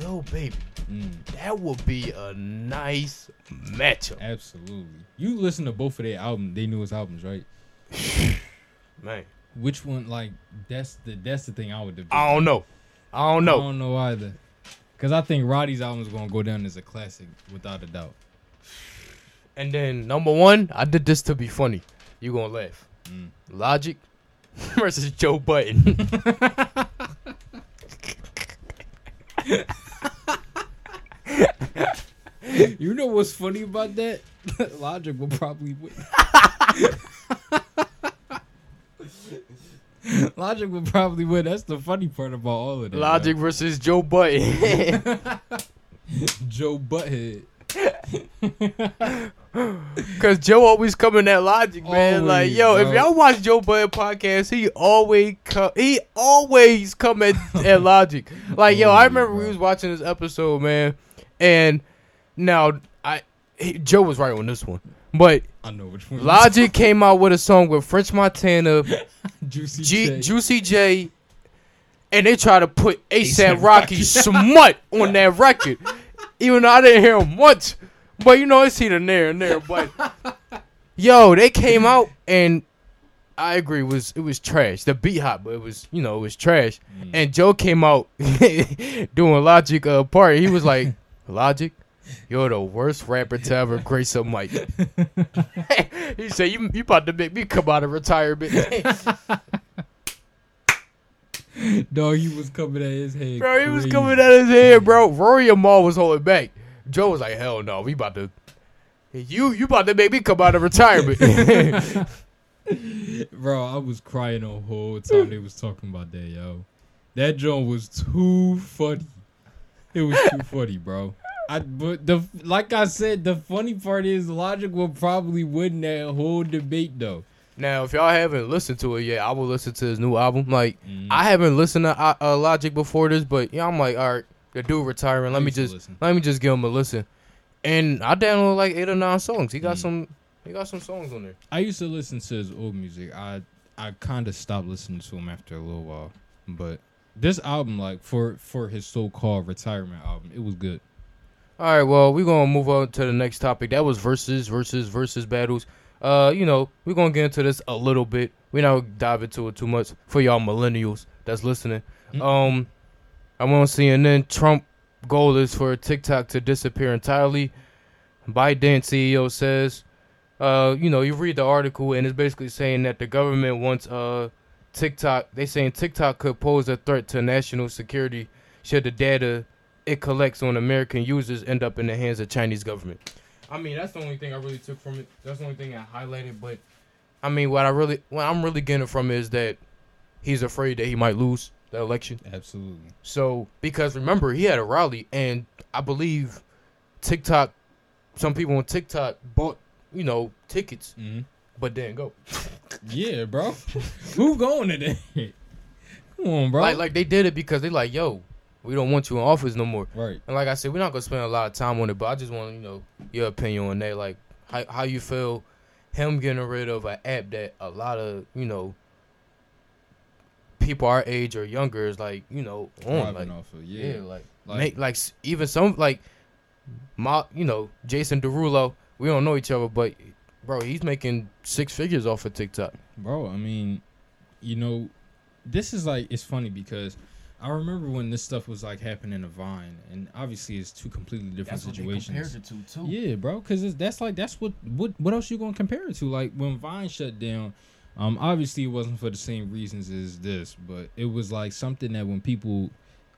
Lil 0.00 0.22
Baby. 0.32 0.54
mm, 0.90 1.24
That 1.36 1.58
would 1.58 1.84
be 1.86 2.10
a 2.12 2.32
nice 2.34 3.30
matchup, 3.52 4.20
absolutely. 4.20 5.04
You 5.16 5.38
listen 5.40 5.64
to 5.66 5.72
both 5.72 5.98
of 5.98 6.04
their 6.04 6.18
albums, 6.18 6.54
they 6.54 6.66
newest 6.66 6.92
albums, 6.92 7.22
right? 7.24 7.44
man. 9.02 9.24
Which 9.54 9.84
one? 9.84 10.06
Like 10.08 10.32
that's 10.68 10.98
the 11.04 11.14
that's 11.14 11.46
the 11.46 11.52
thing 11.52 11.72
I 11.72 11.82
would 11.82 11.96
debate. 11.96 12.12
I 12.12 12.34
don't 12.34 12.44
know. 12.44 12.64
I 13.12 13.34
don't 13.34 13.44
know. 13.44 13.60
I 13.60 13.62
don't 13.62 13.78
know 13.78 13.96
either. 13.96 14.34
Cause 14.98 15.12
I 15.12 15.20
think 15.20 15.46
Roddy's 15.46 15.82
album 15.82 16.02
is 16.02 16.08
gonna 16.08 16.28
go 16.28 16.42
down 16.42 16.64
as 16.64 16.76
a 16.76 16.82
classic 16.82 17.26
without 17.52 17.82
a 17.82 17.86
doubt. 17.86 18.14
And 19.56 19.72
then 19.72 20.06
number 20.06 20.32
one, 20.32 20.70
I 20.74 20.84
did 20.84 21.04
this 21.04 21.22
to 21.22 21.34
be 21.34 21.48
funny. 21.48 21.82
You 22.20 22.32
gonna 22.32 22.52
laugh? 22.52 22.86
Mm. 23.04 23.28
Logic 23.50 23.96
versus 24.54 25.10
Joe 25.10 25.38
Budden. 25.38 25.96
You 32.78 32.94
know 32.94 33.06
what's 33.06 33.32
funny 33.32 33.62
about 33.62 33.94
that? 33.96 34.20
Logic 34.80 35.18
will 35.18 35.28
probably 35.28 35.74
win. 35.74 35.92
Logic 40.36 40.70
would 40.70 40.86
probably 40.86 41.24
win. 41.24 41.44
That's 41.46 41.64
the 41.64 41.78
funny 41.78 42.08
part 42.08 42.32
about 42.34 42.50
all 42.50 42.84
of 42.84 42.90
that. 42.90 42.96
Logic 42.96 43.36
versus 43.36 43.78
Joe 43.78 44.02
Budden. 44.02 44.40
Joe 46.48 46.78
Butthead. 46.78 47.42
Cause 50.20 50.38
Joe 50.38 50.64
always 50.64 50.94
coming 50.94 51.26
at 51.28 51.42
Logic, 51.42 51.82
man. 51.82 52.26
like, 52.26 52.52
Always, 52.52 52.56
yo, 52.56 52.76
if 52.76 52.94
y'all 52.94 53.14
watch 53.14 53.40
Joe 53.42 53.60
Budden 53.60 53.90
podcast, 53.90 54.50
he 54.54 54.68
always 54.70 55.36
come. 55.44 55.70
He 55.74 56.00
always 56.14 56.94
come 56.94 57.22
at, 57.22 57.34
at 57.56 57.82
Logic. 57.82 58.30
Like, 58.56 58.78
yo, 58.78 58.90
I 58.90 59.04
remember 59.04 59.34
we 59.34 59.48
was 59.48 59.58
watching 59.58 59.90
this 59.90 60.02
episode, 60.02 60.62
man, 60.62 60.96
and 61.40 61.80
now 62.36 62.80
I 63.04 63.22
he, 63.58 63.78
Joe 63.78 64.02
was 64.02 64.18
right 64.18 64.32
on 64.32 64.46
this 64.46 64.64
one, 64.64 64.80
but 65.18 65.42
I 65.64 65.70
know 65.70 65.86
which 65.86 66.10
one. 66.10 66.24
Logic 66.24 66.72
came 66.72 67.02
out 67.02 67.16
with 67.16 67.32
a 67.32 67.38
song 67.38 67.68
with 67.68 67.84
French 67.84 68.12
Montana, 68.12 68.82
Juicy 69.48 69.82
G, 69.82 70.06
J. 70.06 70.20
Juicy 70.20 70.60
J, 70.60 71.10
and 72.12 72.26
they 72.26 72.36
try 72.36 72.60
to 72.60 72.68
put 72.68 73.06
ASAP 73.08 73.62
Rocky 73.62 74.02
smut 74.02 74.76
on 74.90 75.12
that 75.12 75.36
record. 75.38 75.78
Even 76.38 76.62
though 76.62 76.68
I 76.68 76.80
didn't 76.80 77.02
hear 77.02 77.18
him 77.18 77.36
once. 77.36 77.76
But 78.24 78.38
you 78.38 78.46
know, 78.46 78.62
it's 78.62 78.78
here 78.78 78.94
and 78.94 79.08
there 79.08 79.30
and 79.30 79.40
there. 79.40 79.60
But 79.60 79.90
yo, 80.96 81.34
they 81.34 81.50
came 81.50 81.84
out 81.84 82.08
and 82.26 82.62
I 83.38 83.56
agree, 83.56 83.80
it 83.80 83.84
was 83.84 84.12
it 84.16 84.20
was 84.20 84.38
trash. 84.38 84.84
The 84.84 84.94
beat 84.94 85.18
hot, 85.18 85.44
but 85.44 85.54
it 85.54 85.60
was 85.60 85.88
you 85.90 86.02
know, 86.02 86.16
it 86.16 86.20
was 86.20 86.36
trash. 86.36 86.80
Mm. 87.00 87.10
And 87.12 87.34
Joe 87.34 87.52
came 87.54 87.84
out 87.84 88.08
doing 89.14 89.44
Logic 89.44 89.86
uh 89.86 90.04
part. 90.04 90.38
He 90.38 90.48
was 90.48 90.64
like, 90.64 90.94
Logic, 91.28 91.72
you're 92.28 92.48
the 92.48 92.60
worst 92.60 93.08
rapper 93.08 93.38
to 93.38 93.54
ever 93.54 93.78
grace 93.78 94.14
a 94.14 94.24
mic. 94.24 94.50
he 96.16 96.28
said, 96.28 96.50
You 96.50 96.70
you 96.72 96.82
about 96.82 97.06
to 97.06 97.12
make 97.12 97.32
me 97.32 97.44
come 97.44 97.68
out 97.68 97.84
of 97.84 97.92
retirement. 97.92 98.52
Dog, 101.92 102.16
he 102.16 102.28
was 102.36 102.50
coming 102.50 102.82
at 102.82 102.90
his 102.90 103.14
head. 103.14 103.38
Bro, 103.38 103.64
he 103.64 103.70
was 103.70 103.86
coming 103.86 104.20
at 104.20 104.30
his 104.30 104.48
head, 104.48 104.84
bro. 104.84 105.10
Rory 105.10 105.48
Amal 105.48 105.84
was 105.84 105.96
holding 105.96 106.22
back. 106.22 106.50
Joe 106.90 107.10
was 107.10 107.20
like, 107.20 107.38
"Hell 107.38 107.62
no, 107.62 107.80
we 107.80 107.94
about 107.94 108.14
to, 108.14 108.30
you 109.12 109.52
you 109.52 109.64
about 109.64 109.86
to 109.86 109.94
make 109.94 110.12
me 110.12 110.20
come 110.20 110.40
out 110.40 110.54
of 110.54 110.62
retirement." 110.62 111.18
Bro, 113.32 113.64
I 113.64 113.76
was 113.76 114.00
crying 114.00 114.40
the 114.40 114.48
whole 114.48 115.00
time 115.00 115.30
they 115.30 115.38
was 115.38 115.58
talking 115.58 115.88
about 115.88 116.10
that, 116.10 116.18
yo. 116.18 116.64
That 117.14 117.36
joint 117.36 117.68
was 117.68 117.88
too 117.88 118.58
funny. 118.58 119.06
It 119.94 120.02
was 120.02 120.18
too 120.30 120.40
funny, 120.40 120.76
bro. 120.76 121.14
I 121.48 121.58
but 121.60 122.06
the 122.06 122.22
like 122.42 122.72
I 122.72 122.84
said, 122.86 123.24
the 123.24 123.36
funny 123.36 123.74
part 123.74 124.04
is 124.06 124.28
Logic 124.28 124.72
will 124.72 124.88
probably 124.88 125.44
win 125.44 125.80
that 125.82 126.06
whole 126.12 126.42
debate 126.44 126.98
though. 126.98 127.24
now, 127.56 127.84
if 127.84 127.92
y'all 127.92 128.10
haven't 128.10 128.50
listened 128.50 128.78
to 128.80 128.96
it 128.96 129.02
yet, 129.02 129.20
I 129.20 129.30
will 129.32 129.46
listen 129.46 129.72
to 129.74 129.84
his 129.86 129.98
new 129.98 130.16
album. 130.16 130.46
Like, 130.48 130.76
Mhm. 130.86 131.06
I 131.10 131.24
haven't 131.24 131.56
listened 131.56 131.84
to 131.86 131.98
uh, 131.98 132.14
uh, 132.20 132.36
Logic 132.36 132.74
before 132.74 133.08
this, 133.08 133.24
but 133.24 133.54
yeah, 133.54 133.66
I'm 133.66 133.78
like, 133.78 133.96
all 133.96 134.14
right, 134.14 134.24
the 134.52 134.62
dude 134.62 134.86
retiring. 134.86 135.32
Let 135.32 135.42
me 135.42 135.50
just 135.50 135.72
listen. 135.72 135.96
let 136.00 136.14
me 136.14 136.20
just 136.20 136.40
give 136.40 136.52
him 136.52 136.64
a 136.64 136.68
listen. 136.68 137.06
And 137.64 138.02
I 138.02 138.14
downloaded 138.14 138.56
like 138.56 138.76
eight 138.76 138.88
or 138.88 138.94
nine 138.94 139.18
songs. 139.20 139.52
He 139.52 139.58
got 139.58 139.76
Mm. 139.76 139.80
some, 139.80 140.08
he 140.44 140.52
got 140.52 140.68
some 140.68 140.80
songs 140.80 141.12
on 141.12 141.22
there. 141.24 141.34
I 141.50 141.60
used 141.60 141.78
to 141.80 141.86
listen 141.86 142.20
to 142.20 142.34
his 142.34 142.50
old 142.52 142.74
music. 142.74 143.14
I 143.14 143.42
I 143.78 143.92
kind 144.00 144.26
of 144.28 144.34
stopped 144.34 144.66
listening 144.68 145.00
to 145.00 145.16
him 145.16 145.28
after 145.28 145.56
a 145.56 145.60
little 145.60 145.84
while, 145.84 146.10
but 146.48 146.80
this 147.14 147.38
album, 147.40 147.78
like 147.78 148.02
for 148.02 148.36
for 148.38 148.68
his 148.68 148.86
so 148.86 149.08
called 149.10 149.46
retirement 149.48 150.02
album, 150.04 150.30
it 150.34 150.42
was 150.42 150.54
good. 150.54 150.80
All 151.58 151.74
right, 151.74 151.82
well, 151.84 152.12
we're 152.12 152.26
gonna 152.26 152.46
move 152.46 152.68
on 152.68 152.90
to 152.90 153.06
the 153.06 153.14
next 153.14 153.38
topic. 153.38 153.70
That 153.70 153.82
was 153.82 153.96
versus 153.96 154.46
versus 154.46 154.88
versus 154.88 155.24
battles. 155.24 155.64
Uh, 156.02 156.30
you 156.36 156.44
know, 156.44 156.68
we're 156.84 156.92
gonna 156.92 157.10
get 157.10 157.24
into 157.24 157.42
this 157.42 157.62
a 157.66 157.74
little 157.74 158.04
bit. 158.04 158.30
We're 158.52 158.62
not 158.62 158.80
gonna 158.80 158.92
dive 158.98 159.22
into 159.22 159.48
it 159.48 159.56
too 159.56 159.66
much 159.66 159.94
for 160.06 160.20
y'all 160.20 160.38
millennials 160.38 161.06
that's 161.24 161.44
listening. 161.44 161.82
Mm. 162.12 162.22
Um, 162.22 162.66
I'm 163.40 163.54
on 163.54 163.64
CNN. 163.64 164.28
Trump 164.28 164.66
goal 165.08 165.34
is 165.38 165.54
for 165.54 165.74
TikTok 165.76 166.28
to 166.28 166.42
disappear 166.42 166.92
entirely. 166.92 167.50
ByteDance 168.28 168.84
CEO 168.84 169.30
says, 169.30 169.84
uh, 170.40 170.76
you 170.78 170.90
know, 170.90 171.00
you 171.00 171.14
read 171.14 171.36
the 171.36 171.44
article 171.44 171.94
and 171.94 172.06
it's 172.06 172.14
basically 172.14 172.50
saying 172.50 172.82
that 172.82 172.98
the 172.98 173.06
government 173.06 173.60
wants 173.60 173.86
uh 173.86 174.28
TikTok. 174.74 175.28
They 175.32 175.46
saying 175.46 175.72
TikTok 175.72 176.18
could 176.18 176.38
pose 176.38 176.68
a 176.68 176.76
threat 176.76 177.08
to 177.08 177.22
national 177.22 177.70
security 177.70 178.28
should 178.62 178.84
the 178.84 178.90
data 178.90 179.46
it 179.86 180.00
collects 180.00 180.42
on 180.42 180.56
American 180.56 181.04
users 181.04 181.44
end 181.44 181.62
up 181.62 181.78
in 181.78 181.86
the 181.86 181.96
hands 181.96 182.20
of 182.20 182.28
Chinese 182.28 182.64
government. 182.64 183.00
I 183.50 183.58
mean, 183.58 183.76
that's 183.76 183.92
the 183.92 184.00
only 184.00 184.16
thing 184.16 184.34
I 184.34 184.36
really 184.36 184.58
took 184.58 184.80
from 184.80 184.98
it. 184.98 185.06
That's 185.22 185.38
the 185.38 185.44
only 185.44 185.56
thing 185.56 185.74
I 185.76 185.84
highlighted. 185.94 186.40
But 186.40 186.58
I 187.22 187.28
mean, 187.28 187.50
what 187.50 187.64
I 187.64 187.68
really, 187.70 188.02
what 188.10 188.24
I'm 188.24 188.44
really 188.44 188.60
getting 188.60 188.86
from 188.86 189.10
is 189.10 189.30
that 189.30 189.56
he's 190.22 190.42
afraid 190.42 190.78
that 190.78 190.86
he 190.86 190.96
might 190.96 191.16
lose 191.16 191.52
the 191.70 191.78
election. 191.78 192.20
Absolutely. 192.32 192.90
So 193.02 193.46
because 193.60 193.94
remember, 193.94 194.32
he 194.32 194.44
had 194.44 194.58
a 194.58 194.64
rally, 194.64 195.06
and 195.12 195.46
I 195.72 195.80
believe 195.80 196.42
TikTok, 197.00 197.52
some 198.16 198.34
people 198.34 198.56
on 198.56 198.64
TikTok 198.64 199.18
bought, 199.34 199.58
you 199.94 200.04
know, 200.04 200.32
tickets, 200.48 200.94
hmm 200.98 201.20
but 201.58 201.72
didn't 201.74 201.96
go. 201.96 202.12
Yeah, 202.90 203.24
bro. 203.24 203.52
Who 204.16 204.36
going 204.36 204.68
to 204.68 204.76
that? 204.76 204.98
Come 206.16 206.26
on, 206.26 206.50
bro. 206.50 206.60
Like, 206.60 206.76
like 206.76 206.92
they 206.92 207.04
did 207.04 207.24
it 207.24 207.34
because 207.34 207.62
they 207.62 207.70
like, 207.70 207.92
yo, 207.94 208.20
we 208.66 208.74
don't 208.74 208.90
want 208.90 209.08
you 209.10 209.16
in 209.18 209.22
office 209.22 209.54
no 209.54 209.64
more. 209.64 209.86
right. 209.94 210.20
And 210.26 210.34
like 210.36 210.48
I 210.48 210.54
said, 210.54 210.72
we're 210.72 210.78
not 210.78 210.92
gonna 210.92 211.02
spend 211.02 211.22
a 211.22 211.28
lot 211.28 211.46
of 211.46 211.52
time 211.52 211.80
on 211.80 211.90
it, 211.90 211.94
but 211.98 212.06
I 212.06 212.14
just 212.14 212.32
want 212.32 212.54
you 212.54 212.60
know 212.60 212.82
your 213.12 213.28
opinion 213.28 213.64
on 213.66 213.78
that. 213.80 213.96
Like 213.96 214.16
how 214.46 214.64
how 214.68 214.82
you 214.84 215.00
feel 215.00 215.42
him 215.92 216.20
getting 216.20 216.42
rid 216.42 216.68
of 216.68 216.84
an 216.84 216.98
app 217.04 217.30
that 217.30 217.54
a 217.60 217.70
lot 217.70 217.98
of 217.98 218.26
you 218.34 218.44
know 218.44 218.74
people 220.58 220.88
our 220.88 221.04
age 221.06 221.36
or 221.36 221.44
younger 221.44 221.86
is 221.86 221.98
like 221.98 222.24
you 222.30 222.42
know 222.42 222.70
on 222.86 223.14
like 223.14 223.28
of 223.28 223.46
yeah, 223.64 223.94
yeah. 223.94 224.00
like 224.02 224.24
Like- 224.46 224.58
make 224.58 224.78
like 224.78 224.96
even 225.22 225.46
some 225.46 225.76
like 225.76 226.00
my 226.96 227.24
you 227.34 227.44
know 227.44 227.70
Jason 227.86 228.20
Derulo. 228.20 228.74
We 228.98 229.08
don't 229.08 229.24
know 229.24 229.36
each 229.36 229.50
other, 229.50 229.68
but 229.68 229.94
bro, 230.44 230.62
he's 230.62 230.82
making 230.82 231.28
six 231.42 231.74
figures 231.74 232.06
off 232.06 232.24
of 232.24 232.32
TikTok. 232.32 232.72
Bro, 232.96 233.28
I 233.28 233.36
mean, 233.36 233.82
you 234.40 234.56
know, 234.56 234.88
this 235.44 235.74
is 235.74 235.84
like 235.86 236.06
it's 236.08 236.22
funny 236.22 236.48
because 236.48 236.96
I 237.40 237.50
remember 237.50 237.90
when 237.90 238.08
this 238.08 238.22
stuff 238.22 238.48
was 238.48 238.64
like 238.64 238.80
happening 238.80 239.20
to 239.22 239.28
Vine, 239.28 239.76
and 239.92 240.08
obviously 240.14 240.56
it's 240.58 240.72
two 240.72 240.88
completely 240.88 241.30
different 241.30 241.60
situations. 241.60 242.34
it 242.34 242.44
to 242.44 242.54
too. 242.62 242.86
Yeah, 242.86 243.16
bro, 243.16 243.40
because 243.40 243.74
that's 243.76 244.00
like 244.00 244.16
that's 244.16 244.40
what 244.40 244.52
what 244.62 244.98
what 244.98 245.12
else 245.12 245.30
you 245.30 245.36
gonna 245.36 245.52
compare 245.52 245.86
it 245.88 245.96
to? 245.96 246.06
Like 246.06 246.32
when 246.34 246.56
Vine 246.58 246.88
shut 246.88 247.18
down, 247.18 247.52
um, 247.98 248.16
obviously 248.18 248.64
it 248.64 248.68
wasn't 248.68 248.98
for 248.98 249.10
the 249.10 249.18
same 249.18 249.52
reasons 249.52 249.90
as 249.90 250.18
this, 250.18 250.56
but 250.66 250.88
it 250.96 251.04
was 251.04 251.30
like 251.30 251.52
something 251.52 251.92
that 251.92 252.06
when 252.06 252.22
people, 252.22 252.70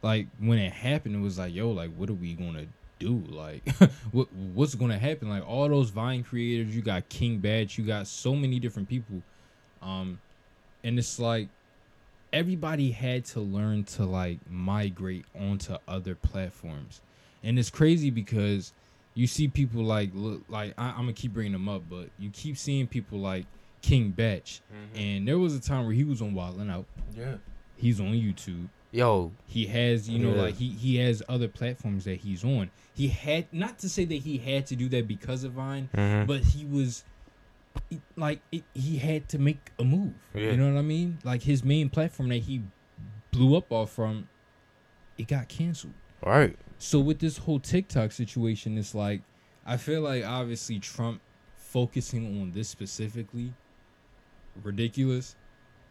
like 0.02 0.26
when 0.40 0.58
it 0.58 0.72
happened, 0.72 1.14
it 1.14 1.20
was 1.20 1.38
like, 1.38 1.54
yo, 1.54 1.70
like 1.70 1.94
what 1.94 2.10
are 2.10 2.14
we 2.14 2.34
gonna 2.34 2.66
do? 2.98 3.22
Like, 3.28 3.68
what 4.10 4.32
what's 4.32 4.74
gonna 4.74 4.98
happen? 4.98 5.28
Like 5.28 5.48
all 5.48 5.68
those 5.68 5.90
Vine 5.90 6.24
creators, 6.24 6.74
you 6.74 6.82
got 6.82 7.08
King 7.08 7.38
Bach, 7.38 7.78
you 7.78 7.84
got 7.84 8.08
so 8.08 8.34
many 8.34 8.58
different 8.58 8.88
people, 8.88 9.22
um, 9.80 10.18
and 10.82 10.98
it's 10.98 11.20
like 11.20 11.48
everybody 12.32 12.90
had 12.90 13.24
to 13.26 13.40
learn 13.40 13.84
to 13.84 14.04
like 14.04 14.38
migrate 14.50 15.24
onto 15.38 15.76
other 15.86 16.14
platforms, 16.14 17.00
and 17.42 17.58
it's 17.58 17.70
crazy 17.70 18.10
because 18.10 18.72
you 19.14 19.26
see 19.26 19.48
people 19.48 19.82
like 19.82 20.10
look 20.14 20.42
like 20.48 20.74
I, 20.78 20.90
I'm 20.90 21.02
gonna 21.02 21.12
keep 21.12 21.32
bringing 21.34 21.52
them 21.52 21.68
up, 21.68 21.82
but 21.88 22.08
you 22.18 22.30
keep 22.30 22.56
seeing 22.56 22.86
people 22.86 23.18
like 23.18 23.46
King 23.82 24.10
Bach, 24.10 24.42
mm-hmm. 24.42 24.96
and 24.98 25.28
there 25.28 25.38
was 25.38 25.54
a 25.54 25.60
time 25.60 25.84
where 25.84 25.94
he 25.94 26.04
was 26.04 26.22
on 26.22 26.34
Wild 26.34 26.60
'N 26.60 26.70
Out. 26.70 26.86
Yeah. 27.16 27.36
He's 27.76 28.00
on 28.00 28.12
YouTube. 28.12 28.68
Yo, 28.90 29.32
He 29.46 29.66
has, 29.66 30.08
you 30.08 30.18
know, 30.18 30.34
Yeah. 30.34 30.42
like 30.42 30.54
he 30.56 30.70
he 30.70 30.96
has 30.96 31.22
other 31.28 31.46
platforms 31.48 32.04
that 32.04 32.20
he's 32.20 32.42
on. 32.42 32.70
He 32.94 33.08
had 33.08 33.46
not 33.52 33.78
to 33.80 33.88
say 33.88 34.04
that 34.06 34.14
he 34.14 34.38
had 34.38 34.66
to 34.66 34.76
do 34.76 34.88
that 34.88 35.06
because 35.06 35.44
of 35.44 35.52
Vine, 35.52 35.88
mm-hmm. 35.94 36.26
but 36.26 36.40
he 36.40 36.64
was 36.64 37.04
it- 37.90 38.00
like 38.16 38.40
it, 38.52 38.64
he 38.74 38.98
had 38.98 39.28
to 39.30 39.38
make 39.38 39.70
a 39.78 39.84
move. 39.84 40.12
Yeah. 40.34 40.50
You 40.52 40.56
know 40.56 40.72
what 40.72 40.78
I 40.78 40.82
mean? 40.82 41.18
Like 41.24 41.42
his 41.42 41.64
main 41.64 41.88
platform 41.90 42.28
that 42.30 42.38
he 42.42 42.62
blew 43.30 43.56
up 43.56 43.70
off 43.72 43.90
from, 43.92 44.28
it 45.16 45.28
got 45.28 45.48
canceled. 45.48 45.94
all 46.22 46.32
right. 46.32 46.56
So 46.78 47.00
with 47.00 47.18
this 47.18 47.38
whole 47.38 47.58
TikTok 47.60 48.12
situation, 48.12 48.78
it's 48.78 48.94
like 48.94 49.22
I 49.66 49.76
feel 49.76 50.00
like 50.02 50.24
obviously 50.24 50.78
Trump 50.78 51.20
focusing 51.56 52.40
on 52.40 52.52
this 52.52 52.68
specifically 52.68 53.52
ridiculous. 54.62 55.36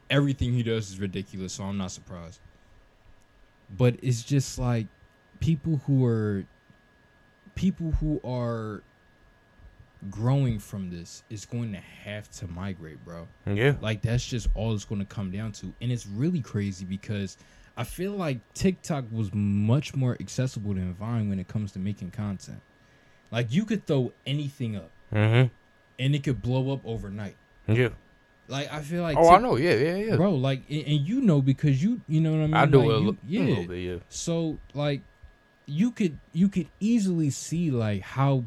Everything 0.09 0.53
he 0.53 0.63
does 0.63 0.89
is 0.89 0.99
ridiculous, 0.99 1.53
so 1.53 1.65
I'm 1.65 1.77
not 1.77 1.91
surprised. 1.91 2.39
But 3.77 3.97
it's 4.01 4.23
just 4.23 4.57
like 4.57 4.87
people 5.41 5.81
who 5.85 6.05
are 6.05 6.45
people 7.55 7.91
who 7.91 8.21
are 8.23 8.81
growing 10.09 10.59
from 10.59 10.89
this 10.89 11.23
is 11.29 11.45
going 11.45 11.71
to 11.73 11.79
have 11.79 12.29
to 12.31 12.47
migrate, 12.47 13.03
bro. 13.05 13.27
Yeah. 13.45 13.75
Like 13.81 14.01
that's 14.01 14.25
just 14.25 14.47
all 14.55 14.73
it's 14.73 14.85
going 14.85 14.99
to 14.99 15.05
come 15.05 15.31
down 15.31 15.51
to, 15.53 15.73
and 15.81 15.91
it's 15.91 16.05
really 16.07 16.41
crazy 16.41 16.85
because 16.85 17.37
I 17.75 17.83
feel 17.83 18.13
like 18.13 18.39
TikTok 18.53 19.05
was 19.11 19.29
much 19.33 19.95
more 19.95 20.17
accessible 20.19 20.73
than 20.73 20.93
Vine 20.93 21.29
when 21.29 21.39
it 21.39 21.47
comes 21.47 21.71
to 21.73 21.79
making 21.79 22.11
content. 22.11 22.59
Like 23.31 23.51
you 23.51 23.65
could 23.65 23.85
throw 23.85 24.11
anything 24.25 24.75
up, 24.77 24.89
Mm-hmm. 25.13 25.47
and 25.99 26.15
it 26.15 26.23
could 26.23 26.41
blow 26.41 26.71
up 26.73 26.81
overnight. 26.85 27.35
Yeah. 27.67 27.89
Like 28.49 28.71
I 28.73 28.81
feel 28.81 29.03
like 29.03 29.17
oh, 29.17 29.29
I 29.29 29.39
know. 29.39 29.57
Yeah, 29.57 29.73
yeah, 29.75 29.95
yeah. 29.95 30.15
bro. 30.15 30.33
Like 30.35 30.61
and, 30.69 30.83
and 30.87 31.07
you 31.07 31.19
know 31.21 31.41
because 31.41 31.83
you 31.83 31.99
you 32.07 32.21
know 32.21 32.31
what 32.31 32.37
I 32.41 32.47
mean. 32.47 32.53
I 32.53 32.65
do 32.65 32.77
Like, 32.79 32.87
a, 32.87 32.91
you- 33.01 33.11
li- 33.29 33.37
a 33.37 33.49
little 33.49 33.67
bit. 33.67 33.77
Yeah. 33.79 33.95
So 34.09 34.57
like 34.73 35.01
you 35.65 35.91
could 35.91 36.17
you 36.31 36.47
could 36.47 36.67
easily 36.79 37.29
see 37.29 37.71
like 37.71 38.01
how 38.01 38.45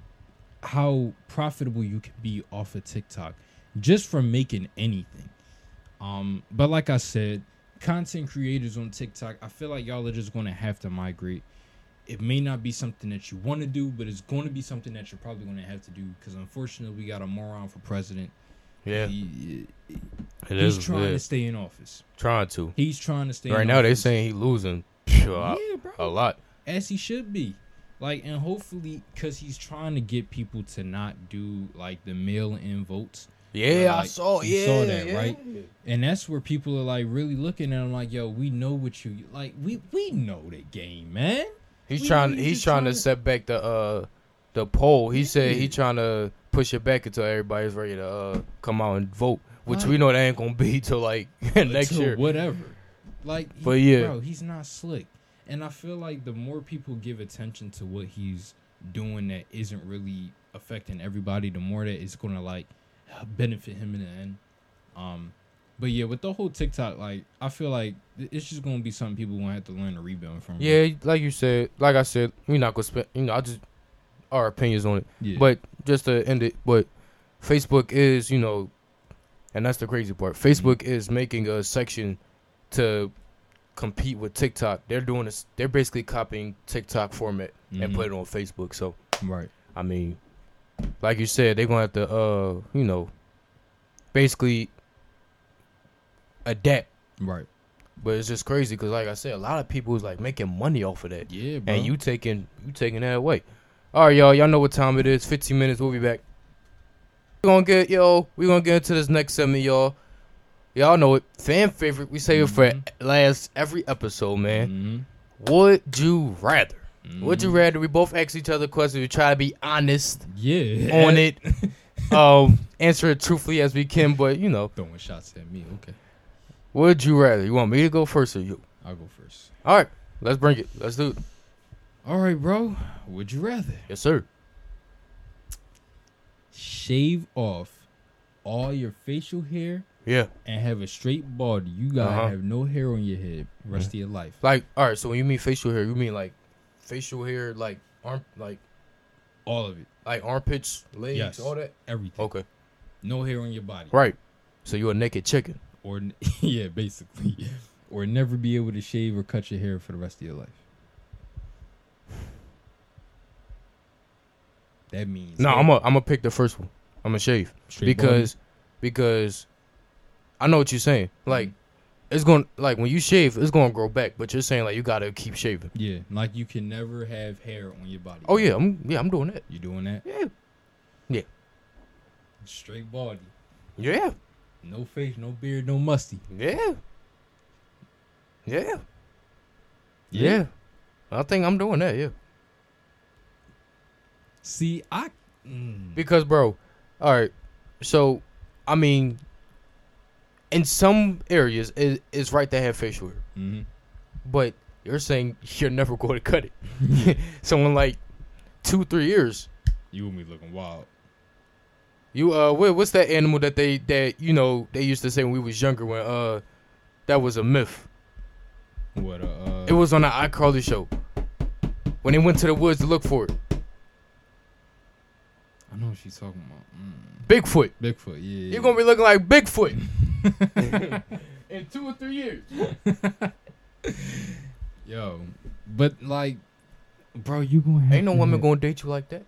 how 0.62 1.12
profitable 1.28 1.82
you 1.84 2.00
could 2.00 2.20
be 2.22 2.42
off 2.52 2.74
of 2.74 2.84
TikTok 2.84 3.34
just 3.80 4.08
from 4.08 4.30
making 4.30 4.68
anything. 4.76 5.28
Um 6.00 6.42
but 6.50 6.68
like 6.70 6.90
I 6.90 6.96
said, 6.98 7.42
content 7.80 8.28
creators 8.28 8.76
on 8.76 8.90
TikTok, 8.90 9.36
I 9.42 9.48
feel 9.48 9.68
like 9.70 9.86
y'all 9.86 10.06
are 10.06 10.12
just 10.12 10.32
going 10.32 10.46
to 10.46 10.52
have 10.52 10.78
to 10.80 10.90
migrate. 10.90 11.42
It 12.06 12.20
may 12.20 12.40
not 12.40 12.62
be 12.62 12.72
something 12.72 13.08
that 13.10 13.30
you 13.30 13.38
want 13.38 13.60
to 13.60 13.66
do, 13.66 13.88
but 13.88 14.06
it's 14.08 14.20
going 14.22 14.42
to 14.44 14.50
be 14.50 14.60
something 14.62 14.92
that 14.94 15.12
you're 15.12 15.18
probably 15.18 15.44
going 15.44 15.56
to 15.58 15.62
have 15.62 15.80
to 15.82 15.90
do 15.90 16.02
because 16.18 16.34
unfortunately 16.34 16.96
we 16.96 17.06
got 17.06 17.22
a 17.22 17.26
moron 17.26 17.68
for 17.68 17.78
president. 17.80 18.30
Yeah. 18.84 19.06
He- 19.06 19.66
It 19.88 19.98
he's 20.48 20.78
is. 20.78 20.84
trying 20.84 21.02
yeah. 21.04 21.10
to 21.10 21.18
stay 21.18 21.44
in 21.44 21.54
office. 21.54 22.02
Trying 22.16 22.48
to. 22.48 22.72
He's 22.76 22.98
trying 22.98 23.28
to 23.28 23.34
stay 23.34 23.50
Right 23.50 23.66
now, 23.66 23.82
they're 23.82 23.94
saying 23.94 24.26
he 24.26 24.32
losing 24.32 24.84
phew, 25.06 25.34
yeah, 25.34 25.54
bro 25.82 25.92
a 25.98 26.06
lot. 26.06 26.38
as 26.66 26.88
he 26.88 26.96
should 26.96 27.32
be. 27.32 27.54
Like, 28.00 28.22
and 28.24 28.38
hopefully, 28.40 29.02
because 29.14 29.36
he's 29.38 29.58
trying 29.58 29.94
to 29.94 30.00
get 30.00 30.30
people 30.30 30.62
to 30.74 30.82
not 30.82 31.28
do 31.28 31.68
like 31.74 32.02
the 32.06 32.14
mail-in 32.14 32.84
votes, 32.86 33.28
Yeah, 33.52 33.94
I 33.94 34.06
saw. 34.06 34.40
you 34.40 34.56
Yeah, 34.56 34.66
saw 34.66 34.84
that, 34.86 35.06
yeah. 35.06 35.16
right? 35.16 35.38
and 35.86 36.02
that's 36.02 36.26
where 36.28 36.40
people 36.40 36.78
are 36.78 36.82
like 36.82 37.04
really 37.08 37.36
looking 37.36 37.72
at 37.72 37.82
him 37.82 37.92
like, 37.92 38.10
"Yo, 38.12 38.28
we 38.28 38.48
know 38.50 38.72
what 38.72 39.04
you 39.04 39.18
like. 39.32 39.52
We 39.62 39.80
we 39.92 40.12
know 40.12 40.42
the 40.48 40.64
game, 40.70 41.12
man." 41.12 41.44
He's 41.88 42.00
We- 42.02 42.08
trying. 42.08 42.30
we 42.36 42.42
He's 42.44 42.52
just 42.52 42.64
trying 42.64 42.84
to 42.84 42.90
tryna- 42.90 42.94
set 42.96 43.22
back 43.24 43.46
the 43.46 43.62
uh 43.62 44.06
the 44.54 44.66
poll. 44.66 45.10
He 45.10 45.24
said 45.24 45.56
he 45.56 45.68
trying 45.68 45.96
to 45.96 46.32
push 46.52 46.72
it 46.74 46.82
back 46.82 47.04
until 47.06 47.24
everybody's 47.24 47.74
ready 47.74 47.96
to 47.96 48.06
uh 48.08 48.40
come 48.62 48.80
out 48.80 48.96
and 48.96 49.14
vote, 49.14 49.40
which 49.66 49.84
we 49.84 49.98
know 49.98 50.10
that 50.10 50.18
ain't 50.18 50.36
gonna 50.38 50.54
be 50.54 50.80
till 50.88 51.00
like 51.00 51.28
next 51.54 51.92
year. 51.92 52.16
whatever. 52.16 52.56
Like, 53.24 53.48
But 53.62 53.72
yeah. 53.80 54.04
bro, 54.06 54.20
he's 54.20 54.42
not 54.42 54.64
slick, 54.64 55.06
and 55.50 55.64
I 55.64 55.68
feel 55.68 55.96
like 55.96 56.24
the 56.24 56.32
more 56.32 56.60
people 56.60 56.94
give 56.94 57.20
attention 57.20 57.70
to 57.72 57.84
what 57.84 58.06
he's 58.06 58.54
doing 58.92 59.28
that 59.28 59.44
isn't 59.50 59.84
really 59.84 60.32
affecting 60.54 61.00
everybody, 61.00 61.50
the 61.50 61.58
more 61.58 61.84
that 61.84 62.00
it's 62.00 62.16
gonna 62.16 62.40
like 62.40 62.66
benefit 63.36 63.76
him 63.76 63.94
in 63.94 64.00
the 64.04 64.08
end. 64.08 64.36
Um, 64.96 65.32
but 65.78 65.90
yeah, 65.90 66.04
with 66.04 66.20
the 66.20 66.32
whole 66.32 66.50
TikTok, 66.50 66.98
like 66.98 67.24
I 67.40 67.48
feel 67.48 67.70
like 67.70 67.94
it's 68.18 68.48
just 68.48 68.62
gonna 68.62 68.78
be 68.78 68.92
something 68.92 69.16
people 69.16 69.38
gonna 69.38 69.54
have 69.54 69.64
to 69.64 69.72
learn 69.72 69.94
to 69.94 70.00
rebound 70.00 70.44
from. 70.44 70.56
Yeah, 70.60 70.88
like 71.02 71.20
you 71.20 71.32
said, 71.32 71.70
like 71.78 71.96
I 71.96 72.04
said, 72.04 72.32
we're 72.46 72.58
not 72.58 72.74
gonna 72.74 72.84
spend. 72.84 73.06
You 73.12 73.22
know, 73.22 73.34
I 73.34 73.40
just 73.40 73.58
our 74.30 74.46
opinions 74.46 74.86
on 74.86 74.98
it. 74.98 75.06
yeah. 75.20 75.36
But 75.38 75.58
just 75.84 76.04
to 76.04 76.24
end 76.26 76.44
it, 76.44 76.54
but 76.64 76.86
Facebook 77.42 77.90
is, 77.90 78.30
you 78.30 78.38
know, 78.38 78.70
and 79.54 79.66
that's 79.66 79.78
the 79.78 79.88
crazy 79.88 80.14
part. 80.14 80.34
Facebook 80.34 80.84
is 80.84 81.10
making 81.10 81.48
a 81.48 81.64
section 81.64 82.18
to 82.72 83.10
compete 83.76 84.18
with 84.18 84.34
TikTok. 84.34 84.82
They're 84.88 85.00
doing 85.00 85.24
this. 85.24 85.46
They're 85.56 85.68
basically 85.68 86.02
copying 86.02 86.54
TikTok 86.66 87.12
format 87.12 87.50
and 87.70 87.92
Mhm. 87.92 87.94
put 87.94 88.06
it 88.06 88.12
on 88.12 88.24
Facebook. 88.24 88.74
So 88.74 88.94
right, 89.22 89.48
I 89.76 89.82
mean, 89.82 90.16
like 91.02 91.18
you 91.18 91.26
said, 91.26 91.56
they're 91.56 91.66
gonna 91.66 91.82
have 91.82 91.92
to, 91.94 92.10
uh, 92.10 92.54
you 92.72 92.84
know, 92.84 93.08
basically 94.12 94.68
adapt. 96.46 96.88
right, 97.20 97.46
But 98.02 98.14
it's 98.14 98.28
just 98.28 98.44
crazy 98.46 98.76
because, 98.76 98.90
like 98.90 99.08
I 99.08 99.14
said, 99.14 99.34
a 99.34 99.38
lot 99.38 99.58
of 99.60 99.68
people 99.68 99.94
is 99.94 100.02
like 100.02 100.20
making 100.20 100.48
money 100.58 100.82
off 100.84 101.04
of 101.04 101.10
that, 101.10 101.30
yeah, 101.30 101.58
bro. 101.58 101.74
and 101.74 101.84
you 101.84 101.96
taking 101.96 102.46
you 102.66 102.72
taking 102.72 103.00
that 103.02 103.16
away. 103.16 103.42
All 103.92 104.06
right, 104.06 104.16
y'all. 104.16 104.32
Y'all 104.32 104.48
know 104.48 104.60
what 104.60 104.72
time 104.72 104.98
it 104.98 105.06
is. 105.06 105.26
15 105.26 105.58
minutes. 105.58 105.80
We'll 105.80 105.90
be 105.92 105.98
back. 105.98 106.20
We 107.42 107.48
gonna 107.48 107.64
get 107.64 107.90
yo. 107.90 108.26
We 108.36 108.46
gonna 108.46 108.60
get 108.62 108.76
into 108.76 108.94
this 108.94 109.08
next 109.08 109.34
segment, 109.34 109.62
y'all. 109.64 109.96
Y'all 110.74 110.96
know 110.96 111.14
it. 111.16 111.24
Fan 111.38 111.70
favorite. 111.70 112.10
We 112.10 112.18
save 112.18 112.44
it 112.44 112.50
for 112.50 112.70
Mhm. 112.70 112.82
last 113.00 113.50
every 113.56 113.86
episode, 113.88 114.36
man. 114.36 115.06
Mhm. 115.40 115.48
Would 115.50 115.98
you 115.98 116.36
rather? 116.40 116.76
Would 117.20 117.42
you 117.42 117.50
Mhm. 117.50 117.54
rather? 117.54 117.80
We 117.80 117.86
both 117.88 118.14
ask 118.14 118.36
each 118.36 118.48
other 118.48 118.68
questions. 118.68 119.00
We 119.00 119.08
try 119.08 119.30
to 119.30 119.36
be 119.36 119.54
honest 119.62 120.24
Yeah, 120.36 121.06
on 121.06 121.16
it. 121.16 121.38
um, 122.12 122.58
answer 122.78 123.10
it 123.10 123.20
truthfully 123.20 123.60
as 123.60 123.74
we 123.74 123.84
can, 123.84 124.14
but 124.14 124.38
you 124.38 124.48
know, 124.48 124.68
Throwing 124.68 124.96
shots 124.98 125.34
at 125.36 125.50
me. 125.50 125.64
Okay, 125.74 125.92
would 126.72 127.02
you 127.04 127.20
rather? 127.20 127.44
You 127.44 127.54
want 127.54 127.70
me 127.70 127.82
to 127.82 127.88
go 127.90 128.04
first 128.06 128.36
or 128.36 128.40
you? 128.40 128.60
I'll 128.84 128.94
go 128.94 129.08
first. 129.20 129.50
All 129.64 129.76
right, 129.76 129.88
let's 130.20 130.38
bring 130.38 130.58
it. 130.58 130.68
Let's 130.78 130.96
do 130.96 131.08
it. 131.08 131.18
All 132.06 132.18
right, 132.18 132.40
bro. 132.40 132.76
Would 133.08 133.32
you 133.32 133.40
rather 133.40 133.74
Yes, 133.88 134.00
sir. 134.00 134.24
shave 136.52 137.26
off 137.34 137.70
all 138.44 138.72
your 138.72 138.92
facial 139.04 139.42
hair 139.42 139.84
Yeah. 140.06 140.26
and 140.46 140.60
have 140.60 140.80
a 140.80 140.86
straight 140.86 141.36
body? 141.36 141.70
You 141.70 141.90
gotta 141.92 142.10
Uh-huh. 142.10 142.28
have 142.28 142.42
no 142.44 142.64
hair 142.64 142.88
on 142.92 143.02
your 143.04 143.18
head 143.18 143.46
rest 143.64 143.88
of 143.88 143.94
your 143.94 144.08
life. 144.08 144.34
Like, 144.42 144.64
all 144.76 144.88
right. 144.88 144.98
So 144.98 145.08
when 145.10 145.18
you 145.18 145.24
mean 145.24 145.38
facial 145.38 145.70
hair, 145.72 145.84
you 145.84 145.94
mean 145.94 146.14
like 146.14 146.32
facial 146.78 147.24
hair, 147.24 147.52
like 147.54 147.78
arm, 148.04 148.24
like 148.36 148.58
All 149.46 149.66
of 149.66 149.78
it, 149.78 149.86
like 150.06 150.24
armpits, 150.24 150.84
legs, 150.94 151.18
Yes. 151.18 151.40
all 151.40 151.54
that. 151.54 151.72
everything. 151.88 152.24
Okay. 152.26 152.44
No 153.02 153.22
hair 153.24 153.40
on 153.40 153.52
your 153.52 153.62
body. 153.62 153.88
Right. 153.92 154.14
So 154.64 154.76
you're 154.76 154.90
a 154.92 154.94
naked 154.94 155.24
chicken. 155.24 155.58
Or 155.82 156.00
yeah, 156.40 156.68
basically, 156.68 157.48
or 157.90 158.04
never 158.06 158.36
be 158.36 158.54
able 158.56 158.72
to 158.72 158.80
shave 158.82 159.16
or 159.16 159.22
cut 159.22 159.50
your 159.50 159.58
hair 159.60 159.78
for 159.78 159.92
the 159.92 159.98
rest 159.98 160.20
of 160.20 160.26
your 160.26 160.36
life. 160.36 160.48
That 164.92 165.08
means 165.08 165.38
No, 165.38 165.50
hair- 165.50 165.58
I'm 165.58 165.68
a 165.70 165.76
I'm 165.76 165.82
gonna 165.94 166.00
pick 166.02 166.22
the 166.22 166.30
first 166.30 166.58
one. 166.58 166.68
I'm 167.04 167.12
gonna 167.12 167.18
shave 167.18 167.52
straight 167.68 167.96
body. 167.96 168.08
because 168.08 168.36
because 168.80 169.46
I 170.40 170.46
know 170.46 170.58
what 170.58 170.72
you're 170.72 170.78
saying. 170.78 171.10
Like 171.26 171.48
Mhm. 171.50 171.54
it's 172.10 172.24
going 172.24 172.44
to 172.44 172.48
like 172.56 172.78
when 172.78 172.90
you 172.90 172.98
shave, 173.00 173.36
it's 173.38 173.50
gonna 173.50 173.72
grow 173.72 173.88
back. 173.88 174.14
But 174.18 174.32
you're 174.32 174.42
saying 174.42 174.64
like 174.64 174.74
you 174.76 174.82
gotta 174.82 175.12
keep 175.12 175.34
shaving. 175.34 175.70
yeah, 175.74 175.98
like 176.10 176.34
you 176.34 176.44
can 176.46 176.68
never 176.68 177.04
have 177.04 177.40
hair 177.42 177.72
on 177.80 177.86
your 177.86 178.00
body. 178.00 178.20
Oh 178.28 178.36
yeah, 178.38 178.54
I'm 178.56 178.80
yeah 178.86 178.98
I'm 178.98 179.10
doing 179.10 179.28
that. 179.32 179.42
you 179.48 179.58
doing 179.58 179.84
that? 179.84 180.02
Yeah, 180.04 180.24
yeah. 181.08 181.22
Straight 182.44 182.90
body, 182.90 183.20
Yeah. 183.76 184.10
no 184.62 184.84
face, 184.84 185.16
no 185.18 185.30
beard, 185.30 185.66
no 185.66 185.78
musty. 185.78 186.18
Yeah. 186.36 186.74
Yeah. 188.46 188.78
Yeah. 190.10 190.46
I 191.12 191.22
think 191.22 191.44
I'm 191.44 191.58
doing 191.58 191.80
that, 191.80 191.96
yeah. 191.96 192.08
See, 194.42 194.82
I. 194.90 195.10
Mm, 195.46 195.94
Because 195.94 196.24
bro, 196.24 196.56
all 197.00 197.12
right. 197.12 197.32
So, 197.82 198.22
I 198.66 198.74
mean 198.74 199.18
in 200.50 200.64
some 200.64 201.20
areas 201.30 201.72
it, 201.76 202.02
it's 202.12 202.32
right 202.32 202.50
to 202.50 202.60
have 202.60 202.76
facial 202.76 203.08
hair. 203.08 203.16
mhm. 203.36 203.64
But 204.26 204.54
you're 204.84 204.98
saying 204.98 205.36
you're 205.42 205.70
never 205.70 205.96
going 205.96 206.14
to 206.14 206.20
cut 206.20 206.44
it. 206.46 207.18
so 207.42 207.56
in 207.58 207.74
like 207.74 207.96
2 208.64 208.84
3 208.84 209.04
years, 209.06 209.48
You 209.90 210.06
and 210.08 210.16
me 210.16 210.24
looking 210.24 210.52
wild. 210.52 210.84
you 212.12 212.32
uh 212.34 212.52
what, 212.52 212.74
what's 212.74 212.90
that 212.92 213.08
animal 213.10 213.38
that 213.40 213.56
they 213.56 213.78
that 213.78 214.20
you 214.20 214.32
know 214.32 214.66
they 214.72 214.82
used 214.82 215.02
to 215.02 215.10
say 215.10 215.22
when 215.24 215.32
we 215.32 215.38
was 215.38 215.60
younger 215.62 215.84
when 215.86 216.00
uh 216.02 216.40
that 217.06 217.20
was 217.22 217.36
a 217.36 217.44
myth. 217.44 217.86
What? 218.94 219.22
Uh, 219.22 219.26
uh, 219.26 219.66
It 219.68 219.72
was 219.72 219.92
on 219.92 220.02
the 220.02 220.08
iCarly 220.08 220.62
show. 220.62 220.88
When 222.02 222.12
they 222.12 222.18
went 222.18 222.38
to 222.40 222.46
the 222.46 222.54
woods 222.54 222.80
to 222.80 222.86
look 222.86 223.02
for 223.02 223.24
it. 223.24 223.32
I 225.72 225.76
know 225.76 225.88
what 225.88 225.98
she's 225.98 226.18
talking 226.18 226.42
about. 226.46 226.64
Mm. 226.76 226.92
Bigfoot. 227.28 227.70
Bigfoot. 227.80 228.18
Yeah. 228.20 228.52
You're 228.54 228.62
gonna 228.62 228.76
be 228.76 228.82
looking 228.82 229.04
like 229.04 229.26
Bigfoot 229.28 229.80
in 231.50 231.66
two 231.66 231.86
or 231.86 231.92
three 231.94 232.14
years. 232.16 232.42
Yo, 234.86 235.20
but 235.68 236.02
like, 236.02 236.36
bro, 237.14 237.40
you 237.40 237.60
gonna 237.60 237.80
have 237.80 237.92
Ain't 237.92 238.04
no 238.04 238.12
woman 238.14 238.32
have- 238.32 238.42
gonna 238.42 238.56
date 238.60 238.82
you 238.82 238.88
like 238.88 239.08
that. 239.10 239.22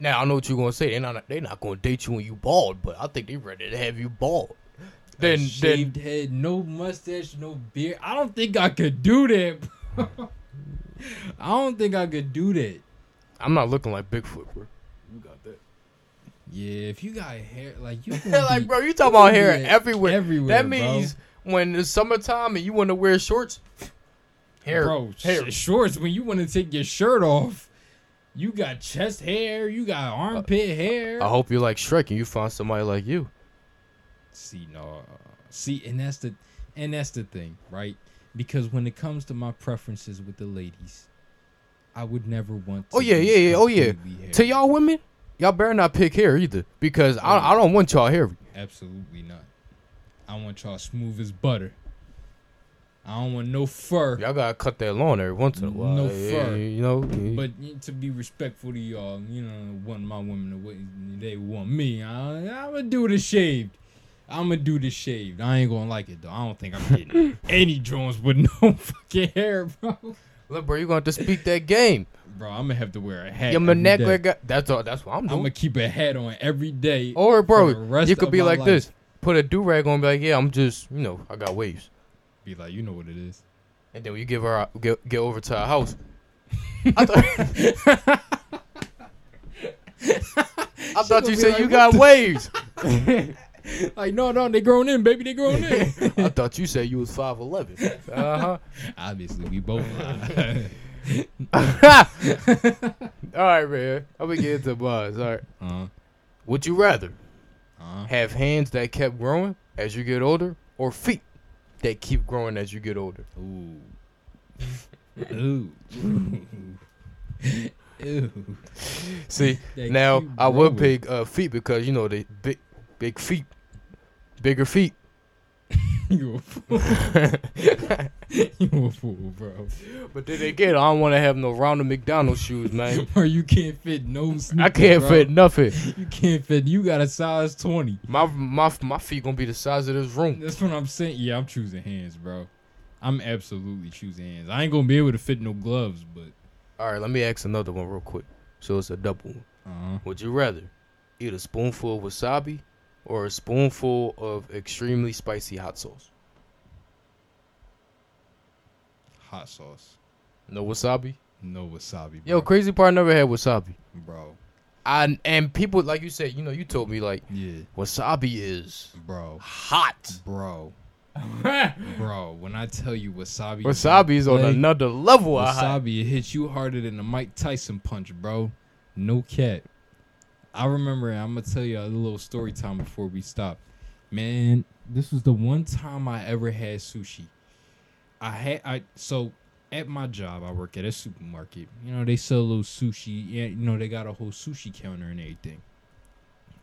Now 0.00 0.20
I 0.20 0.24
know 0.24 0.34
what 0.34 0.48
you're 0.48 0.58
gonna 0.58 0.72
say. 0.72 0.90
They 0.90 0.98
not 0.98 1.28
they 1.28 1.40
not 1.40 1.60
gonna 1.60 1.76
date 1.76 2.06
you 2.06 2.14
when 2.14 2.24
you 2.24 2.34
bald, 2.34 2.82
but 2.82 2.96
I 2.98 3.06
think 3.06 3.26
they 3.28 3.36
ready 3.36 3.70
to 3.70 3.76
have 3.76 3.98
you 3.98 4.08
bald. 4.08 4.56
a 4.78 4.82
Then 5.20 5.38
then 5.38 5.46
shaved 5.48 5.96
head, 5.96 6.32
no 6.32 6.62
mustache, 6.62 7.36
no 7.36 7.54
beard. 7.54 7.98
I 8.02 8.14
don't 8.14 8.34
think 8.34 8.56
I 8.56 8.70
could 8.70 9.02
do 9.02 9.28
that. 9.28 9.58
bro. 9.94 10.08
I 11.38 11.48
don't 11.48 11.78
think 11.78 11.94
I 11.94 12.06
could 12.06 12.32
do 12.32 12.52
that. 12.54 12.80
I'm 13.38 13.52
not 13.54 13.68
looking 13.68 13.92
like 13.92 14.10
Bigfoot, 14.10 14.52
bro. 14.54 14.66
You 16.54 16.62
got 16.62 16.74
that. 16.74 16.82
Yeah, 16.82 16.88
if 16.88 17.04
you 17.04 17.14
got 17.14 17.36
hair, 17.36 17.74
like 17.80 18.06
you, 18.06 18.14
like, 18.30 18.66
bro, 18.66 18.78
you 18.78 18.92
talk 18.94 19.08
about 19.08 19.32
hair 19.34 19.52
everywhere. 19.66 20.12
everywhere, 20.12 20.48
That 20.62 20.68
means 20.68 21.16
when 21.42 21.74
it's 21.76 21.90
summertime 21.90 22.56
and 22.56 22.64
you 22.64 22.72
want 22.72 22.88
to 22.88 22.94
wear 22.94 23.18
shorts, 23.18 23.60
hair, 24.64 24.84
bro, 24.84 25.10
hair. 25.22 25.50
sh- 25.50 25.54
shorts. 25.54 25.98
When 25.98 26.12
you 26.12 26.22
want 26.22 26.40
to 26.40 26.46
take 26.46 26.72
your 26.72 26.84
shirt 26.84 27.22
off, 27.22 27.68
you 28.34 28.52
got 28.52 28.80
chest 28.80 29.20
hair, 29.20 29.68
you 29.68 29.84
got 29.84 30.12
armpit 30.12 30.76
hair. 30.76 31.22
I 31.22 31.28
hope 31.28 31.50
you 31.50 31.58
like 31.60 31.76
Shrek 31.76 32.08
and 32.10 32.18
you 32.18 32.24
find 32.24 32.52
somebody 32.52 32.82
like 32.84 33.06
you. 33.06 33.28
See, 34.32 34.66
no, 34.72 35.02
uh, 35.08 35.16
see, 35.50 35.82
and 35.86 36.00
that's 36.00 36.16
the, 36.18 36.34
and 36.76 36.94
that's 36.94 37.10
the 37.10 37.24
thing, 37.24 37.56
right? 37.70 37.96
Because 38.36 38.72
when 38.72 38.86
it 38.86 38.96
comes 38.96 39.24
to 39.26 39.34
my 39.34 39.52
preferences 39.52 40.20
with 40.20 40.36
the 40.36 40.46
ladies, 40.46 41.06
I 41.94 42.02
would 42.02 42.26
never 42.26 42.54
want. 42.54 42.90
To 42.90 42.96
Oh, 42.96 43.00
yeah, 43.00 43.16
yeah, 43.16 43.36
yeah, 43.50 43.54
oh, 43.56 43.68
yeah. 43.68 43.92
hairy. 44.20 44.32
To 44.32 44.44
y'all 44.44 44.68
women, 44.68 44.98
y'all 45.38 45.52
better 45.52 45.74
not 45.74 45.92
pick 45.94 46.14
hair 46.14 46.36
either 46.36 46.64
because 46.80 47.18
I, 47.18 47.52
I 47.52 47.54
don't 47.54 47.72
want 47.72 47.92
y'all 47.92 48.08
hairy. 48.08 48.36
Absolutely 48.54 49.22
not. 49.22 49.44
I 50.28 50.36
want 50.36 50.62
y'all 50.62 50.78
smooth 50.78 51.20
as 51.20 51.32
butter. 51.32 51.72
I 53.06 53.16
don't 53.16 53.34
want 53.34 53.48
no 53.48 53.66
fur. 53.66 54.18
Y'all 54.18 54.32
gotta 54.32 54.54
cut 54.54 54.78
that 54.78 54.94
lawn 54.94 55.20
every 55.20 55.34
once 55.34 55.60
in 55.60 55.68
a 55.68 55.70
while. 55.70 55.94
No 55.94 56.04
Yeah, 56.06 56.44
fur. 56.44 56.56
You 56.56 56.80
know. 56.80 57.00
But 57.00 57.50
to 57.82 57.92
be 57.92 58.10
respectful 58.10 58.72
to 58.72 58.78
y'all, 58.78 59.20
you 59.28 59.42
know, 59.42 59.78
want 59.84 60.00
my 60.02 60.16
women 60.18 61.18
they 61.20 61.36
want 61.36 61.68
me. 61.68 62.02
I, 62.02 62.38
I'm 62.38 62.70
gonna 62.72 62.82
do 62.84 63.06
the 63.06 63.18
shaved. 63.18 63.76
I'm 64.26 64.48
gonna 64.48 64.56
do 64.56 64.78
the 64.78 64.88
shaved. 64.88 65.42
I 65.42 65.58
ain't 65.58 65.70
gonna 65.70 65.88
like 65.90 66.08
it 66.08 66.22
though. 66.22 66.30
I 66.30 66.46
don't 66.46 66.58
think 66.58 66.74
I'm 66.74 66.96
getting 66.96 67.38
any 67.48 67.78
drones 67.78 68.18
with 68.18 68.38
no 68.38 68.72
fucking 68.78 69.28
hair, 69.34 69.66
bro. 69.66 70.16
Look, 70.48 70.66
bro, 70.66 70.76
you're 70.76 70.86
gonna 70.86 70.96
have 70.96 71.04
to 71.04 71.12
speak 71.12 71.44
that 71.44 71.66
game. 71.66 72.06
Bro, 72.36 72.50
I'm 72.50 72.62
gonna 72.66 72.74
have 72.74 72.92
to 72.92 73.00
wear 73.00 73.26
a 73.26 73.30
hat. 73.32 73.52
Your 73.52 73.60
monocular 73.60 74.20
guy. 74.20 74.36
That's 74.44 74.70
all. 74.70 74.82
That's 74.82 75.06
what 75.06 75.14
I'm 75.14 75.28
I'm 75.30 75.36
gonna 75.38 75.50
keep 75.50 75.76
a 75.76 75.88
hat 75.88 76.16
on 76.16 76.36
every 76.40 76.72
day. 76.72 77.12
or, 77.14 77.42
bro, 77.42 77.68
you 78.02 78.16
could 78.16 78.30
be 78.30 78.42
like 78.42 78.58
life. 78.60 78.66
this. 78.66 78.92
Put 79.20 79.36
a 79.36 79.42
do 79.42 79.62
rag 79.62 79.86
on. 79.86 80.00
Be 80.00 80.06
like, 80.06 80.20
yeah, 80.20 80.36
I'm 80.36 80.50
just, 80.50 80.90
you 80.90 81.00
know, 81.00 81.20
I 81.30 81.36
got 81.36 81.54
waves. 81.54 81.88
Be 82.44 82.54
like, 82.54 82.72
you 82.72 82.82
know 82.82 82.92
what 82.92 83.08
it 83.08 83.16
is. 83.16 83.42
And 83.94 84.04
then 84.04 84.14
you 84.16 84.24
give 84.24 84.42
her 84.42 84.58
uh, 84.58 84.66
get, 84.80 85.08
get 85.08 85.18
over 85.18 85.40
to 85.40 85.56
our 85.56 85.66
house. 85.66 85.96
I 86.96 87.06
thought, 87.06 87.24
I 90.96 91.02
thought 91.04 91.28
you 91.28 91.36
said 91.36 91.52
like, 91.52 91.60
you 91.60 91.68
got 91.68 91.92
the-" 91.92 91.98
waves. 91.98 92.50
Like, 93.96 94.12
no, 94.14 94.30
no, 94.30 94.48
they 94.48 94.60
grown 94.60 94.88
in, 94.90 95.02
baby. 95.02 95.24
They 95.24 95.32
grown 95.34 95.64
in. 95.64 95.72
I 96.18 96.28
thought 96.28 96.58
you 96.58 96.66
said 96.66 96.88
you 96.88 96.98
was 96.98 97.10
five 97.14 97.40
eleven. 97.40 97.76
Uh 98.12 98.38
huh. 98.38 98.58
Obviously, 98.98 99.48
we 99.48 99.60
both 99.60 99.86
lie. 99.98 100.66
All 101.54 103.42
right, 103.42 103.68
man. 103.68 104.06
I'm 104.20 104.28
gonna 104.28 104.36
get 104.40 104.56
into 104.56 104.74
buzz. 104.76 105.18
All 105.18 105.30
right. 105.30 105.40
uh, 105.60 105.86
Would 106.46 106.66
you 106.66 106.74
rather 106.74 107.12
uh, 107.80 108.04
have 108.06 108.32
hands 108.32 108.70
that 108.70 108.92
kept 108.92 109.18
growing 109.18 109.56
as 109.78 109.96
you 109.96 110.04
get 110.04 110.22
older, 110.22 110.56
or 110.78 110.92
feet 110.92 111.22
that 111.80 112.00
keep 112.00 112.26
growing 112.26 112.56
as 112.56 112.72
you 112.72 112.80
get 112.80 112.96
older? 112.96 113.24
ooh. 113.38 113.80
Ooh. 115.32 115.70
Ooh. 118.04 118.56
See, 119.28 119.58
That 119.76 119.90
now 119.90 120.22
I 120.36 120.48
would 120.48 120.76
pick 120.76 121.08
uh, 121.08 121.24
feet 121.24 121.50
because 121.50 121.86
you 121.86 121.92
know 121.92 122.08
they 122.08 122.24
big, 122.42 122.58
big 123.04 123.18
feet, 123.18 123.44
bigger 124.40 124.64
feet. 124.64 124.94
you 126.08 126.36
a 126.36 126.38
fool. 126.38 126.80
you 128.30 128.86
a 128.86 128.90
fool, 128.90 129.12
bro. 129.36 129.66
But 130.14 130.24
then 130.24 130.40
again, 130.40 130.70
I 130.70 130.88
don't 130.88 131.00
want 131.00 131.12
to 131.12 131.18
have 131.18 131.36
no 131.36 131.50
Ronald 131.50 131.86
McDonald 131.86 132.38
shoes, 132.38 132.72
man. 132.72 133.06
Or 133.14 133.26
you 133.26 133.42
can't 133.42 133.76
fit 133.82 134.06
no 134.06 134.38
sneakers, 134.38 134.64
I 134.64 134.70
can't 134.70 135.00
bro. 135.00 135.08
fit 135.10 135.28
nothing. 135.28 135.72
You 135.98 136.06
can't 136.06 136.42
fit. 136.42 136.66
You 136.66 136.82
got 136.82 137.02
a 137.02 137.06
size 137.06 137.54
20. 137.56 137.98
My 138.08 138.24
my 138.24 138.72
my 138.80 138.96
feet 138.96 139.22
gonna 139.22 139.36
be 139.36 139.44
the 139.44 139.52
size 139.52 139.86
of 139.88 139.94
this 139.96 140.10
room. 140.12 140.40
That's 140.40 140.62
what 140.62 140.72
I'm 140.72 140.86
saying. 140.86 141.16
Yeah, 141.18 141.36
I'm 141.36 141.44
choosing 141.44 141.82
hands, 141.82 142.16
bro. 142.16 142.46
I'm 143.02 143.20
absolutely 143.20 143.90
choosing 143.90 144.24
hands. 144.36 144.48
I 144.48 144.62
ain't 144.62 144.72
gonna 144.72 144.88
be 144.88 144.96
able 144.96 145.12
to 145.12 145.18
fit 145.18 145.42
no 145.42 145.52
gloves, 145.52 146.06
but 146.14 146.28
All 146.80 146.90
right, 146.90 147.02
let 147.02 147.10
me 147.10 147.22
ask 147.22 147.44
another 147.44 147.70
one 147.70 147.86
real 147.86 148.00
quick. 148.00 148.24
So 148.60 148.78
it's 148.78 148.88
a 148.88 148.96
double 148.96 149.30
one. 149.30 149.44
uh 149.66 149.98
Would 150.06 150.22
you 150.22 150.30
rather 150.32 150.62
eat 151.20 151.34
a 151.34 151.38
spoonful 151.38 151.98
of 151.98 152.02
wasabi 152.02 152.60
or 153.06 153.26
a 153.26 153.30
spoonful 153.30 154.14
of 154.18 154.50
extremely 154.54 155.12
spicy 155.12 155.56
hot 155.56 155.78
sauce? 155.78 156.10
hot 159.18 159.48
sauce. 159.48 159.96
No 160.48 160.64
wasabi. 160.64 161.14
No 161.42 161.66
wasabi, 161.66 162.10
bro. 162.12 162.20
Yo, 162.24 162.40
crazy 162.42 162.72
part, 162.72 162.88
I 162.88 162.90
never 162.92 163.12
had 163.14 163.26
wasabi. 163.26 163.74
bro. 163.94 164.36
I 164.86 165.18
and 165.24 165.52
people 165.52 165.82
like 165.82 166.02
you 166.02 166.10
said, 166.10 166.34
you 166.34 166.42
know, 166.42 166.50
you 166.50 166.64
told 166.64 166.90
me 166.90 167.00
like 167.00 167.22
Yeah, 167.30 167.60
wasabi 167.76 168.34
is 168.36 168.92
bro. 169.06 169.38
hot. 169.40 170.20
Bro. 170.24 170.72
Bro, 171.96 172.38
when 172.40 172.56
I 172.56 172.66
tell 172.66 172.92
you 172.92 173.12
wasabi, 173.12 173.62
Wasabi 173.62 174.16
is 174.16 174.26
on 174.26 174.42
Like, 174.42 174.52
another 174.56 174.88
level. 174.88 175.38
of 175.38 175.46
hot. 175.54 175.80
Wasabi 175.82 176.00
it 176.00 176.04
hits 176.06 176.34
you 176.34 176.48
harder 176.48 176.80
than 176.80 176.98
a 176.98 177.04
Mike 177.04 177.36
Tyson 177.36 177.78
punch, 177.78 178.12
bro. 178.14 178.50
No 178.96 179.22
cat. 179.22 179.62
I 180.54 180.66
remember. 180.66 181.10
I'm 181.10 181.34
gonna 181.34 181.42
tell 181.42 181.64
you 181.64 181.80
a 181.80 181.82
little 181.82 182.18
story 182.18 182.52
time 182.52 182.78
before 182.78 183.06
we 183.06 183.20
stop. 183.20 183.58
Man, 184.10 184.64
this 184.88 185.10
was 185.10 185.22
the 185.22 185.32
one 185.32 185.64
time 185.64 186.06
I 186.06 186.24
ever 186.26 186.50
had 186.50 186.78
sushi. 186.78 187.26
I 188.20 188.30
had 188.30 188.60
I 188.64 188.82
so 188.94 189.32
at 189.72 189.88
my 189.88 190.06
job 190.06 190.44
I 190.44 190.52
work 190.52 190.76
at 190.76 190.84
a 190.84 190.92
supermarket. 190.92 191.68
You 191.84 191.94
know 191.94 192.04
they 192.04 192.16
sell 192.16 192.38
a 192.38 192.40
little 192.40 192.62
sushi. 192.62 193.26
Yeah, 193.28 193.46
you 193.46 193.56
know 193.56 193.76
they 193.76 193.88
got 193.88 194.06
a 194.06 194.12
whole 194.12 194.30
sushi 194.30 194.72
counter 194.72 195.06
and 195.06 195.20
everything. 195.20 195.60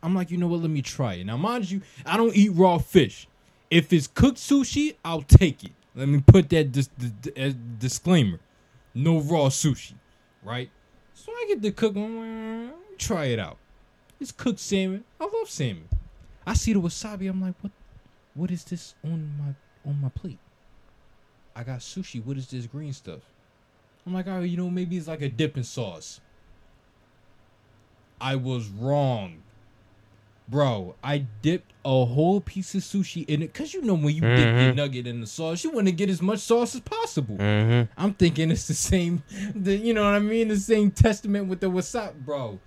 I'm 0.02 0.14
like, 0.14 0.30
you 0.30 0.38
know 0.38 0.46
what? 0.48 0.60
Let 0.60 0.70
me 0.70 0.82
try 0.82 1.14
it. 1.14 1.24
Now, 1.24 1.36
mind 1.36 1.70
you, 1.70 1.82
I 2.04 2.16
don't 2.16 2.34
eat 2.34 2.50
raw 2.54 2.78
fish. 2.78 3.28
If 3.70 3.92
it's 3.92 4.08
cooked 4.08 4.38
sushi, 4.38 4.96
I'll 5.04 5.22
take 5.22 5.62
it. 5.62 5.70
Let 5.94 6.08
me 6.08 6.22
put 6.26 6.48
that 6.50 6.72
dis- 6.72 6.90
as 7.36 7.52
uh, 7.52 7.56
disclaimer: 7.78 8.40
no 8.94 9.20
raw 9.20 9.48
sushi, 9.48 9.94
right? 10.42 10.70
So 11.14 11.30
I 11.30 11.44
get 11.48 11.60
the 11.60 11.70
cook. 11.70 11.94
I'm 11.94 12.16
like, 12.18 12.72
"Let 12.74 12.90
me 12.90 12.96
try 12.96 13.26
it 13.26 13.38
out. 13.38 13.58
It's 14.22 14.30
cooked 14.30 14.60
salmon. 14.60 15.02
I 15.20 15.24
love 15.24 15.50
salmon. 15.50 15.88
I 16.46 16.54
see 16.54 16.72
the 16.72 16.80
wasabi. 16.80 17.28
I'm 17.28 17.40
like, 17.42 17.54
what? 17.60 17.72
What 18.34 18.50
is 18.52 18.62
this 18.62 18.94
on 19.02 19.28
my 19.36 19.90
on 19.90 20.00
my 20.00 20.10
plate? 20.10 20.38
I 21.56 21.64
got 21.64 21.80
sushi. 21.80 22.24
What 22.24 22.36
is 22.36 22.46
this 22.46 22.66
green 22.66 22.92
stuff? 22.92 23.18
I'm 24.06 24.14
like, 24.14 24.28
oh, 24.28 24.40
you 24.40 24.56
know, 24.56 24.70
maybe 24.70 24.96
it's 24.96 25.08
like 25.08 25.22
a 25.22 25.28
dipping 25.28 25.64
sauce. 25.64 26.20
I 28.20 28.36
was 28.36 28.68
wrong. 28.68 29.42
Bro, 30.48 30.94
I 31.02 31.26
dipped 31.40 31.72
a 31.84 32.04
whole 32.04 32.40
piece 32.40 32.76
of 32.76 32.82
sushi 32.82 33.28
in 33.28 33.42
it. 33.42 33.52
Cause 33.52 33.74
you 33.74 33.82
know 33.82 33.94
when 33.94 34.14
you 34.14 34.20
dip 34.20 34.38
your 34.38 34.72
Mhm. 34.72 34.76
nugget 34.76 35.06
in 35.08 35.20
the 35.20 35.26
sauce, 35.26 35.64
you 35.64 35.70
want 35.72 35.86
to 35.88 35.92
get 35.92 36.08
as 36.10 36.22
much 36.22 36.38
sauce 36.40 36.76
as 36.76 36.80
possible. 36.80 37.36
Mm-hmm. 37.38 37.90
I'm 37.96 38.14
thinking 38.14 38.50
it's 38.52 38.68
the 38.68 38.74
same, 38.74 39.22
the, 39.56 39.74
you 39.74 39.94
know 39.94 40.04
what 40.04 40.14
I 40.14 40.20
mean? 40.20 40.48
The 40.48 40.56
same 40.58 40.92
testament 40.92 41.48
with 41.48 41.58
the 41.60 41.68
wasabi, 41.70 42.24
bro. 42.24 42.60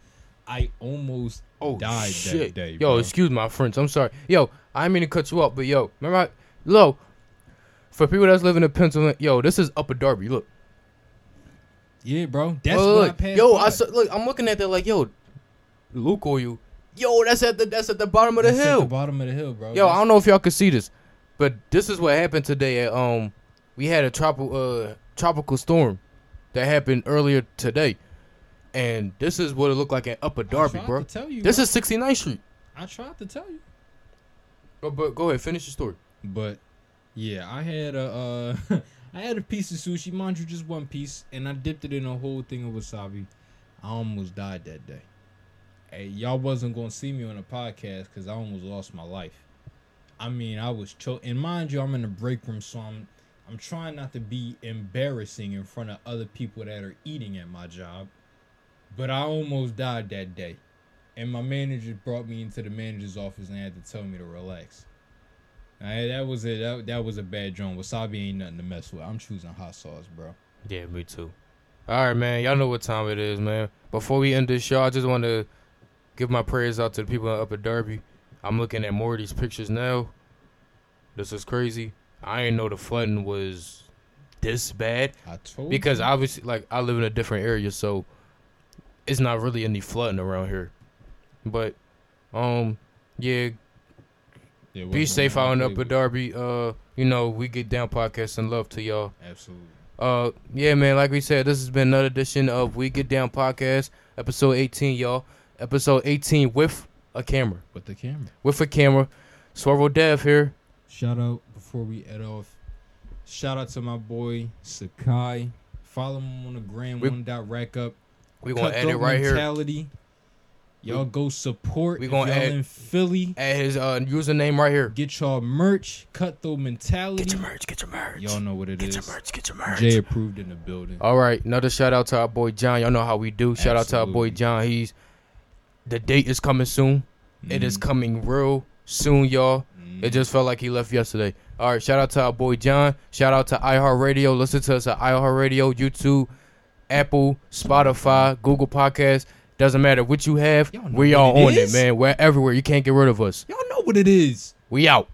I 0.47 0.69
almost 0.79 1.41
Oh 1.61 1.77
died 1.77 2.11
shit! 2.11 2.53
that 2.53 2.53
day. 2.53 2.71
yo, 2.73 2.77
bro. 2.79 2.97
excuse 2.97 3.29
my 3.29 3.49
French. 3.49 3.77
I'm 3.77 3.87
sorry. 3.87 4.09
Yo, 4.27 4.49
I 4.73 4.87
mean 4.89 5.01
to 5.01 5.07
cut 5.07 5.31
you 5.31 5.41
up, 5.41 5.55
but 5.55 5.65
yo, 5.65 5.91
remember, 5.99 6.17
I, 6.17 6.29
lo, 6.65 6.97
for 7.91 8.07
people 8.07 8.27
that's 8.27 8.43
living 8.43 8.63
in 8.63 8.71
Pennsylvania, 8.71 9.15
yo, 9.19 9.41
this 9.41 9.57
is 9.57 9.71
Upper 9.77 9.93
Darby. 9.93 10.27
Look, 10.29 10.47
yeah, 12.03 12.25
bro. 12.27 12.57
That's 12.63 12.77
Look, 12.77 12.99
what 12.99 13.09
I 13.09 13.13
passed. 13.13 13.37
Yo, 13.37 13.53
by. 13.53 13.59
I 13.59 13.69
saw, 13.69 13.85
look, 13.85 14.09
I'm 14.11 14.25
looking 14.25 14.47
at 14.47 14.57
that 14.59 14.67
like, 14.67 14.85
yo, 14.85 15.09
Luke 15.93 16.25
or 16.25 16.39
you. 16.39 16.59
Yo, 16.97 17.23
that's 17.25 17.41
at 17.43 17.57
the 17.57 17.65
that's 17.65 17.89
at 17.89 17.97
the 17.97 18.07
bottom 18.07 18.37
of 18.37 18.43
the 18.45 18.51
That's 18.51 18.61
at 18.63 18.67
hill. 18.67 18.79
the 18.81 18.85
bottom 18.85 19.19
of 19.19 19.27
the 19.27 19.33
hill, 19.33 19.53
bro. 19.53 19.73
Yo, 19.73 19.87
I 19.87 19.95
don't 19.95 20.07
know 20.07 20.17
if 20.17 20.25
y'all 20.25 20.39
can 20.39 20.51
see 20.51 20.69
this, 20.69 20.91
but 21.37 21.55
this 21.71 21.89
is 21.89 21.99
what 21.99 22.15
happened 22.15 22.45
today. 22.45 22.85
At 22.85 22.93
um, 22.93 23.33
we 23.75 23.87
had 23.87 24.03
a 24.05 24.11
tropical 24.11 24.55
uh 24.55 24.93
tropical 25.15 25.57
storm 25.57 25.99
that 26.53 26.65
happened 26.65 27.03
earlier 27.05 27.45
today, 27.57 27.97
and 28.75 29.11
this 29.19 29.39
is 29.39 29.53
what 29.53 29.71
it 29.71 29.75
looked 29.75 29.91
like 29.91 30.05
at 30.07 30.19
Upper 30.21 30.41
I 30.41 30.43
Darby, 30.43 30.71
tried 30.79 30.85
bro. 30.85 30.99
To 31.03 31.05
tell 31.05 31.29
you, 31.29 31.41
This 31.41 31.55
bro. 31.57 31.63
is 31.63 31.69
69th 31.73 32.17
Street. 32.17 32.41
I 32.75 32.85
tried 32.85 33.17
to 33.17 33.25
tell 33.25 33.49
you. 33.49 33.59
But, 34.81 34.91
but 34.91 35.15
go 35.15 35.29
ahead, 35.29 35.41
finish 35.41 35.65
your 35.65 35.71
story. 35.71 35.95
But 36.23 36.59
yeah, 37.15 37.47
I 37.51 37.61
had 37.61 37.95
a 37.95 38.55
uh, 38.71 38.79
I 39.13 39.21
had 39.21 39.37
a 39.37 39.41
piece 39.41 39.71
of 39.71 39.77
sushi, 39.77 40.11
mind 40.11 40.37
you, 40.37 40.45
just 40.45 40.67
one 40.67 40.85
piece, 40.85 41.25
and 41.31 41.47
I 41.47 41.53
dipped 41.53 41.85
it 41.85 41.93
in 41.93 42.05
a 42.05 42.17
whole 42.17 42.43
thing 42.43 42.65
of 42.67 42.73
wasabi. 42.73 43.25
I 43.81 43.87
almost 43.89 44.35
died 44.35 44.65
that 44.65 44.85
day. 44.85 45.01
Hey, 45.89 46.07
y'all 46.07 46.37
wasn't 46.37 46.75
gonna 46.75 46.91
see 46.91 47.13
me 47.13 47.23
on 47.23 47.37
a 47.37 47.43
podcast 47.43 48.05
because 48.05 48.27
I 48.27 48.33
almost 48.33 48.63
lost 48.63 48.93
my 48.93 49.03
life. 49.03 49.45
I 50.19 50.29
mean, 50.29 50.59
I 50.59 50.69
was 50.69 50.93
choking. 50.93 51.29
And 51.31 51.39
mind 51.39 51.71
you, 51.71 51.79
I'm 51.81 51.95
in 51.95 52.01
the 52.01 52.07
break 52.07 52.45
room, 52.47 52.59
so 52.61 52.79
I'm 52.79 53.07
I'm 53.47 53.57
trying 53.57 53.95
not 53.95 54.11
to 54.13 54.19
be 54.19 54.57
embarrassing 54.63 55.53
in 55.53 55.63
front 55.63 55.91
of 55.91 55.97
other 56.05 56.25
people 56.25 56.65
that 56.65 56.83
are 56.83 56.95
eating 57.05 57.37
at 57.37 57.47
my 57.47 57.67
job. 57.67 58.07
But 58.97 59.09
I 59.09 59.21
almost 59.21 59.75
died 59.75 60.09
that 60.09 60.35
day. 60.35 60.57
And 61.17 61.31
my 61.31 61.41
manager 61.41 61.97
brought 62.03 62.27
me 62.27 62.41
into 62.41 62.61
the 62.61 62.69
manager's 62.69 63.17
office 63.17 63.49
and 63.49 63.57
had 63.57 63.73
to 63.81 63.91
tell 63.91 64.03
me 64.03 64.17
to 64.17 64.25
relax. 64.25 64.85
Alright, 65.81 66.09
that 66.09 66.25
was 66.25 66.45
it. 66.45 66.59
That, 66.59 66.85
that 66.87 67.03
was 67.03 67.17
a 67.17 67.23
bad 67.23 67.55
joint. 67.55 67.77
Wasabi 67.77 68.29
ain't 68.29 68.37
nothing 68.39 68.57
to 68.57 68.63
mess 68.63 68.91
with. 68.91 69.01
I'm 69.01 69.17
choosing 69.17 69.53
hot 69.53 69.75
sauce, 69.75 70.05
bro. 70.15 70.35
Yeah, 70.67 70.85
me 70.87 71.03
too. 71.03 71.31
All 71.87 72.07
right, 72.07 72.13
man. 72.13 72.43
Y'all 72.43 72.55
know 72.55 72.67
what 72.67 72.81
time 72.81 73.07
it 73.09 73.19
is, 73.19 73.39
man. 73.39 73.69
Before 73.91 74.19
we 74.19 74.33
end 74.33 74.47
this 74.47 74.63
show, 74.63 74.81
I 74.81 74.89
just 74.89 75.07
want 75.07 75.23
to 75.23 75.45
give 76.15 76.29
my 76.29 76.41
prayers 76.41 76.79
out 76.79 76.93
to 76.93 77.03
the 77.03 77.11
people 77.11 77.33
in 77.33 77.39
Upper 77.39 77.57
Darby. 77.57 78.01
I'm 78.43 78.57
looking 78.59 78.83
at 78.85 78.93
more 78.93 79.13
of 79.13 79.19
these 79.19 79.33
pictures 79.33 79.69
now. 79.69 80.09
This 81.15 81.31
is 81.31 81.45
crazy. 81.45 81.93
I 82.23 82.43
didn't 82.43 82.57
know 82.57 82.69
the 82.69 82.77
flooding 82.77 83.23
was 83.23 83.83
this 84.41 84.71
bad 84.71 85.11
I 85.27 85.37
told 85.37 85.69
because 85.69 85.99
you. 85.99 86.05
obviously, 86.05 86.43
like, 86.43 86.65
I 86.71 86.81
live 86.81 86.97
in 86.97 87.03
a 87.03 87.09
different 87.09 87.45
area, 87.45 87.71
so 87.71 88.05
it's 89.07 89.19
not 89.19 89.41
really 89.41 89.63
any 89.65 89.79
flooding 89.79 90.19
around 90.19 90.49
here. 90.49 90.71
But, 91.45 91.75
um, 92.33 92.77
yeah, 93.19 93.49
There 94.73 94.85
be 94.87 95.05
safe 95.05 95.37
out 95.37 95.53
in 95.53 95.61
Upper 95.61 95.83
Darby. 95.83 96.33
Uh, 96.33 96.73
you 96.95 97.05
know, 97.05 97.29
we 97.29 97.47
get 97.47 97.69
down 97.69 97.89
podcast 97.89 98.37
and 98.37 98.49
love 98.49 98.67
to 98.69 98.81
y'all. 98.81 99.13
Absolutely. 99.23 99.67
Uh, 99.97 100.31
yeah, 100.53 100.73
man. 100.73 100.95
Like 100.97 101.11
we 101.11 101.21
said, 101.21 101.45
this 101.45 101.59
has 101.59 101.69
been 101.69 101.89
another 101.89 102.07
edition 102.07 102.49
of 102.49 102.75
We 102.75 102.89
Get 102.89 103.07
Down 103.07 103.29
podcast, 103.29 103.91
episode 104.17 104.53
18, 104.53 104.97
y'all. 104.97 105.23
Episode 105.59 106.01
18 106.03 106.51
with 106.51 106.85
a 107.13 107.23
camera, 107.23 107.59
With 107.73 107.85
the 107.85 107.95
camera. 107.95 108.27
with 108.43 108.59
a 108.59 108.67
camera. 108.67 109.07
Swervo 109.55 109.93
Dev 109.93 110.21
here. 110.23 110.53
Shout 110.89 111.17
out 111.17 111.39
before 111.53 111.83
we 111.83 112.01
head 112.01 112.19
off. 112.21 112.53
Shout 113.25 113.57
out 113.57 113.69
to 113.69 113.81
my 113.81 113.95
boy 113.95 114.49
Sakai. 114.63 115.49
Follow 115.83 116.17
him 116.19 116.45
on 116.47 116.55
the 116.55 116.59
gram. 116.59 116.99
We- 116.99 117.07
one 117.09 117.23
dot 117.23 117.47
rack 117.49 117.77
up. 117.77 117.93
We 118.45 118.53
gonna 118.53 118.69
add 118.75 118.85
it 118.87 118.95
right 118.97 119.19
here. 119.19 119.31
mentality. 119.33 119.89
Y'all 120.81 121.03
go 121.03 121.29
support. 121.29 121.99
we 121.99 122.07
gonna 122.07 122.31
y'all 122.31 122.41
add- 122.43 122.51
in 122.51 122.61
Philly. 122.63 123.33
Add 123.37 123.55
his 123.55 123.75
uh, 123.75 123.99
username 124.01 124.57
right 124.59 124.71
here. 124.71 124.89
Get 124.89 125.19
y'all 125.19 125.41
merch. 125.41 126.05
Cutthroat 126.13 126.59
mentality. 126.59 127.23
Get 127.23 127.33
your 127.33 127.41
merch. 127.41 127.65
Get 127.65 127.81
your 127.81 127.89
merch. 127.89 128.21
Y'all 128.21 128.39
know 128.39 128.53
what 128.53 128.69
it 128.69 128.81
is. 128.83 128.95
Get 128.95 129.05
your 129.07 129.15
merch. 129.15 129.31
Get 129.31 129.47
your 129.49 129.57
merch. 129.57 129.79
Jay 129.79 129.97
approved 129.97 130.37
in 130.37 130.47
the 130.49 130.53
building. 130.55 130.97
All 131.01 131.17
right, 131.17 131.43
another 131.43 131.71
shout 131.71 131.91
out 131.91 132.05
to 132.07 132.19
our 132.19 132.27
boy 132.27 132.51
John. 132.51 132.81
Y'all 132.81 132.91
know 132.91 133.03
how 133.03 133.17
we 133.17 133.31
do. 133.31 133.55
Shout 133.55 133.75
out 133.75 133.87
to 133.87 133.99
our 133.99 134.05
boy 134.05 134.29
John. 134.29 134.63
He's 134.63 134.93
the 135.87 135.97
date 135.97 136.27
is 136.27 136.39
coming 136.39 136.65
soon. 136.67 137.01
It 137.49 137.63
is 137.63 137.77
Mhm. 137.77 137.81
coming 137.81 138.25
real 138.25 138.63
soon, 138.85 139.25
y'all. 139.25 139.65
It 140.01 140.09
Mhm. 140.09 140.11
just 140.13 140.31
felt 140.31 140.45
like 140.45 140.59
he 140.61 140.69
left 140.69 140.91
yesterday. 140.93 141.33
All 141.59 141.71
right, 141.71 141.81
shout 141.81 141.97
out 141.99 142.11
to 142.11 142.21
our 142.21 142.33
boy 142.33 142.57
John. 142.57 142.93
Shout 143.09 143.33
out 143.33 143.47
to 143.47 143.57
iHeartRadio. 143.57 144.37
Listen 144.37 144.61
to 144.61 144.75
us 144.75 144.85
at 144.87 144.99
iHeartRadio, 144.99 145.73
YouTube, 145.73 146.27
Apple, 146.89 147.37
Spotify, 147.51 148.41
Google 148.41 148.67
Podcasts. 148.67 149.25
Doesn't 149.57 149.81
matter 149.81 150.03
what 150.03 150.27
you 150.27 150.35
have. 150.35 150.71
We 150.91 151.13
all 151.13 151.45
on 151.45 151.53
it, 151.53 151.71
man. 151.71 151.95
We're 151.95 152.15
everywhere. 152.19 152.53
You 152.53 152.61
can't 152.61 152.83
get 152.83 152.93
rid 152.93 153.07
of 153.07 153.21
us. 153.21 153.45
Y'all 153.47 153.57
know 153.69 153.81
what 153.83 153.95
it 153.95 154.07
is. 154.07 154.53
We 154.69 154.87
out. 154.87 155.09